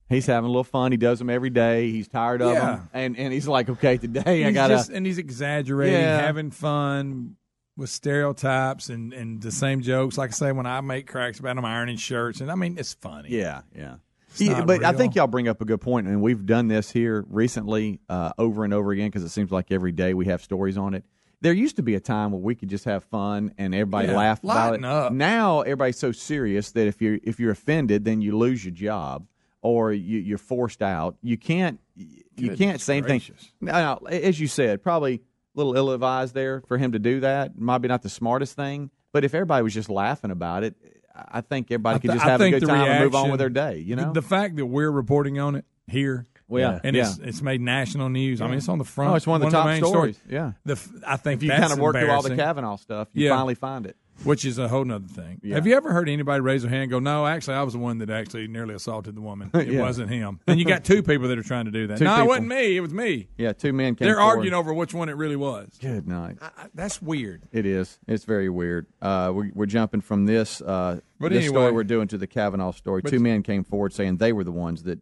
He's 0.09 0.27
having 0.27 0.45
a 0.47 0.49
little 0.51 0.65
fun. 0.65 0.93
He 0.93 0.97
does 0.99 1.19
them 1.21 1.31
every 1.31 1.51
day. 1.51 1.91
He's 1.91 2.07
tired 2.09 2.43
of 2.43 2.53
Yeah. 2.53 2.61
them, 2.61 2.89
and 2.93 3.17
and 3.19 3.33
he's 3.33 3.49
like, 3.49 3.69
okay, 3.69 3.97
today 3.97 4.45
I 4.45 4.53
gotta. 4.53 4.75
just- 4.75 4.91
and 4.91 5.05
he's 5.07 5.19
exaggerating, 5.19 5.99
Yeah. 6.01 6.21
having 6.21 6.51
fun 6.53 7.37
with 7.77 7.91
stereotypes 7.91 8.89
and, 8.89 9.13
and 9.13 9.41
the 9.43 9.51
same 9.53 9.81
jokes. 9.81 10.19
Like 10.19 10.31
I 10.31 10.33
say, 10.33 10.53
when 10.53 10.67
I 10.67 10.81
make 10.81 11.07
cracks 11.07 11.39
about 11.39 11.57
them 11.57 11.65
ironing 11.65 11.97
shirts, 11.97 12.41
and 12.41 12.51
I 12.51 12.55
mean, 12.55 12.77
it's 12.79 12.95
funny. 12.95 13.31
Yeah, 13.31 13.63
yeah. 13.77 13.97
It's 14.31 14.41
Yeah, 14.41 14.59
not 14.59 14.67
but 14.67 14.85
I 14.85 14.93
think 14.93 15.15
y'all 15.15 15.27
bring 15.27 15.49
up 15.49 15.61
a 15.61 15.65
good 15.65 15.81
point, 15.81 16.07
and 16.07 16.23
we've 16.23 16.45
done 16.47 16.69
this 16.69 16.91
here 16.91 17.25
recently 17.29 18.01
uh, 18.09 18.33
over 18.39 18.65
and 18.65 18.73
over 18.75 18.93
again 18.93 19.09
because 19.09 19.25
it 19.25 19.31
seems 19.31 19.51
like 19.51 19.71
every 19.73 19.93
day 19.93 20.15
we 20.15 20.27
have 20.27 20.43
stories 20.43 20.77
on 20.77 20.95
it. 20.95 21.05
There 21.43 21.53
used 21.55 21.77
to 21.77 21.83
be 21.83 21.95
a 21.95 22.01
time 22.01 22.33
where 22.33 22.41
we 22.41 22.55
could 22.55 22.69
just 22.69 22.85
have 22.85 23.03
fun 23.05 23.55
and 23.57 23.75
everybody 23.75 24.09
Yeah, 24.09 24.17
laugh 24.17 24.45
about 24.45 24.75
it. 24.75 24.85
up. 24.85 25.13
Now 25.13 25.63
everybody's 25.63 25.99
so 25.99 26.13
serious 26.13 26.71
that 26.73 26.87
if 26.87 27.01
you're 27.01 27.19
if 27.25 27.41
you're 27.41 27.51
offended, 27.53 28.05
then 28.05 28.21
you 28.21 28.37
lose 28.37 28.63
your 28.63 28.75
job 28.75 29.27
or 29.63 29.91
you, 29.91 30.19
you're 30.19 30.37
forced 30.37 30.83
out. 30.83 31.17
You 31.23 31.39
can't 31.39 31.81
you 31.97 32.23
Goodness 32.37 32.59
can't 32.59 32.81
say 32.83 32.99
anything. 32.99 33.21
gracious. 33.21 33.53
No, 33.59 33.73
no, 33.73 34.07
as 34.09 34.39
you 34.39 34.49
said, 34.49 34.83
probably 34.83 35.23
little 35.65 35.77
ill 35.77 35.91
advised 35.93 36.35
there 36.35 36.63
for 36.69 36.79
him 36.79 36.93
to 36.93 36.99
do 36.99 37.21
that. 37.21 37.59
Might 37.59 37.79
be 37.79 37.89
not 37.89 38.03
the 38.03 38.09
smartest 38.09 38.57
thing, 38.57 38.91
but 39.13 39.25
if 39.25 39.35
everybody 39.35 39.63
was 39.63 39.75
just 39.75 39.89
laughing 39.89 40.31
about 40.31 40.65
it, 40.65 40.75
I 41.15 41.41
think 41.41 41.71
everybody 41.71 41.97
I 41.97 41.99
could 41.99 42.11
just 42.13 42.25
I 42.25 42.29
have 42.31 42.41
a 42.41 42.51
good 42.51 42.63
the 42.63 42.67
time 42.67 42.89
and 42.89 43.05
move 43.05 43.15
on 43.15 43.31
with 43.31 43.39
their 43.41 43.49
day. 43.51 43.79
You 43.79 43.97
know, 43.97 44.13
the, 44.13 44.21
the 44.21 44.27
fact 44.27 44.57
that 44.57 44.67
we're 44.67 44.91
reporting 44.91 45.39
on 45.39 45.55
it 45.57 45.65
here, 45.87 46.27
Well, 46.49 46.73
yeah, 46.75 46.81
and 46.85 46.97
it's 46.97 47.19
yeah. 47.19 47.27
it's 47.29 47.43
made 47.43 47.61
national 47.61 48.09
news. 48.09 48.41
I 48.41 48.47
mean, 48.47 48.59
it's 48.59 48.69
on 48.69 48.79
the 48.79 48.85
front. 48.85 49.13
Oh, 49.13 49.15
it's 49.17 49.27
one 49.27 49.43
of 49.43 49.51
the 49.51 49.57
top 49.57 49.67
main 49.67 49.83
stories. 49.85 50.17
stories. 50.17 50.33
Yeah. 50.33 50.53
the 50.65 50.73
f- 50.75 50.89
I 51.07 51.17
think 51.17 51.39
if 51.39 51.43
you 51.45 51.51
kind 51.51 51.73
of 51.73 51.79
work 51.79 51.97
through 51.97 52.11
all 52.11 52.23
the. 52.23 52.37
Kavanaugh 52.37 52.77
stuff, 52.77 53.09
you 53.13 53.27
Yeah. 53.27 53.35
finally 53.37 53.55
find 53.55 53.87
it. 53.87 53.97
Which 54.25 54.45
is 54.45 54.59
a 54.59 54.69
whole 54.69 54.85
nother 54.85 55.09
thing. 55.09 55.41
Yeah. 55.43 55.55
Have 55.57 55.67
you 55.67 55.75
ever 55.77 55.93
heard 55.93 56.09
anybody 56.09 56.41
raise 56.41 56.63
their 56.63 56.71
hand 56.71 56.83
and 56.83 56.91
go, 56.91 56.99
"No, 56.99 57.27
actually, 57.27 57.55
I 57.55 57.63
was 57.63 57.73
the 57.75 57.79
one 57.79 57.99
that 57.99 58.11
actually 58.11 58.47
nearly 58.49 58.75
assaulted 58.75 59.15
the 59.15 59.21
woman. 59.21 59.51
It 59.55 59.69
Yeah. 59.69 59.81
wasn't 59.81 60.11
him." 60.11 60.41
And 60.47 60.59
you 60.59 60.65
got 60.67 60.85
two 60.85 61.03
people 61.03 61.29
that 61.29 61.39
are 61.39 61.43
trying 61.43 61.65
to 61.67 61.71
do 61.71 61.87
that. 61.89 61.99
Two 61.99 62.05
no, 62.05 62.11
people. 62.11 62.25
it 62.25 62.29
wasn't 62.29 62.49
me. 62.49 62.77
It 62.77 62.81
was 62.81 62.93
me. 62.95 63.29
Yeah, 63.39 63.53
two 63.53 63.73
men 63.73 63.95
came. 63.95 64.07
They're 64.07 64.17
forward. 64.17 64.37
arguing 64.37 64.55
over 64.55 64.73
which 64.75 64.93
one 64.95 65.09
it 65.09 65.17
really 65.17 65.37
was. 65.37 65.69
Good 65.81 66.07
night. 66.07 66.37
I, 66.41 66.47
I, 66.47 66.67
that's 66.75 67.01
weird. 67.01 67.43
It 67.53 67.67
is. 67.67 67.99
It's 68.07 68.25
very 68.25 68.49
weird. 68.49 68.87
Uh, 69.01 69.33
we're, 69.35 69.51
we're 69.55 69.67
jumping 69.67 70.01
from 70.01 70.27
this 70.27 70.61
uh, 70.61 71.01
But 71.19 71.33
this 71.33 71.47
story 71.47 71.59
anyway. 71.63 71.75
we're 71.75 71.85
doing 71.85 72.09
to 72.09 72.19
the 72.19 72.27
Kavanaugh 72.27 72.73
story. 72.73 73.03
Two 73.03 73.21
men 73.21 73.43
came 73.43 73.65
forward 73.65 73.93
saying 73.93 74.17
they 74.19 74.33
were 74.33 74.45
the 74.45 74.53
ones 74.53 74.83
that 74.85 74.99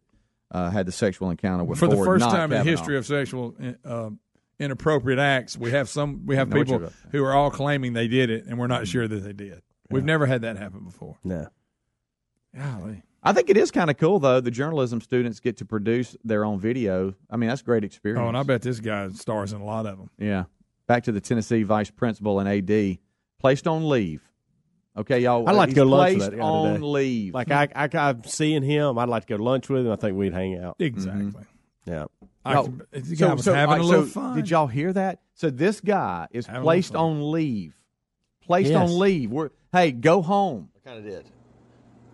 uh, 0.51 0.69
had 0.71 0.85
the 0.85 0.91
sexual 0.91 1.29
encounter 1.29 1.63
with 1.63 1.77
For 1.79 1.87
the 1.87 1.95
first 1.97 2.21
not 2.21 2.31
time 2.31 2.51
in 2.51 2.65
the 2.65 2.71
history 2.71 2.97
of 2.97 3.05
sexual 3.05 3.55
uh, 3.85 4.09
inappropriate 4.59 5.19
acts, 5.19 5.57
we 5.57 5.71
have 5.71 5.89
some 5.89 6.25
we 6.25 6.35
have 6.35 6.51
people 6.51 6.91
who 7.11 7.23
are 7.23 7.33
all 7.33 7.49
claiming 7.49 7.93
they 7.93 8.07
did 8.07 8.29
it, 8.29 8.45
and 8.45 8.59
we're 8.59 8.67
not 8.67 8.83
mm-hmm. 8.83 8.91
sure 8.91 9.07
that 9.07 9.23
they 9.23 9.33
did. 9.33 9.61
We've 9.89 10.03
never 10.03 10.25
had 10.25 10.43
that 10.43 10.57
happen 10.57 10.83
before. 10.83 11.17
No. 11.23 11.47
Golly. 12.55 13.03
I 13.21 13.33
think 13.33 13.49
it 13.49 13.57
is 13.57 13.71
kind 13.71 13.89
of 13.89 13.97
cool 13.97 14.19
though. 14.19 14.39
The 14.39 14.51
journalism 14.51 15.01
students 15.01 15.39
get 15.39 15.57
to 15.57 15.65
produce 15.65 16.15
their 16.23 16.45
own 16.45 16.59
video. 16.59 17.15
I 17.29 17.37
mean, 17.37 17.49
that's 17.49 17.61
a 17.61 17.65
great 17.65 17.83
experience. 17.83 18.23
Oh, 18.23 18.27
and 18.27 18.37
I 18.37 18.43
bet 18.43 18.61
this 18.61 18.79
guy 18.79 19.09
stars 19.09 19.51
in 19.51 19.61
a 19.61 19.65
lot 19.65 19.85
of 19.85 19.97
them. 19.97 20.09
Yeah. 20.17 20.45
Back 20.87 21.03
to 21.03 21.11
the 21.11 21.21
Tennessee 21.21 21.63
vice 21.63 21.91
principal 21.91 22.39
and 22.39 22.47
AD 22.47 22.99
placed 23.39 23.67
on 23.67 23.89
leave. 23.89 24.21
Okay, 24.97 25.19
y'all. 25.19 25.47
I'd 25.47 25.55
like 25.55 25.69
to 25.69 25.75
go 25.75 25.83
lunch 25.83 26.17
with 26.17 26.31
that 26.31 26.37
guy 26.37 26.43
on 26.43 26.73
today. 26.75 26.85
leave. 26.85 27.33
Like 27.33 27.51
I, 27.51 27.67
I, 27.75 27.89
I'm 27.93 28.23
seeing 28.23 28.63
him. 28.63 28.97
I'd 28.97 29.09
like 29.09 29.23
to 29.23 29.29
go 29.29 29.37
to 29.37 29.43
lunch 29.43 29.69
with 29.69 29.85
him. 29.85 29.91
I 29.91 29.95
think 29.95 30.17
we'd 30.17 30.33
hang 30.33 30.57
out. 30.57 30.77
Exactly. 30.79 31.25
Mm-hmm. 31.25 31.91
Yeah. 31.91 32.05
I 32.49 32.53
No, 32.55 32.63
can- 32.63 32.81
the 32.91 33.15
guy 33.15 33.33
was 33.33 33.45
having 33.45 33.79
all 33.79 33.81
a 33.81 33.87
little 33.87 34.05
so 34.05 34.09
fun. 34.11 34.35
Did 34.35 34.49
y'all 34.49 34.67
hear 34.67 34.91
that? 34.93 35.19
So 35.35 35.49
this 35.49 35.79
guy 35.81 36.27
is 36.31 36.47
Having 36.47 36.63
placed 36.63 36.95
on 36.95 37.31
leave. 37.31 37.75
Placed 38.41 38.71
Yes. 38.71 38.89
on 38.89 38.97
leave. 38.99 39.31
We're, 39.31 39.51
hey, 39.71 39.91
go 39.91 40.21
home. 40.21 40.69
I 40.75 40.87
kind 40.87 40.97
of 40.99 41.05
did. 41.05 41.25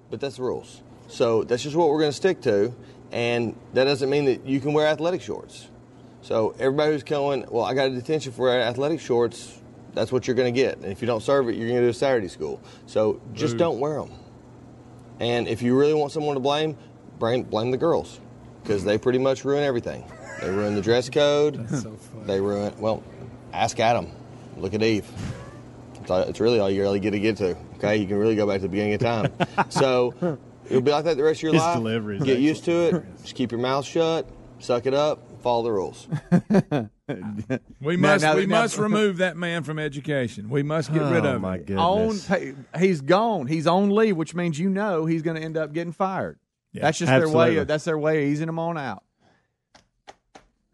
But 0.09 0.19
that's 0.19 0.35
the 0.37 0.43
rules. 0.43 0.81
So 1.07 1.43
that's 1.43 1.63
just 1.63 1.75
what 1.75 1.89
we're 1.89 1.99
going 1.99 2.11
to 2.11 2.15
stick 2.17 2.41
to. 2.41 2.73
And 3.11 3.55
that 3.73 3.85
doesn't 3.85 4.09
mean 4.09 4.25
that 4.25 4.45
you 4.45 4.59
can 4.59 4.73
wear 4.73 4.87
athletic 4.87 5.21
shorts. 5.21 5.67
So 6.21 6.53
everybody 6.59 6.91
who's 6.91 7.03
going, 7.03 7.45
well, 7.49 7.63
I 7.63 7.73
got 7.73 7.87
a 7.87 7.91
detention 7.91 8.31
for 8.31 8.49
athletic 8.49 8.99
shorts, 8.99 9.59
that's 9.93 10.11
what 10.11 10.27
you're 10.27 10.35
going 10.35 10.53
to 10.53 10.59
get. 10.59 10.77
And 10.77 10.85
if 10.91 11.01
you 11.01 11.07
don't 11.07 11.21
serve 11.23 11.47
it, 11.47 11.55
you're 11.55 11.67
going 11.67 11.79
to 11.79 11.85
do 11.85 11.89
a 11.89 11.93
Saturday 11.93 12.27
school. 12.27 12.59
So 12.87 13.21
just 13.33 13.53
Boo. 13.53 13.59
don't 13.59 13.79
wear 13.79 13.99
them. 14.01 14.11
And 15.19 15.47
if 15.47 15.61
you 15.61 15.77
really 15.77 15.93
want 15.93 16.11
someone 16.11 16.33
to 16.35 16.41
blame, 16.41 16.75
blame, 17.19 17.43
blame 17.43 17.71
the 17.71 17.77
girls 17.77 18.19
because 18.63 18.83
they 18.83 18.97
pretty 18.97 19.19
much 19.19 19.45
ruin 19.45 19.63
everything. 19.63 20.03
They 20.41 20.49
ruin 20.49 20.75
the 20.75 20.81
dress 20.81 21.09
code. 21.09 21.67
They 22.25 22.39
ruin, 22.41 22.73
well, 22.79 23.03
ask 23.53 23.79
Adam. 23.79 24.09
Look 24.57 24.73
at 24.73 24.83
Eve. 24.83 25.05
It's, 26.01 26.11
all- 26.11 26.21
it's 26.21 26.39
really 26.39 26.59
all 26.59 26.69
you 26.69 26.81
really 26.81 26.99
get 26.99 27.11
to 27.11 27.19
get 27.19 27.37
to. 27.37 27.57
Okay, 27.75 27.97
you 27.97 28.07
can 28.07 28.17
really 28.17 28.35
go 28.35 28.45
back 28.47 28.57
to 28.57 28.61
the 28.63 28.69
beginning 28.69 28.93
of 28.93 28.99
time. 29.01 29.31
so 29.69 30.13
it'll 30.69 30.81
be 30.81 30.91
like 30.91 31.05
that 31.05 31.17
the 31.17 31.23
rest 31.23 31.39
of 31.39 31.43
your 31.43 31.53
His 31.53 31.61
life. 31.61 31.75
delivery 31.77 32.17
is 32.17 32.23
Get 32.23 32.39
used 32.39 32.65
to 32.65 32.71
it. 32.71 33.03
Just 33.21 33.35
keep 33.35 33.51
your 33.51 33.59
mouth 33.61 33.85
shut. 33.85 34.29
Suck 34.59 34.85
it 34.85 34.93
up. 34.93 35.19
Follow 35.41 35.63
the 35.63 35.71
rules. 35.71 36.07
We 37.81 37.97
must 37.97 38.23
now- 38.23 38.35
we 38.35 38.45
now- 38.45 38.61
must 38.61 38.77
remove 38.77 39.17
that 39.17 39.35
man 39.37 39.63
from 39.63 39.77
education. 39.79 40.49
We 40.49 40.63
must 40.63 40.91
get 40.93 41.01
rid 41.03 41.25
Oh, 41.25 41.35
of 41.35 41.41
my 41.41 41.57
him. 41.59 41.77
On, 41.79 42.17
hey, 42.17 42.53
he's 42.79 43.01
gone. 43.01 43.47
He's 43.47 43.67
on 43.67 43.89
leave, 43.89 44.15
which 44.17 44.33
means 44.35 44.57
you 44.59 44.69
know 44.69 45.05
he's 45.05 45.21
going 45.21 45.37
to 45.37 45.43
end 45.43 45.57
up 45.57 45.73
getting 45.73 45.93
fired. 45.93 46.39
that's 46.73 46.97
just 46.99 47.11
their 47.11 47.29
way. 47.29 47.57
Of, 47.57 47.67
that's 47.67 47.83
their 47.85 47.97
way 47.97 48.23
of 48.23 48.29
easing 48.29 48.49
him 48.49 48.57
on 48.59 48.77
out. 48.77 49.03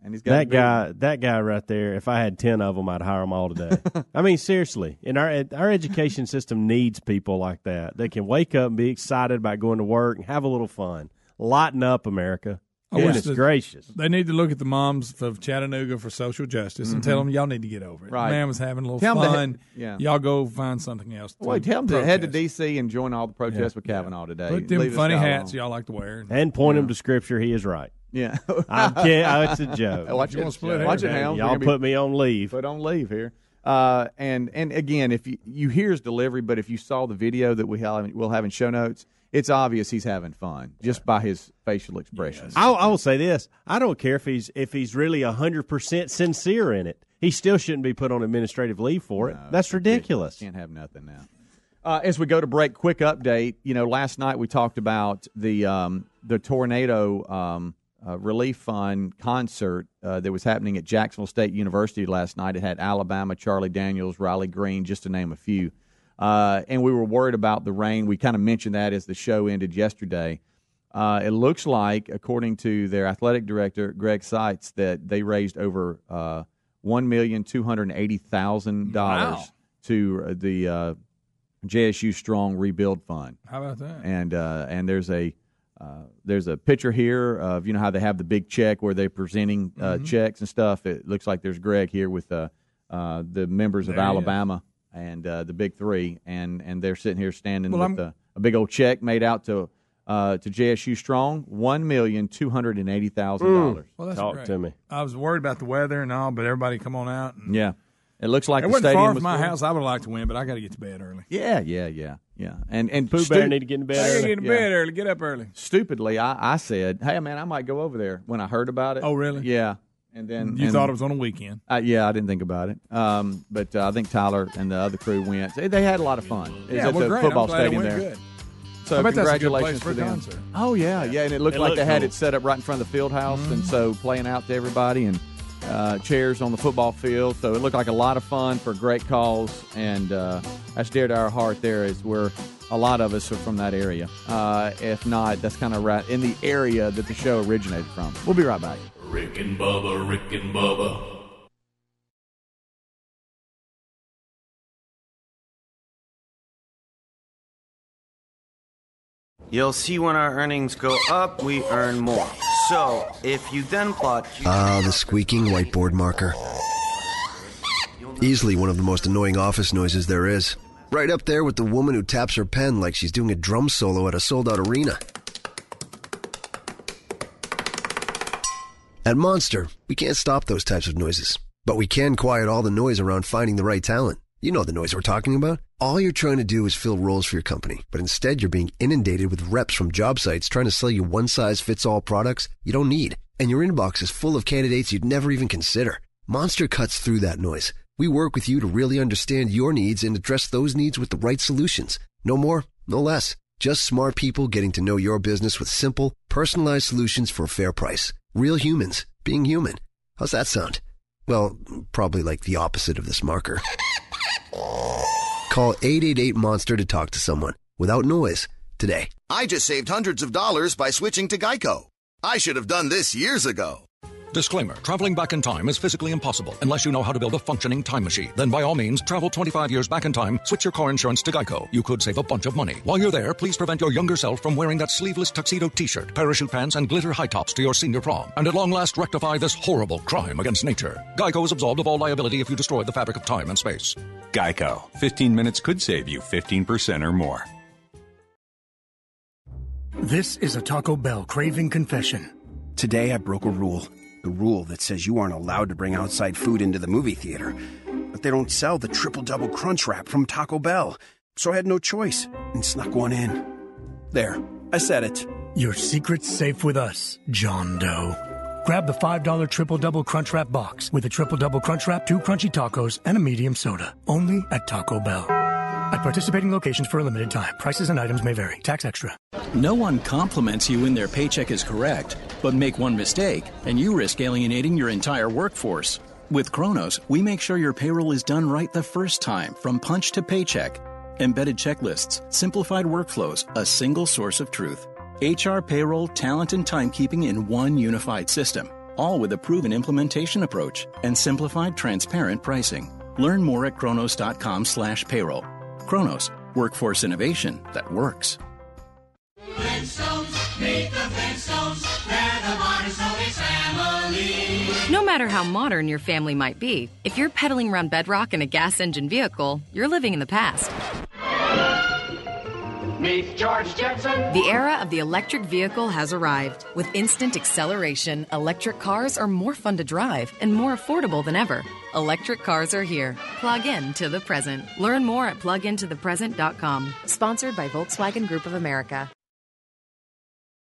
And 0.04 0.14
he's 0.14 0.22
got 0.24 0.32
That 0.32 0.50
guy, 0.50 0.92
that 0.98 1.20
guy 1.20 1.40
right 1.42 1.66
there. 1.68 1.94
If 1.94 2.08
I 2.08 2.20
had 2.22 2.40
ten 2.40 2.60
of 2.62 2.76
them, 2.76 2.90
I'd 2.90 3.02
hire 3.04 3.22
them 3.22 3.34
all 3.34 3.50
today. 3.54 3.78
I 4.16 4.22
mean, 4.24 4.38
seriously. 4.38 4.98
And 5.04 5.18
our 5.18 5.44
our 5.56 5.70
education 5.72 6.26
system 6.26 6.66
needs 6.68 7.00
people 7.00 7.38
like 7.38 7.62
that. 7.64 7.98
They 7.98 8.10
can 8.10 8.26
wake 8.26 8.56
up 8.56 8.68
and 8.70 8.78
be 8.78 8.90
excited 8.90 9.38
about 9.38 9.60
going 9.60 9.78
to 9.78 9.84
work 9.84 10.18
and 10.18 10.26
have 10.26 10.44
a 10.44 10.48
little 10.48 10.68
fun. 10.68 11.12
Lighten 11.38 11.84
up, 11.84 12.08
America. 12.08 12.60
I 12.94 12.98
Goodness 13.00 13.24
that- 13.24 13.36
gracious. 13.36 13.88
They 13.96 14.10
need 14.10 14.28
to 14.28 14.34
look 14.34 14.52
at 14.52 14.60
the 14.60 14.66
moms 14.66 15.22
of 15.22 15.40
Chattanooga 15.40 15.98
for 15.98 16.10
social 16.10 16.46
justice 16.46 16.92
and 16.92 17.02
Mhm. 17.02 17.06
tell 17.06 17.20
them 17.20 17.30
y'all 17.30 17.48
need 17.48 17.62
to 17.62 17.68
get 17.70 17.84
over 17.84 18.06
it. 18.08 18.12
Right. 18.12 18.32
Man 18.32 18.48
was 18.50 18.58
having 18.58 18.84
a 18.84 18.88
little 18.88 19.00
Tell 19.00 19.16
'em 19.18 19.24
to 19.24 19.30
he- 19.30 19.36
fun. 19.36 19.58
yeah. 19.78 19.98
Y'all 20.00 20.20
go 20.20 20.46
find 20.46 20.82
something 20.82 21.14
else. 21.14 21.34
To 21.36 21.48
Wait, 21.48 21.64
tell 21.64 21.80
him 21.80 21.88
to 21.88 22.04
head 22.04 22.20
to. 22.22 22.28
D.C. 22.28 22.78
and 22.80 22.90
join 22.90 23.14
all 23.14 23.28
the 23.28 23.34
protests 23.34 23.60
Yeah. 23.62 23.70
with 23.76 23.84
Kavanaugh 23.86 24.26
today. 24.26 24.50
Put 24.50 24.68
them 24.68 24.80
Leave 24.80 24.94
funny 24.94 25.16
hats 25.16 25.54
alone. 25.54 25.58
y'all 25.64 25.70
like 25.70 25.86
to 25.86 25.94
wear. 25.94 26.26
And 26.30 26.54
point 26.54 26.76
them 26.76 26.90
to 26.90 26.94
Scripture. 26.94 27.40
He 27.40 27.54
is 27.54 27.66
right. 27.66 27.92
Yeah, 28.12 28.38
I'm 28.70 28.94
kidding. 28.96 29.24
Oh, 29.26 29.42
it's 29.42 29.60
a 29.60 29.68
joke. 29.76 30.10
Watch 30.10 30.34
You 30.34 30.40
it, 30.40 30.44
wanna 30.44 30.52
split 30.52 30.86
watch 30.86 31.04
it, 31.04 31.10
hairs, 31.10 31.22
Helms. 31.22 31.38
Y'all 31.38 31.48
We're 31.48 31.50
gonna 31.56 31.60
be 31.60 31.66
put 31.66 31.82
me 31.82 31.96
on 31.96 32.14
leave. 32.14 32.52
Put 32.52 32.66
on 32.66 32.82
leave 32.82 33.10
here. 33.10 33.34
Uh, 33.64 34.08
and 34.18 34.50
and 34.54 34.72
again, 34.72 35.12
if 35.12 35.28
you, 35.28 35.38
you 35.46 35.70
hear 35.70 35.92
his 35.92 36.02
delivery, 36.02 36.42
but 36.42 36.58
if 36.60 36.70
you 36.70 36.78
saw 36.78 37.06
the 37.06 37.14
video 37.14 37.54
that 37.54 37.68
we 37.68 37.80
have, 37.80 38.12
we'll 38.14 38.30
have 38.32 38.44
in 38.44 38.50
show 38.50 38.70
notes, 38.70 39.06
it's 39.32 39.50
obvious 39.50 39.90
he's 39.90 40.04
having 40.04 40.34
fun 40.34 40.74
just 40.82 41.06
by 41.06 41.22
his 41.22 41.52
facial 41.64 42.00
expressions. 42.00 42.54
I, 42.56 42.72
I 42.72 42.88
will 42.88 42.98
say 42.98 43.18
this: 43.18 43.48
I 43.68 43.80
don't 43.80 43.98
care 44.00 44.16
if 44.16 44.26
he's 44.26 44.50
if 44.56 44.74
he's 44.74 44.96
really 44.96 45.22
hundred 45.22 45.64
percent 45.64 46.12
sincere 46.12 46.74
in 46.74 46.88
it. 46.88 47.02
He 47.20 47.30
still 47.30 47.58
shouldn't 47.58 47.84
be 47.84 47.94
put 47.94 48.12
on 48.12 48.24
administrative 48.24 48.80
leave 48.80 49.04
for 49.04 49.30
it. 49.30 49.38
That's 49.52 49.72
ridiculous. 49.74 50.38
Can't 50.40 50.56
have 50.56 50.72
nothing 50.72 51.06
now. 51.06 51.28
Uh, 51.84 52.00
as 52.04 52.18
we 52.18 52.26
go 52.26 52.42
to 52.42 52.48
break, 52.48 52.74
quick 52.74 52.98
update. 52.98 53.56
You 53.64 53.76
know, 53.76 53.86
last 53.88 54.18
night 54.18 54.40
we 54.40 54.48
talked 54.48 54.80
about 54.80 55.28
the 55.36 55.68
um, 55.68 56.06
the 56.24 56.40
tornado 56.40 57.28
um, 57.30 57.76
uh, 58.06 58.18
relief 58.18 58.58
fund 58.58 59.18
concert 59.18 59.88
uh, 60.04 60.20
that 60.20 60.32
was 60.32 60.44
happening 60.44 60.78
at 60.78 60.84
Jacksonville 60.84 61.28
State 61.28 61.54
University 61.54 62.06
last 62.06 62.38
night. 62.38 62.56
It 62.56 62.62
had 62.62 62.80
Alabama, 62.80 63.36
Charlie 63.36 63.70
Daniels, 63.70 64.20
Riley 64.20 64.48
Green, 64.48 64.84
just 64.84 65.04
to 65.04 65.10
name 65.10 65.32
a 65.32 65.36
few. 65.36 65.72
Uh, 66.18 66.62
and 66.68 66.84
we 66.84 66.92
were 66.92 67.04
worried 67.04 67.36
about 67.36 67.66
the 67.66 67.72
rain. 67.72 68.06
We 68.06 68.18
kind 68.18 68.36
of 68.36 68.42
mentioned 68.42 68.76
that 68.76 68.94
as 68.94 69.06
the 69.06 69.14
show 69.14 69.48
ended 69.48 69.76
yesterday. 69.76 70.40
Uh, 70.94 71.22
it 71.24 71.32
looks 71.32 71.66
like, 71.66 72.10
according 72.10 72.58
to 72.58 72.88
their 72.90 73.08
athletic 73.08 73.46
director 73.46 73.92
Greg 73.94 74.24
Seitz, 74.24 74.72
that 74.72 75.08
they 75.08 75.24
raised 75.24 75.58
over 75.58 76.00
uh, 76.10 76.44
one 76.82 77.08
million 77.08 77.44
two 77.44 77.64
hundred 77.64 77.92
eighty 77.94 78.18
thousand 78.18 78.92
dollars 78.92 79.52
to 79.84 80.24
uh, 80.28 80.34
the 80.36 80.68
uh, 80.68 80.94
JSU 81.66 82.14
Strong 82.14 82.58
Rebuild 82.58 83.02
Fund. 83.04 83.38
How 83.48 83.64
about 83.64 83.80
that? 83.80 84.02
And 84.04 84.34
uh, 84.34 84.66
and 84.70 84.88
there's 84.88 85.10
a 85.10 85.34
uh, 85.82 86.04
there's 86.24 86.48
a 86.48 86.56
picture 86.56 86.92
here 86.92 87.38
of 87.40 87.66
you 87.66 87.74
know 87.74 87.80
how 87.80 87.90
they 87.90 88.00
have 88.00 88.18
the 88.18 88.24
big 88.24 88.48
check 88.48 88.82
where 88.84 88.94
they're 88.94 89.10
presenting 89.10 89.72
uh, 89.82 89.98
Mhm. 89.98 90.06
checks 90.06 90.40
and 90.40 90.48
stuff. 90.48 90.86
It 90.86 91.08
looks 91.08 91.26
like 91.26 91.42
there's 91.42 91.58
Greg 91.60 91.90
here 91.90 92.10
with 92.10 92.32
uh, 92.32 92.50
uh, 92.90 93.24
the 93.30 93.48
members 93.48 93.88
of 93.88 93.96
There 93.96 94.04
he 94.06 94.12
is. 94.12 94.16
Alabama 94.18 94.64
and 94.94 95.26
uh, 95.26 95.44
the 95.44 95.54
big 95.54 95.78
three, 95.78 96.20
and 96.26 96.62
and 96.62 96.82
they're 96.84 96.96
sitting 96.96 97.18
here 97.18 97.32
standing 97.32 97.72
Well, 97.72 97.90
with 97.90 98.00
a, 98.00 98.14
a 98.36 98.40
big 98.40 98.54
old 98.56 98.70
check 98.70 99.02
made 99.02 99.24
out 99.24 99.46
to 99.46 99.70
uh, 100.08 100.38
to 100.38 100.50
JSU 100.50 100.96
Strong 100.98 101.44
one 101.48 101.88
million 101.88 102.28
two 102.28 102.50
hundred 102.52 102.78
and 102.78 102.88
eighty 102.90 103.10
thousand 103.10 103.52
dollars. 103.54 103.86
Well, 103.98 104.08
that's 104.10 104.48
great. 104.48 104.74
I 104.90 105.02
was 105.04 105.16
worried 105.16 105.40
about 105.40 105.58
the 105.60 105.66
weather 105.66 106.02
and 106.04 106.12
all, 106.12 106.32
but 106.32 106.46
everybody 106.46 106.78
come 106.78 106.96
on 106.96 107.08
out. 107.10 107.36
And 107.38 107.56
Yeah, 107.56 107.74
it 108.20 108.28
looks 108.28 108.48
like 108.50 108.64
it 108.64 108.68
the 108.68 108.70
wasn't 108.70 108.84
stadium 108.92 109.00
far 109.02 109.14
was 109.14 109.18
from 109.18 109.24
my 109.24 109.38
full. 109.38 109.46
house. 109.48 109.62
I 109.62 109.72
would 109.72 109.84
like 109.84 110.02
to 110.04 110.10
win, 110.10 110.28
but 110.28 110.36
I 110.38 110.44
got 110.46 110.56
to 110.56 110.62
get 110.62 110.74
to 110.74 110.80
bed 110.80 111.02
early. 111.02 111.24
Yeah, 111.30 111.60
yeah, 111.62 111.88
yeah, 111.88 112.16
yeah. 112.42 112.54
And 112.70 112.90
and 112.92 113.10
Pooh 113.10 113.26
Bear 113.26 113.48
need 113.48 113.60
to 113.60 113.66
get 113.66 113.76
in 113.80 113.86
bed 113.86 113.98
I 113.98 114.00
got 114.00 114.06
to 114.08 114.18
early. 114.20 114.28
get 114.28 114.36
to 114.36 114.44
Yeah. 114.44 114.50
bed 114.58 114.72
early. 114.72 114.92
Get 114.92 115.08
up 115.08 115.22
early. 115.22 115.48
Stupidly, 115.54 116.18
I, 116.20 116.54
I 116.54 116.58
said, 116.58 117.00
"Hey, 117.02 117.20
man, 117.20 117.38
I 117.38 117.44
might 117.46 117.66
go 117.66 117.82
over 117.82 117.98
there." 117.98 118.22
When 118.26 118.42
I 118.42 118.48
heard 118.48 118.70
about 118.70 118.98
it, 118.98 119.04
Oh, 119.04 119.14
really? 119.14 119.42
Yeah, 119.48 119.76
And 120.14 120.28
then 120.28 120.58
You 120.58 120.66
and- 120.66 120.74
thought 120.74 120.90
it 120.90 120.92
was 120.92 121.02
on 121.02 121.12
a 121.12 121.16
weekend. 121.16 121.62
Uh, 121.70 121.80
yeah, 121.84 122.08
I 122.08 122.12
didn't 122.12 122.28
think 122.28 122.42
about 122.42 122.70
it. 122.70 122.80
Um, 122.92 123.46
but 123.52 123.76
uh, 123.76 123.88
I 123.88 123.92
think 123.92 124.10
Tyler 124.10 124.50
and 124.58 124.72
the 124.72 124.76
other 124.76 124.98
crew 124.98 125.22
went. 125.22 125.56
They, 125.56 125.68
they 125.70 125.84
had 125.84 126.00
a 126.00 126.04
lot 126.04 126.18
of 126.18 126.26
fun. 126.26 126.48
It 126.52 126.54
was 126.54 126.70
Yeah, 126.70 126.88
at 126.90 126.94
well, 126.94 127.04
the 127.04 127.10
great. 127.10 127.22
football 127.22 127.44
I'm 127.44 127.48
glad 127.50 127.60
stadium 127.62 127.84
went 127.84 127.96
there. 128.00 128.10
good. 128.12 128.18
So 128.86 129.00
I 129.00 129.04
bet 129.04 129.16
that's 129.16 129.30
a 129.30 129.40
good 129.40 129.50
place 129.52 129.80
congratulations 129.80 129.84
for 129.84 129.92
a 129.92 129.94
them. 129.94 130.08
concert. 130.10 130.40
Oh 130.54 130.74
yeah, 130.74 131.06
yeah, 131.06 131.24
and 131.24 131.32
it 131.34 131.40
looked 131.40 131.56
It 131.56 131.60
like 131.62 131.70
looked 131.70 131.78
they 131.78 131.86
had 131.86 132.02
cool. 132.02 132.08
it 132.10 132.14
set 132.14 132.34
up 132.34 132.44
right 132.44 132.56
in 132.58 132.62
front 132.62 132.82
of 132.82 132.88
the 132.88 132.92
field 132.92 133.14
house, 133.14 133.40
and 133.50 133.64
so 133.64 133.94
playing 133.94 134.28
out 134.28 134.46
to 134.48 134.54
everybody 134.54 135.06
and 135.06 135.18
uh, 135.64 135.98
chairs 136.00 136.42
on 136.42 136.52
the 136.52 136.58
football 136.58 136.92
field. 136.92 137.36
So 137.38 137.54
it 137.54 137.62
looked 137.62 137.76
like 137.76 137.88
a 137.88 137.94
lot 137.94 138.18
of 138.18 138.24
fun 138.24 138.60
for 138.60 138.72
a 138.72 138.76
great 138.76 139.08
cause, 139.08 139.64
and 139.76 140.12
uh, 140.12 140.42
that's 140.76 140.90
dear 140.90 141.08
to 141.08 141.16
our 141.16 141.30
heart. 141.30 141.62
There 141.62 141.86
is 141.86 142.04
where 142.04 142.32
a 142.72 142.78
lot 142.78 143.02
of 143.02 143.14
us 143.14 143.32
are 143.32 143.38
from 143.38 143.58
that 143.58 143.74
area. 143.74 144.08
Uh, 144.28 144.72
if 144.82 145.06
not, 145.06 145.42
that's 145.42 145.58
kind 145.58 145.74
of 145.74 145.84
right 145.84 146.08
in 146.10 146.22
the 146.22 146.36
area 146.44 146.90
that 146.92 147.06
the 147.06 147.14
show 147.14 147.44
originated 147.44 147.86
from. 147.88 148.14
We'll 148.26 148.36
be 148.36 148.44
right 148.44 148.62
back. 148.62 148.78
Rick 149.06 149.40
and 149.40 149.60
Bubba, 149.60 150.08
Rick 150.08 150.32
and 150.32 150.54
Bubba. 150.54 151.08
You'll 159.50 159.74
see 159.74 160.00
when 160.00 160.16
our 160.16 160.40
earnings 160.40 160.76
go 160.76 160.98
up, 161.10 161.44
we 161.44 161.62
earn 161.66 162.00
more. 162.00 162.26
So, 162.72 163.06
if 163.22 163.52
you 163.52 163.64
then 163.64 163.92
plot. 163.92 164.30
Ah, 164.46 164.82
the 164.82 164.94
squeaking 164.94 165.48
whiteboard 165.48 165.92
marker. 165.92 166.34
Easily 168.22 168.56
one 168.56 168.70
of 168.70 168.78
the 168.78 168.82
most 168.82 169.06
annoying 169.06 169.38
office 169.38 169.74
noises 169.74 170.08
there 170.08 170.26
is. 170.26 170.56
Right 170.90 171.10
up 171.10 171.26
there 171.26 171.44
with 171.44 171.58
the 171.58 171.66
woman 171.66 171.96
who 171.96 172.02
taps 172.02 172.36
her 172.36 172.46
pen 172.46 172.80
like 172.80 172.96
she's 172.96 173.12
doing 173.12 173.30
a 173.30 173.36
drum 173.36 173.68
solo 173.68 174.08
at 174.08 174.16
a 174.16 174.22
sold 174.22 174.48
out 174.48 174.58
arena. 174.58 174.98
At 179.06 179.18
Monster, 179.18 179.68
we 179.90 179.96
can't 179.96 180.16
stop 180.16 180.46
those 180.46 180.64
types 180.64 180.88
of 180.88 180.98
noises, 180.98 181.38
but 181.66 181.76
we 181.76 181.88
can 181.88 182.16
quiet 182.16 182.48
all 182.48 182.62
the 182.62 182.72
noise 182.72 183.02
around 183.02 183.26
finding 183.26 183.58
the 183.58 183.66
right 183.66 183.84
talent. 183.84 184.20
You 184.44 184.52
know 184.52 184.64
the 184.64 184.74
noise 184.74 184.96
we're 184.96 185.02
talking 185.02 185.36
about. 185.36 185.60
All 185.80 186.02
you're 186.02 186.12
trying 186.12 186.38
to 186.38 186.44
do 186.44 186.66
is 186.66 186.74
fill 186.74 186.98
roles 186.98 187.28
for 187.28 187.36
your 187.36 187.44
company, 187.44 187.82
but 187.92 188.02
instead 188.02 188.42
you're 188.42 188.50
being 188.50 188.72
inundated 188.80 189.30
with 189.30 189.44
reps 189.44 189.76
from 189.76 189.92
job 189.92 190.18
sites 190.18 190.50
trying 190.50 190.66
to 190.66 190.72
sell 190.72 190.90
you 190.90 191.04
one 191.04 191.28
size 191.28 191.62
fits 191.62 191.86
all 191.86 192.02
products 192.02 192.50
you 192.64 192.74
don't 192.74 192.90
need. 192.90 193.18
And 193.40 193.52
your 193.52 193.60
inbox 193.64 194.02
is 194.02 194.10
full 194.10 194.36
of 194.36 194.46
candidates 194.46 194.92
you'd 194.92 195.06
never 195.06 195.32
even 195.32 195.48
consider. 195.48 196.00
Monster 196.26 196.68
cuts 196.68 196.98
through 196.98 197.20
that 197.20 197.38
noise. 197.38 197.72
We 198.00 198.08
work 198.08 198.34
with 198.34 198.50
you 198.50 198.60
to 198.62 198.66
really 198.66 199.00
understand 199.00 199.52
your 199.52 199.74
needs 199.74 200.04
and 200.04 200.16
address 200.16 200.48
those 200.48 200.76
needs 200.76 200.98
with 200.98 201.12
the 201.12 201.18
right 201.18 201.40
solutions. 201.40 202.00
No 202.24 202.36
more, 202.36 202.66
no 202.88 203.00
less. 203.00 203.36
Just 203.60 203.84
smart 203.84 204.16
people 204.16 204.48
getting 204.48 204.72
to 204.72 204.82
know 204.82 204.98
your 204.98 205.20
business 205.20 205.60
with 205.60 205.70
simple, 205.70 206.14
personalized 206.30 206.88
solutions 206.88 207.30
for 207.30 207.44
a 207.44 207.48
fair 207.48 207.72
price. 207.72 208.12
Real 208.34 208.56
humans 208.56 209.06
being 209.24 209.46
human. 209.46 209.76
How's 210.16 210.32
that 210.32 210.48
sound? 210.48 210.82
Well, 211.28 211.60
probably 211.92 212.24
like 212.24 212.42
the 212.42 212.56
opposite 212.56 212.98
of 212.98 213.06
this 213.06 213.22
marker. 213.22 213.62
Call 214.52 215.72
888 215.82 216.36
Monster 216.36 216.78
to 216.78 216.86
talk 216.86 217.12
to 217.12 217.20
someone 217.20 217.54
without 217.78 218.06
noise 218.06 218.48
today. 218.78 219.10
I 219.30 219.46
just 219.46 219.66
saved 219.66 219.90
hundreds 219.90 220.24
of 220.24 220.32
dollars 220.32 220.76
by 220.76 220.90
switching 220.90 221.28
to 221.30 221.38
Geico. 221.38 221.88
I 222.24 222.38
should 222.38 222.56
have 222.56 222.68
done 222.68 222.90
this 222.90 223.16
years 223.16 223.46
ago. 223.46 223.86
Disclaimer 224.34 224.76
Traveling 224.76 225.14
back 225.14 225.34
in 225.34 225.42
time 225.42 225.68
is 225.68 225.78
physically 225.78 226.12
impossible 226.12 226.56
unless 226.62 226.86
you 226.86 226.92
know 226.92 227.04
how 227.04 227.12
to 227.12 227.20
build 227.20 227.34
a 227.34 227.40
functioning 227.40 227.84
time 227.84 228.04
machine. 228.04 228.32
Then, 228.36 228.50
by 228.50 228.62
all 228.62 228.76
means, 228.76 229.02
travel 229.02 229.30
25 229.30 229.70
years 229.70 229.88
back 229.88 230.06
in 230.06 230.14
time, 230.14 230.40
switch 230.46 230.64
your 230.64 230.72
car 230.72 230.90
insurance 230.90 231.22
to 231.24 231.32
Geico. 231.32 231.68
You 231.72 231.84
could 231.84 232.02
save 232.02 232.18
a 232.18 232.24
bunch 232.24 232.46
of 232.46 232.56
money. 232.56 232.76
While 232.84 232.98
you're 232.98 233.12
there, 233.12 233.34
please 233.34 233.58
prevent 233.58 233.82
your 233.82 233.92
younger 233.92 234.16
self 234.16 234.42
from 234.42 234.56
wearing 234.56 234.78
that 234.78 234.92
sleeveless 234.92 235.32
tuxedo 235.32 235.68
t 235.70 235.86
shirt, 235.86 236.16
parachute 236.16 236.52
pants, 236.52 236.76
and 236.76 236.88
glitter 236.88 237.12
high 237.12 237.28
tops 237.28 237.54
to 237.54 237.62
your 237.62 237.74
senior 237.74 238.02
prom. 238.02 238.32
And 238.38 238.48
at 238.48 238.56
long 238.56 238.72
last, 238.72 238.98
rectify 238.98 239.38
this 239.38 239.54
horrible 239.54 240.00
crime 240.00 240.40
against 240.40 240.64
nature. 240.64 241.04
Geico 241.18 241.44
is 241.44 241.52
absolved 241.52 241.82
of 241.82 241.88
all 241.88 241.98
liability 241.98 242.40
if 242.40 242.50
you 242.50 242.56
destroy 242.56 242.84
the 242.84 242.94
fabric 242.94 243.18
of 243.18 243.26
time 243.26 243.50
and 243.50 243.60
space. 243.60 243.96
Geico. 244.32 244.90
15 245.00 245.36
minutes 245.36 245.60
could 245.60 245.82
save 245.82 246.08
you 246.08 246.22
15% 246.22 247.04
or 247.04 247.12
more. 247.12 247.46
This 250.00 250.38
is 250.38 250.56
a 250.56 250.62
Taco 250.62 250.96
Bell 250.96 251.26
craving 251.26 251.70
confession. 251.70 252.32
Today 252.76 253.12
I 253.12 253.18
broke 253.18 253.46
a 253.46 253.50
rule. 253.50 253.88
The 254.24 254.30
rule 254.30 254.66
that 254.66 254.82
says 254.82 255.08
you 255.08 255.18
aren't 255.18 255.34
allowed 255.34 255.70
to 255.70 255.76
bring 255.76 255.96
outside 255.96 256.38
food 256.38 256.62
into 256.62 256.78
the 256.78 256.88
movie 256.88 257.16
theater. 257.16 257.56
But 258.12 258.22
they 258.22 258.30
don't 258.30 258.52
sell 258.52 258.78
the 258.78 258.88
triple 258.88 259.24
double 259.24 259.50
crunch 259.50 259.88
wrap 259.88 260.08
from 260.08 260.26
Taco 260.26 260.60
Bell. 260.60 260.98
So 261.38 261.52
I 261.52 261.56
had 261.56 261.66
no 261.66 261.80
choice 261.80 262.28
and 262.54 262.64
snuck 262.64 262.94
one 262.94 263.14
in. 263.14 263.46
There, 264.12 264.38
I 264.72 264.78
said 264.78 265.04
it. 265.04 265.26
Your 265.56 265.74
secret's 265.74 266.30
safe 266.30 266.64
with 266.64 266.78
us, 266.78 267.18
John 267.32 267.80
Doe. 267.80 268.16
Grab 268.66 268.86
the 268.86 268.94
$5 268.94 269.50
triple 269.50 269.78
double 269.78 270.04
crunch 270.04 270.34
wrap 270.34 270.52
box 270.52 270.94
with 270.94 271.06
a 271.06 271.10
triple 271.10 271.38
double 271.38 271.60
crunch 271.60 271.88
wrap, 271.88 272.06
two 272.06 272.20
crunchy 272.20 272.52
tacos, 272.52 273.00
and 273.06 273.18
a 273.18 273.20
medium 273.20 273.56
soda. 273.56 273.96
Only 274.08 274.46
at 274.52 274.68
Taco 274.68 275.00
Bell. 275.00 275.41
At 275.92 276.04
participating 276.04 276.52
locations 276.52 276.88
for 276.88 277.02
a 277.02 277.04
limited 277.04 277.30
time. 277.30 277.58
Prices 277.58 277.90
and 277.90 278.00
items 278.00 278.24
may 278.24 278.32
vary. 278.32 278.60
Tax 278.64 278.86
extra. 278.86 279.12
No 279.54 279.74
one 279.74 280.00
compliments 280.00 280.70
you 280.70 280.80
when 280.80 280.94
their 280.94 281.10
paycheck 281.10 281.52
is 281.52 281.64
correct, 281.64 282.16
but 282.42 282.54
make 282.54 282.80
one 282.80 282.96
mistake, 282.96 283.44
and 283.66 283.78
you 283.78 283.94
risk 283.94 284.22
alienating 284.22 284.78
your 284.78 284.88
entire 284.88 285.30
workforce. 285.30 286.00
With 286.30 286.54
Kronos, 286.54 287.02
we 287.10 287.22
make 287.22 287.42
sure 287.42 287.58
your 287.58 287.74
payroll 287.74 288.14
is 288.14 288.24
done 288.24 288.50
right 288.50 288.72
the 288.72 288.82
first 288.82 289.22
time, 289.22 289.54
from 289.54 289.82
punch 289.82 290.14
to 290.14 290.22
paycheck. 290.22 290.80
Embedded 291.20 291.58
checklists, 291.58 292.22
simplified 292.34 292.86
workflows, 292.86 293.46
a 293.58 293.66
single 293.66 294.06
source 294.06 294.40
of 294.40 294.50
truth. 294.50 294.88
HR, 295.22 295.60
payroll, 295.60 296.08
talent, 296.08 296.54
and 296.54 296.66
timekeeping 296.66 297.26
in 297.26 297.48
one 297.48 297.78
unified 297.78 298.30
system, 298.30 298.70
all 298.96 299.20
with 299.20 299.34
a 299.34 299.38
proven 299.38 299.74
implementation 299.74 300.44
approach 300.44 300.88
and 301.04 301.18
simplified, 301.18 301.76
transparent 301.76 302.42
pricing. 302.42 302.90
Learn 303.18 303.44
more 303.44 303.66
at 303.66 303.78
kronos.com/payroll. 303.78 305.44
Kronos, 305.92 306.32
workforce 306.56 307.04
innovation 307.04 307.60
that 307.74 307.92
works. 307.92 308.38
No 314.90 315.04
matter 315.04 315.28
how 315.28 315.44
modern 315.44 315.90
your 315.90 316.00
family 316.00 316.34
might 316.34 316.58
be, 316.58 316.90
if 317.04 317.18
you're 317.18 317.30
pedaling 317.30 317.70
around 317.70 317.90
bedrock 317.90 318.34
in 318.34 318.42
a 318.42 318.46
gas 318.46 318.80
engine 318.80 319.10
vehicle, 319.10 319.60
you're 319.74 319.90
living 319.90 320.14
in 320.14 320.22
the 320.22 320.26
past. 320.26 320.72
Meet 323.02 323.36
George 323.36 323.76
Jetson. 323.76 324.32
The 324.34 324.48
era 324.48 324.78
of 324.80 324.92
the 324.92 325.00
electric 325.00 325.42
vehicle 325.42 325.90
has 325.90 326.14
arrived. 326.14 326.66
With 326.76 326.94
instant 326.94 327.36
acceleration, 327.36 328.28
electric 328.32 328.80
cars 328.80 329.18
are 329.18 329.28
more 329.28 329.56
fun 329.56 329.78
to 329.78 329.84
drive 329.84 330.32
and 330.40 330.54
more 330.54 330.76
affordable 330.76 331.26
than 331.26 331.36
ever. 331.36 331.64
Electric 331.96 332.44
cars 332.44 332.76
are 332.76 332.84
here. 332.84 333.18
Plug 333.40 333.66
in 333.66 333.94
to 333.96 334.08
the 334.08 334.20
present. 334.20 334.64
Learn 334.80 335.04
more 335.04 335.26
at 335.26 335.40
plugintothepresent.com. 335.40 336.94
Sponsored 337.08 337.56
by 337.56 337.70
Volkswagen 337.70 338.28
Group 338.28 338.46
of 338.46 338.54
America. 338.54 339.10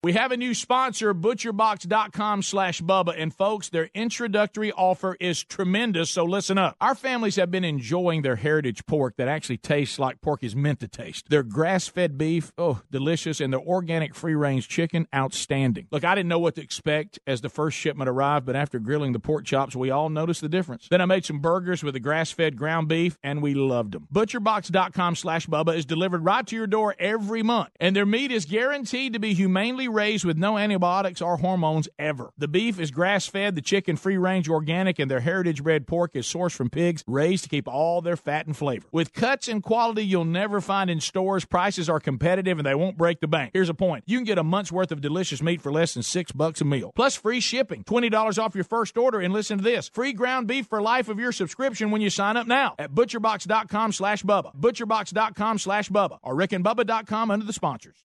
We 0.04 0.12
have 0.12 0.32
a 0.32 0.36
new 0.36 0.52
sponsor, 0.52 1.14
butcherbox.com 1.14 2.42
slash 2.42 2.82
Bubba. 2.82 3.14
And 3.16 3.32
folks, 3.32 3.70
their 3.70 3.88
introductory 3.94 4.70
offer 4.70 5.16
is 5.18 5.42
tremendous, 5.42 6.10
so 6.10 6.26
listen 6.26 6.58
up. 6.58 6.76
Our 6.78 6.94
families 6.94 7.36
have 7.36 7.50
been 7.50 7.64
enjoying 7.64 8.20
their 8.20 8.36
heritage 8.36 8.84
pork 8.84 9.16
that 9.16 9.28
actually 9.28 9.56
tastes 9.56 9.98
like 9.98 10.20
pork 10.20 10.44
is 10.44 10.54
meant 10.54 10.80
to 10.80 10.88
taste. 10.88 11.30
Their 11.30 11.42
grass 11.42 11.88
fed 11.88 12.18
beef, 12.18 12.52
oh, 12.58 12.82
delicious, 12.90 13.40
and 13.40 13.50
their 13.50 13.62
organic 13.62 14.14
free 14.14 14.34
range 14.34 14.68
chicken, 14.68 15.08
outstanding. 15.14 15.86
Look, 15.90 16.04
I 16.04 16.14
didn't 16.14 16.28
know 16.28 16.38
what 16.38 16.56
to 16.56 16.60
expect 16.62 17.18
as 17.26 17.40
the 17.40 17.48
first 17.48 17.78
shipment 17.78 18.10
arrived, 18.10 18.44
but 18.44 18.56
after 18.56 18.78
grilling 18.78 19.14
the 19.14 19.20
pork 19.20 19.46
chops, 19.46 19.74
we 19.74 19.88
all 19.88 20.10
noticed 20.10 20.42
the 20.42 20.50
difference. 20.50 20.86
Then 20.86 21.00
I 21.00 21.06
made 21.06 21.24
some 21.24 21.38
burgers 21.38 21.82
with 21.82 21.94
the 21.94 22.00
grass 22.00 22.30
fed 22.30 22.58
ground 22.58 22.88
beef, 22.88 23.16
and 23.22 23.40
we 23.40 23.54
loved 23.54 23.92
them. 23.92 24.06
Butcherbox.com 24.12 25.16
slash 25.16 25.46
Bubba 25.46 25.74
is 25.74 25.86
delivered 25.86 26.26
right 26.26 26.46
to 26.46 26.54
your 26.54 26.66
door 26.66 26.94
every 26.98 27.42
month, 27.42 27.70
and 27.80 27.96
their 27.96 28.04
meat 28.04 28.30
is 28.30 28.44
guaranteed 28.44 29.14
to 29.14 29.18
be 29.18 29.32
humanely 29.32 29.88
raised 29.94 30.24
with 30.24 30.36
no 30.36 30.58
antibiotics 30.58 31.22
or 31.22 31.38
hormones 31.38 31.88
ever. 31.98 32.32
The 32.36 32.48
beef 32.48 32.78
is 32.78 32.90
grass 32.90 33.26
fed, 33.26 33.54
the 33.54 33.62
chicken 33.62 33.96
free 33.96 34.18
range 34.18 34.48
organic, 34.48 34.98
and 34.98 35.10
their 35.10 35.20
heritage 35.20 35.62
bred 35.62 35.86
pork 35.86 36.10
is 36.14 36.26
sourced 36.26 36.52
from 36.54 36.68
pigs 36.68 37.02
raised 37.06 37.44
to 37.44 37.50
keep 37.50 37.68
all 37.68 38.02
their 38.02 38.16
fat 38.16 38.46
and 38.46 38.56
flavor. 38.56 38.86
With 38.92 39.12
cuts 39.12 39.48
and 39.48 39.62
quality 39.62 40.04
you'll 40.04 40.24
never 40.24 40.60
find 40.60 40.90
in 40.90 41.00
stores, 41.00 41.44
prices 41.44 41.88
are 41.88 42.00
competitive 42.00 42.58
and 42.58 42.66
they 42.66 42.74
won't 42.74 42.98
break 42.98 43.20
the 43.20 43.28
bank. 43.28 43.52
Here's 43.54 43.68
a 43.68 43.74
point 43.74 44.04
you 44.06 44.18
can 44.18 44.24
get 44.24 44.38
a 44.38 44.44
month's 44.44 44.72
worth 44.72 44.92
of 44.92 45.00
delicious 45.00 45.40
meat 45.40 45.62
for 45.62 45.72
less 45.72 45.94
than 45.94 46.02
six 46.02 46.32
bucks 46.32 46.60
a 46.60 46.64
meal, 46.64 46.92
plus 46.94 47.14
free 47.14 47.40
shipping, 47.40 47.84
$20 47.84 48.42
off 48.42 48.54
your 48.54 48.64
first 48.64 48.98
order, 48.98 49.20
and 49.20 49.32
listen 49.32 49.58
to 49.58 49.64
this 49.64 49.88
free 49.88 50.12
ground 50.12 50.46
beef 50.46 50.66
for 50.66 50.82
life 50.82 51.08
of 51.08 51.18
your 51.18 51.32
subscription 51.32 51.90
when 51.90 52.02
you 52.02 52.10
sign 52.10 52.36
up 52.36 52.46
now 52.46 52.74
at 52.78 52.92
butcherbox.com 52.92 53.92
slash 53.92 54.22
Bubba, 54.22 54.54
butcherbox.com 54.56 55.58
slash 55.58 55.88
Bubba, 55.88 56.18
or 56.22 56.34
rickandbubba.com 56.34 57.30
under 57.30 57.46
the 57.46 57.52
sponsors. 57.52 58.04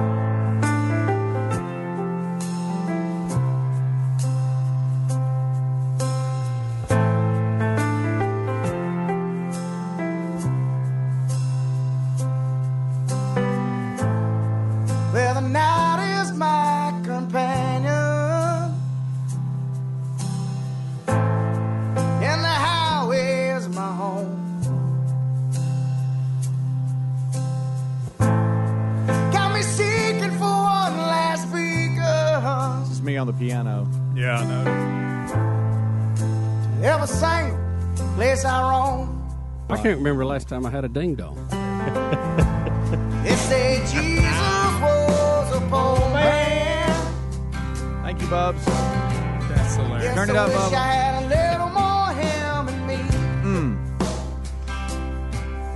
Can't 39.81 39.97
remember 39.97 40.23
the 40.23 40.29
last 40.29 40.47
time 40.47 40.65
I 40.65 40.69
had 40.69 40.85
a 40.85 40.89
ding 40.89 41.15
dong. 41.15 41.37
They 43.23 43.35
say 43.35 43.77
Jesus 43.81 44.81
was 44.81 45.55
a 45.55 45.61
poor 45.69 46.09
man. 46.11 47.13
Thank 48.03 48.19
you, 48.21 48.27
Bubs. 48.27 48.65
That's 48.65 49.75
hilarious. 49.75 50.03
Yes, 50.05 50.15
Turn 50.15 50.29
it 50.31 50.35
I 50.35 50.37
up, 50.39 50.47
wish 50.49 50.57
Bubba. 50.57 50.73
I 50.73 50.93
had 50.93 51.23
a 51.23 51.27
little 51.27 51.69
more 51.69 52.09
him 52.19 52.67
and 52.67 52.87
me. 52.87 52.97
Mm. 53.45 53.77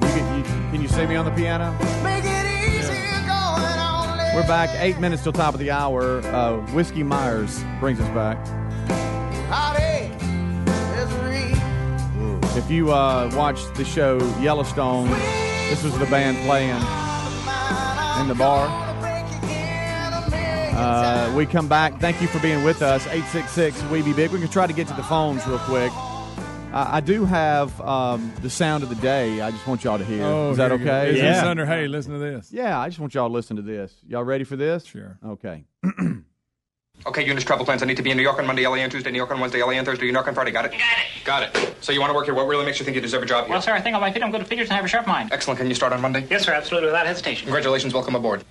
You 0.01 0.07
can, 0.09 0.37
you, 0.37 0.43
can 0.71 0.81
you 0.81 0.87
see 0.87 1.05
me 1.05 1.15
on 1.15 1.25
the 1.25 1.31
piano? 1.31 1.71
Make 2.03 2.25
it 2.25 2.45
easy 2.73 2.93
going 3.21 3.79
on. 3.79 4.17
We're 4.35 4.47
back. 4.47 4.69
Eight 4.81 4.99
minutes 4.99 5.23
till 5.23 5.31
top 5.31 5.53
of 5.53 5.59
the 5.59 5.71
hour. 5.71 6.19
Uh, 6.25 6.57
Whiskey 6.73 7.03
Myers 7.03 7.63
brings 7.79 7.99
us 8.01 8.09
back. 8.09 8.37
If 12.57 12.71
you 12.71 12.91
uh, 12.91 13.29
watched 13.35 13.75
the 13.75 13.83
show 13.83 14.17
Yellowstone, 14.39 15.09
this 15.69 15.83
was 15.83 15.97
the 15.99 16.05
band 16.05 16.37
playing 16.47 16.69
in 18.21 18.27
the 18.29 18.35
bar. 18.35 18.67
Uh, 20.77 21.33
we 21.35 21.45
come 21.45 21.67
back. 21.67 21.99
Thank 21.99 22.21
you 22.21 22.27
for 22.27 22.39
being 22.39 22.63
with 22.63 22.81
us. 22.81 23.05
866 23.07 23.83
We 23.91 24.01
Be 24.01 24.13
Big. 24.13 24.31
We 24.31 24.39
can 24.39 24.49
try 24.49 24.67
to 24.67 24.73
get 24.73 24.87
to 24.87 24.93
the 24.93 25.03
phones 25.03 25.45
real 25.47 25.59
quick. 25.59 25.91
I 26.73 26.97
I 26.97 26.99
do 27.01 27.25
have 27.25 27.79
um, 27.81 28.31
the 28.41 28.49
sound 28.49 28.83
of 28.83 28.89
the 28.89 28.95
day. 28.95 29.41
I 29.41 29.51
just 29.51 29.67
want 29.67 29.83
y'all 29.83 29.97
to 29.97 30.05
hear. 30.05 30.23
Oh, 30.23 30.51
Is 30.51 30.57
that 30.57 30.71
here 30.71 30.79
you 30.79 30.85
go. 30.85 30.91
okay? 30.91 31.09
Is 31.11 31.21
this 31.21 31.43
under, 31.43 31.65
hey, 31.65 31.87
listen 31.87 32.13
to 32.13 32.19
this? 32.19 32.51
Yeah, 32.51 32.79
I 32.79 32.87
just 32.87 32.99
want 32.99 33.13
y'all 33.13 33.27
to 33.29 33.33
listen 33.33 33.55
to 33.57 33.61
this. 33.61 33.93
Y'all 34.07 34.23
ready 34.23 34.43
for 34.43 34.55
this? 34.55 34.85
Sure. 34.85 35.17
Okay. 35.25 35.65
Okay, 37.07 37.23
Eunice 37.23 37.43
travel 37.43 37.65
plans. 37.65 37.83
I 37.83 37.85
need 37.85 37.97
to 37.97 38.03
be 38.03 38.09
in 38.09 38.17
New 38.17 38.23
York 38.23 38.39
on 38.39 38.47
Monday, 38.47 38.65
LA 38.65 38.77
on 38.77 38.89
Tuesday, 38.89 39.11
New 39.11 39.17
York 39.17 39.29
on 39.29 39.39
Wednesday, 39.39 39.61
LA 39.61 39.73
on 39.77 39.85
Thursday, 39.85 40.05
New 40.07 40.13
York 40.13 40.27
on 40.27 40.33
Friday. 40.33 40.49
Got 40.49 40.65
it? 40.65 40.71
Got 40.71 41.43
it. 41.43 41.51
Got 41.53 41.55
it. 41.55 41.75
So 41.79 41.91
you 41.91 41.99
want 41.99 42.09
to 42.09 42.15
work 42.15 42.25
here? 42.25 42.33
What 42.33 42.47
really 42.47 42.65
makes 42.65 42.79
you 42.79 42.85
think 42.85 42.95
you 42.95 43.01
deserve 43.01 43.21
a 43.21 43.27
job 43.27 43.45
here? 43.45 43.51
Well, 43.53 43.61
sir, 43.61 43.73
I 43.73 43.81
think 43.81 43.93
on 43.95 44.01
my 44.01 44.11
feet 44.11 44.23
I'm 44.23 44.31
good 44.31 44.41
at 44.41 44.47
figures 44.47 44.69
and 44.69 44.75
have 44.75 44.85
a 44.85 44.87
sharp 44.87 45.05
mind. 45.05 45.31
Excellent. 45.31 45.59
Can 45.59 45.67
you 45.67 45.75
start 45.75 45.93
on 45.93 46.01
Monday? 46.01 46.25
Yes, 46.31 46.45
sir, 46.45 46.53
absolutely, 46.53 46.87
without 46.87 47.05
hesitation. 47.05 47.45
Congratulations. 47.45 47.93
Welcome 47.93 48.15
aboard. 48.15 48.43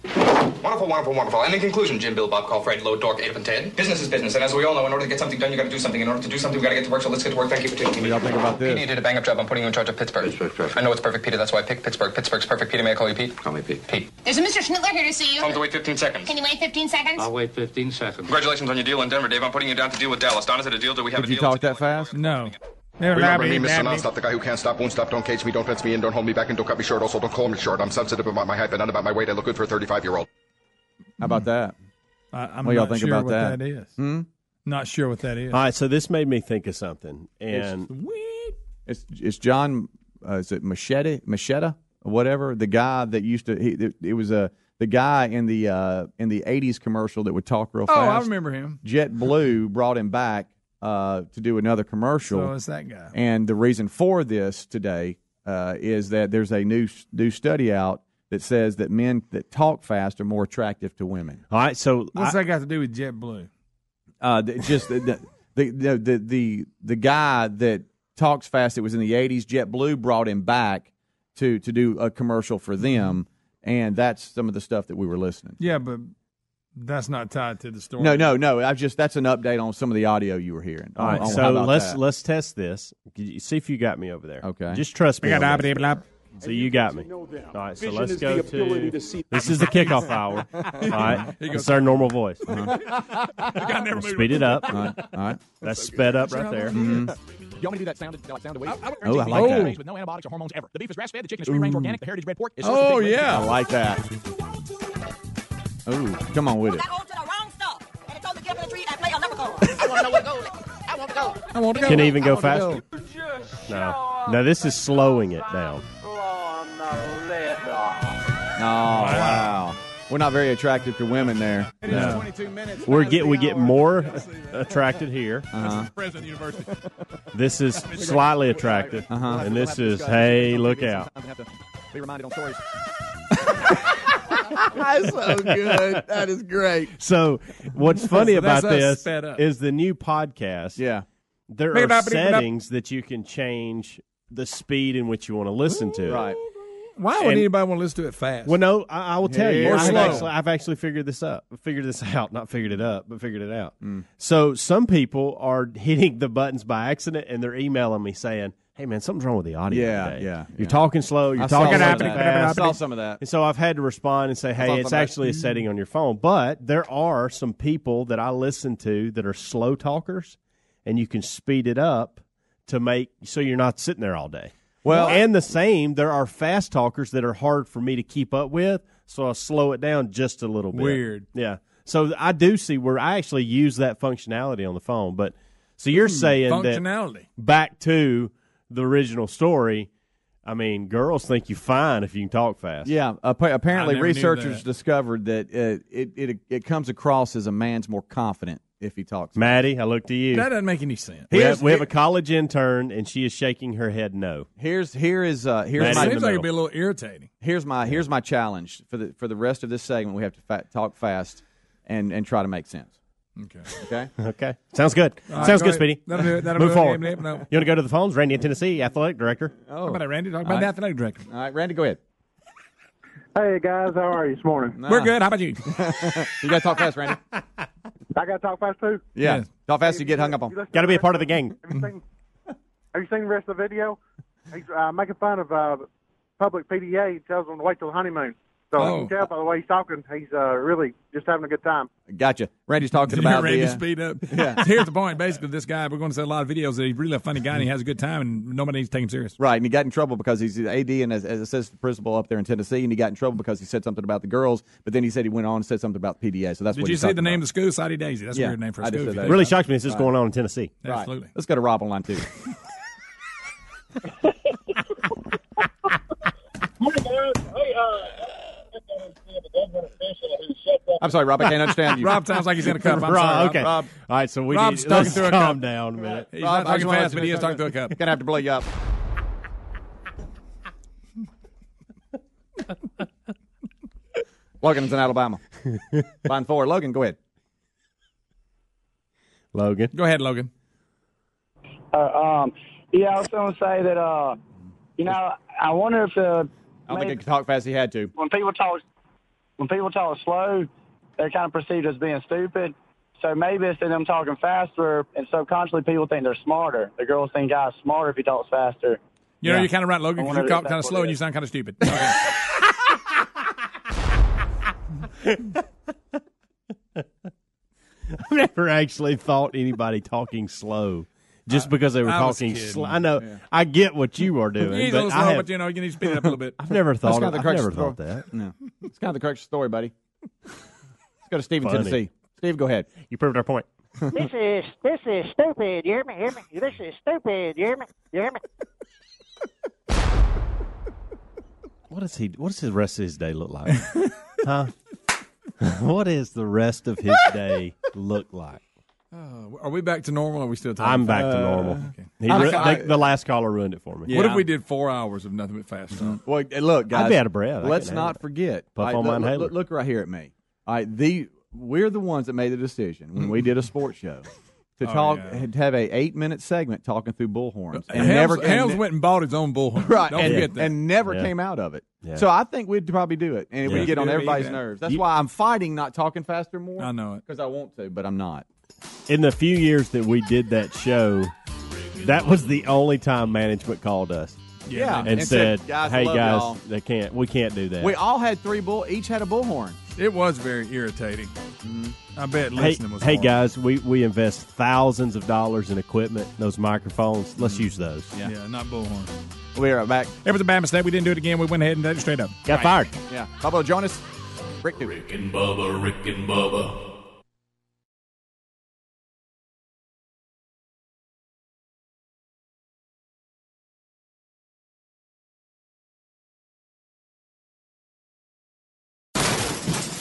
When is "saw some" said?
162.66-162.92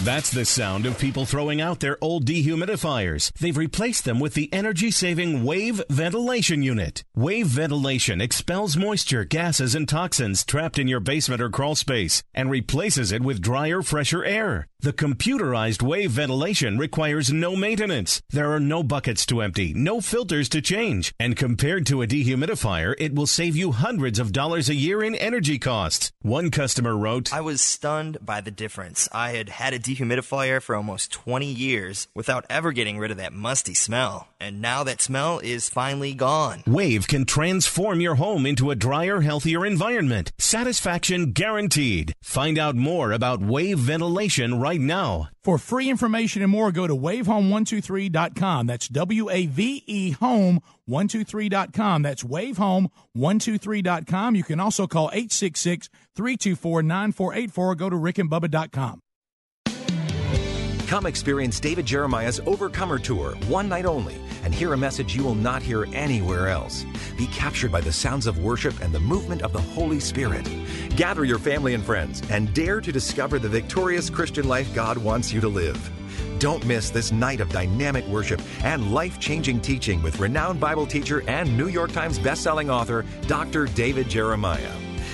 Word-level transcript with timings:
That's 0.04 0.32
the 0.32 0.44
sound 0.44 0.86
of 0.86 1.00
people 1.00 1.26
throwing 1.26 1.62
out 1.62 1.80
their 1.80 1.98
old 2.02 2.26
dehumidifiers. 2.26 3.32
They've 3.40 3.56
replaced 3.56 4.04
them 4.04 4.20
with 4.20 4.34
the 4.34 4.52
energy 4.52 4.92
saving 4.92 5.46
Wave 5.46 5.82
Ventilation 5.90 6.62
Unit. 6.62 7.06
Wave 7.16 7.48
Ventilation 7.48 8.20
expels 8.20 8.76
moisture, 8.76 9.24
gases, 9.24 9.76
and 9.76 9.88
toxins 9.88 10.44
trapped 10.44 10.78
in 10.78 10.90
your 10.90 11.00
basement 11.00 11.42
or 11.42 11.50
crawl 11.50 11.76
space 11.76 12.22
and 12.34 12.52
replaces 12.52 13.14
it 13.14 13.22
with 13.22 13.42
drier, 13.42 13.82
fresher 13.82 14.26
air. 14.26 14.68
The 14.84 14.92
computerized 14.92 15.82
wave 15.82 16.12
ventilation 16.12 16.78
requires 16.78 17.32
no 17.32 17.56
maintenance. 17.56 18.22
There 18.32 18.52
are 18.52 18.60
no 18.60 18.84
buckets 18.84 19.26
to 19.28 19.40
empty, 19.40 19.74
no 19.74 20.02
filters 20.02 20.50
to 20.50 20.62
change, 20.62 21.14
and 21.18 21.38
compared 21.38 21.86
to 21.86 22.02
a 22.02 22.06
dehumidifier, 22.06 22.94
it 22.98 23.16
will 23.16 23.26
save 23.26 23.56
you 23.56 23.72
hundreds 23.72 24.20
of 24.20 24.34
dollars 24.34 24.68
a 24.68 24.76
year 24.76 25.02
in 25.02 25.16
energy 25.16 25.58
costs. 25.58 26.12
One 26.22 26.52
customer 26.52 26.98
wrote, 26.98 27.32
I 27.34 27.40
was 27.40 27.62
stunned 27.62 28.18
by 28.22 28.42
the 28.42 28.52
difference. 28.52 29.08
I 29.14 29.30
had 29.30 29.48
had 29.48 29.74
a 29.74 29.80
dehumidifier 29.80 30.62
for 30.62 30.76
almost 30.76 31.14
20 31.14 31.46
years 31.46 32.10
without 32.14 32.46
ever 32.50 32.74
getting 32.74 33.00
rid 33.00 33.12
of 33.12 33.16
that 33.16 33.32
musty 33.32 33.74
smell, 33.74 34.28
and 34.38 34.62
now 34.62 34.84
that 34.84 35.02
smell 35.02 35.40
is 35.40 35.70
finally 35.70 36.14
gone. 36.14 36.62
Wave 36.68 37.08
can 37.08 37.24
transform 37.24 38.02
your 38.02 38.16
home 38.16 38.46
into 38.46 38.70
a 38.70 38.76
drier, 38.76 39.22
healthier 39.22 39.66
environment. 39.66 40.34
Satisfaction 40.38 41.32
guaranteed. 41.32 42.14
Find 42.22 42.60
out 42.60 42.76
more 42.76 43.14
about 43.14 43.42
wave 43.42 43.80
ventilation 43.80 44.60
right 44.60 44.73
now. 44.80 45.30
For 45.44 45.58
free 45.58 45.90
information 45.90 46.42
and 46.42 46.52
more, 46.52 46.72
go 46.72 46.88
to 46.88 46.96
wavehome123.com. 46.96 48.68
That's 48.68 48.88
W 48.88 49.30
A 49.30 49.46
V 49.46 49.84
E 49.86 50.14
home123.com. 50.14 52.02
That's 52.02 52.24
wavehome123.com. 52.24 54.36
You 54.36 54.44
can 54.44 54.60
also 54.60 54.88
call 54.88 55.10
866 55.14 55.90
324 56.16 56.84
9484 56.84 57.76
go 57.76 57.90
to 57.90 57.96
rickandbubba.com. 57.96 59.00
Come 60.88 61.06
experience 61.08 61.60
David 61.60 61.88
Jeremiah's 61.88 62.40
Overcomer 62.46 63.00
Tour, 63.00 63.32
one 63.48 63.68
night 63.68 63.86
only, 63.86 64.16
and 64.44 64.54
hear 64.54 64.74
a 64.74 64.78
message 64.78 65.16
you 65.16 65.24
will 65.24 65.36
not 65.36 65.62
hear 65.62 65.86
anywhere 65.94 66.50
else. 66.50 66.86
Be 67.18 67.28
captured 67.28 67.72
by 67.72 67.82
the 67.82 67.92
sounds 67.92 68.28
of 68.28 68.40
worship 68.40 68.80
and 68.82 68.94
the 68.94 69.00
movement 69.00 69.42
of 69.42 69.54
the 69.54 69.62
Holy 69.62 70.00
Spirit. 70.00 70.48
Gather 70.96 71.26
your 71.26 71.40
family 71.40 71.74
and 71.74 71.84
friends 71.84 72.22
and 72.30 72.54
dare 72.54 72.82
to 72.82 72.92
discover 72.92 73.40
the 73.40 73.50
victorious 73.50 74.10
Christian 74.10 74.48
life 74.48 74.74
God 74.76 74.98
wants 74.98 75.32
you 75.32 75.42
to 75.42 75.48
live. 75.48 75.92
Don't 76.40 76.66
miss 76.66 76.90
this 76.90 77.12
night 77.12 77.40
of 77.40 77.50
dynamic 77.50 78.06
worship 78.08 78.42
and 78.64 78.94
life 78.94 79.20
changing 79.20 79.62
teaching 79.62 80.02
with 80.04 80.20
renowned 80.20 80.60
Bible 80.60 80.86
teacher 80.86 81.24
and 81.28 81.58
New 81.58 81.68
York 81.68 81.92
Times 81.92 82.20
bestselling 82.20 82.70
author, 82.70 83.06
Dr. 83.28 83.66
David 83.66 84.10
Jeremiah. 84.10 84.72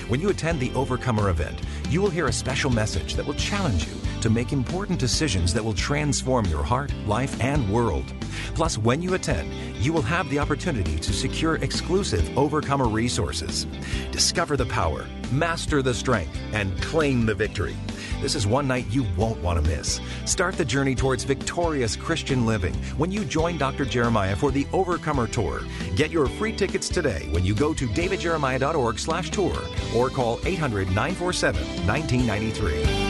When 0.08 0.20
you 0.20 0.30
attend 0.30 0.58
the 0.58 0.72
Overcomer 0.74 1.30
event, 1.30 1.60
you 1.88 2.02
will 2.02 2.10
hear 2.10 2.26
a 2.26 2.32
special 2.32 2.70
message 2.70 3.14
that 3.14 3.24
will 3.24 3.34
challenge 3.34 3.86
you 3.86 3.94
to 4.20 4.30
make 4.30 4.52
important 4.52 4.98
decisions 4.98 5.52
that 5.54 5.64
will 5.64 5.74
transform 5.74 6.44
your 6.46 6.62
heart, 6.62 6.92
life, 7.06 7.40
and 7.42 7.70
world. 7.72 8.12
Plus, 8.54 8.78
when 8.78 9.02
you 9.02 9.14
attend, 9.14 9.52
you 9.76 9.92
will 9.92 10.02
have 10.02 10.28
the 10.30 10.38
opportunity 10.38 10.98
to 10.98 11.12
secure 11.12 11.56
exclusive 11.56 12.36
Overcomer 12.36 12.88
resources. 12.88 13.66
Discover 14.12 14.56
the 14.56 14.66
power, 14.66 15.06
master 15.32 15.82
the 15.82 15.94
strength, 15.94 16.38
and 16.52 16.80
claim 16.82 17.26
the 17.26 17.34
victory. 17.34 17.76
This 18.20 18.34
is 18.34 18.46
one 18.46 18.68
night 18.68 18.86
you 18.90 19.06
won't 19.16 19.42
want 19.42 19.64
to 19.64 19.70
miss. 19.70 19.98
Start 20.26 20.56
the 20.56 20.64
journey 20.64 20.94
towards 20.94 21.24
victorious 21.24 21.96
Christian 21.96 22.44
living 22.44 22.74
when 22.98 23.10
you 23.10 23.24
join 23.24 23.56
Dr. 23.56 23.86
Jeremiah 23.86 24.36
for 24.36 24.50
the 24.50 24.66
Overcomer 24.72 25.26
Tour. 25.26 25.62
Get 25.96 26.10
your 26.10 26.26
free 26.26 26.52
tickets 26.52 26.90
today 26.90 27.28
when 27.30 27.44
you 27.44 27.54
go 27.54 27.72
to 27.72 27.86
davidjeremiah.org 27.88 28.98
slash 28.98 29.30
tour 29.30 29.56
or 29.96 30.10
call 30.10 30.36
800-947-1993. 30.38 33.09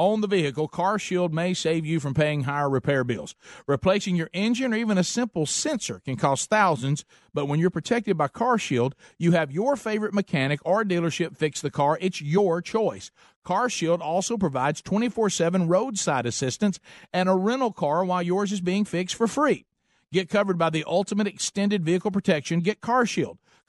on 0.00 0.22
the 0.22 0.26
vehicle, 0.26 0.66
CarShield 0.66 1.30
may 1.30 1.52
save 1.52 1.84
you 1.84 2.00
from 2.00 2.14
paying 2.14 2.44
higher 2.44 2.70
repair 2.70 3.04
bills. 3.04 3.34
Replacing 3.66 4.16
your 4.16 4.30
engine 4.32 4.72
or 4.72 4.76
even 4.76 4.96
a 4.96 5.04
simple 5.04 5.44
sensor 5.44 6.00
can 6.00 6.16
cost 6.16 6.48
thousands, 6.48 7.04
but 7.34 7.46
when 7.46 7.60
you're 7.60 7.68
protected 7.68 8.16
by 8.16 8.28
CarShield, 8.28 8.94
you 9.18 9.32
have 9.32 9.52
your 9.52 9.76
favorite 9.76 10.14
mechanic 10.14 10.58
or 10.64 10.84
dealership 10.84 11.36
fix 11.36 11.60
the 11.60 11.70
car. 11.70 11.98
It's 12.00 12.22
your 12.22 12.62
choice. 12.62 13.10
CarShield 13.44 14.00
also 14.00 14.38
provides 14.38 14.80
24/7 14.80 15.68
roadside 15.68 16.24
assistance 16.24 16.80
and 17.12 17.28
a 17.28 17.34
rental 17.34 17.70
car 17.70 18.02
while 18.02 18.22
yours 18.22 18.52
is 18.52 18.62
being 18.62 18.86
fixed 18.86 19.14
for 19.14 19.26
free. 19.26 19.66
Get 20.12 20.30
covered 20.30 20.56
by 20.56 20.70
the 20.70 20.84
ultimate 20.86 21.26
extended 21.26 21.84
vehicle 21.84 22.10
protection. 22.10 22.60
Get 22.60 22.80
CarShield. 22.80 23.36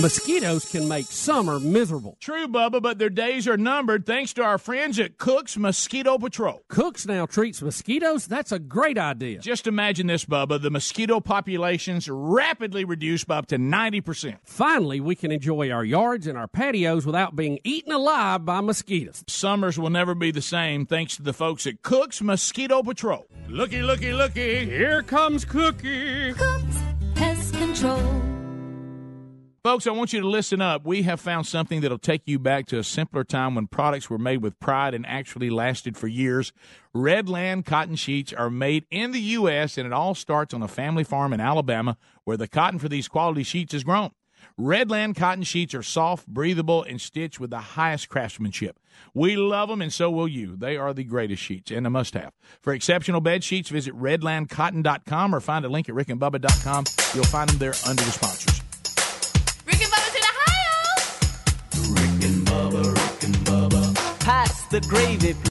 Mosquitoes 0.00 0.64
can 0.64 0.88
make 0.88 1.04
summer 1.04 1.60
miserable. 1.60 2.16
True, 2.18 2.48
Bubba, 2.48 2.80
but 2.80 2.98
their 2.98 3.10
days 3.10 3.46
are 3.46 3.58
numbered 3.58 4.06
thanks 4.06 4.32
to 4.32 4.42
our 4.42 4.56
friends 4.56 4.98
at 4.98 5.18
Cook's 5.18 5.58
Mosquito 5.58 6.16
Patrol. 6.16 6.62
Cooks 6.68 7.06
now 7.06 7.26
treats 7.26 7.60
mosquitoes. 7.60 8.26
That's 8.26 8.52
a 8.52 8.58
great 8.58 8.96
idea. 8.96 9.40
Just 9.40 9.66
imagine 9.66 10.06
this, 10.06 10.24
Bubba. 10.24 10.60
The 10.62 10.70
mosquito 10.70 11.20
populations 11.20 12.08
rapidly 12.08 12.86
reduced 12.86 13.26
by 13.26 13.36
up 13.36 13.46
to 13.48 13.58
90%. 13.58 14.38
Finally, 14.44 15.00
we 15.00 15.14
can 15.14 15.30
enjoy 15.30 15.70
our 15.70 15.84
yards 15.84 16.26
and 16.26 16.38
our 16.38 16.48
patios 16.48 17.04
without 17.04 17.36
being 17.36 17.58
eaten 17.62 17.92
alive 17.92 18.46
by 18.46 18.62
mosquitoes. 18.62 19.22
Summers 19.28 19.78
will 19.78 19.90
never 19.90 20.14
be 20.14 20.30
the 20.30 20.40
same 20.40 20.86
thanks 20.86 21.16
to 21.16 21.22
the 21.22 21.34
folks 21.34 21.66
at 21.66 21.82
Cook's 21.82 22.22
Mosquito 22.22 22.82
Patrol. 22.82 23.26
Looky, 23.46 23.82
looky, 23.82 24.14
looky. 24.14 24.64
Here 24.64 25.02
comes 25.02 25.44
Cookie. 25.44 26.32
Cooks 26.32 26.78
Pest 27.14 27.52
Control. 27.54 28.31
Folks, 29.64 29.86
I 29.86 29.92
want 29.92 30.12
you 30.12 30.20
to 30.20 30.26
listen 30.26 30.60
up. 30.60 30.84
We 30.84 31.02
have 31.02 31.20
found 31.20 31.46
something 31.46 31.82
that'll 31.82 31.96
take 31.96 32.22
you 32.24 32.40
back 32.40 32.66
to 32.66 32.80
a 32.80 32.82
simpler 32.82 33.22
time 33.22 33.54
when 33.54 33.68
products 33.68 34.10
were 34.10 34.18
made 34.18 34.42
with 34.42 34.58
pride 34.58 34.92
and 34.92 35.06
actually 35.06 35.50
lasted 35.50 35.96
for 35.96 36.08
years. 36.08 36.52
Redland 36.92 37.64
cotton 37.64 37.94
sheets 37.94 38.32
are 38.32 38.50
made 38.50 38.86
in 38.90 39.12
the 39.12 39.20
U.S., 39.20 39.78
and 39.78 39.86
it 39.86 39.92
all 39.92 40.16
starts 40.16 40.52
on 40.52 40.64
a 40.64 40.68
family 40.68 41.04
farm 41.04 41.32
in 41.32 41.38
Alabama 41.38 41.96
where 42.24 42.36
the 42.36 42.48
cotton 42.48 42.80
for 42.80 42.88
these 42.88 43.06
quality 43.06 43.44
sheets 43.44 43.72
is 43.72 43.84
grown. 43.84 44.10
Redland 44.58 45.14
cotton 45.14 45.44
sheets 45.44 45.74
are 45.74 45.82
soft, 45.84 46.26
breathable, 46.26 46.82
and 46.82 47.00
stitched 47.00 47.38
with 47.38 47.50
the 47.50 47.60
highest 47.60 48.08
craftsmanship. 48.08 48.80
We 49.14 49.36
love 49.36 49.68
them, 49.68 49.80
and 49.80 49.92
so 49.92 50.10
will 50.10 50.26
you. 50.26 50.56
They 50.56 50.76
are 50.76 50.92
the 50.92 51.04
greatest 51.04 51.40
sheets 51.40 51.70
and 51.70 51.86
a 51.86 51.90
must 51.90 52.14
have. 52.14 52.32
For 52.60 52.72
exceptional 52.72 53.20
bed 53.20 53.44
sheets, 53.44 53.68
visit 53.68 53.94
redlandcotton.com 53.94 55.32
or 55.32 55.38
find 55.38 55.64
a 55.64 55.68
link 55.68 55.88
at 55.88 55.94
rickandbubba.com. 55.94 56.84
You'll 57.14 57.24
find 57.26 57.48
them 57.48 57.58
there 57.58 57.74
under 57.86 58.02
the 58.02 58.10
sponsors. 58.10 58.61
Pass 64.24 64.62
the 64.66 64.80
gravy. 64.82 65.42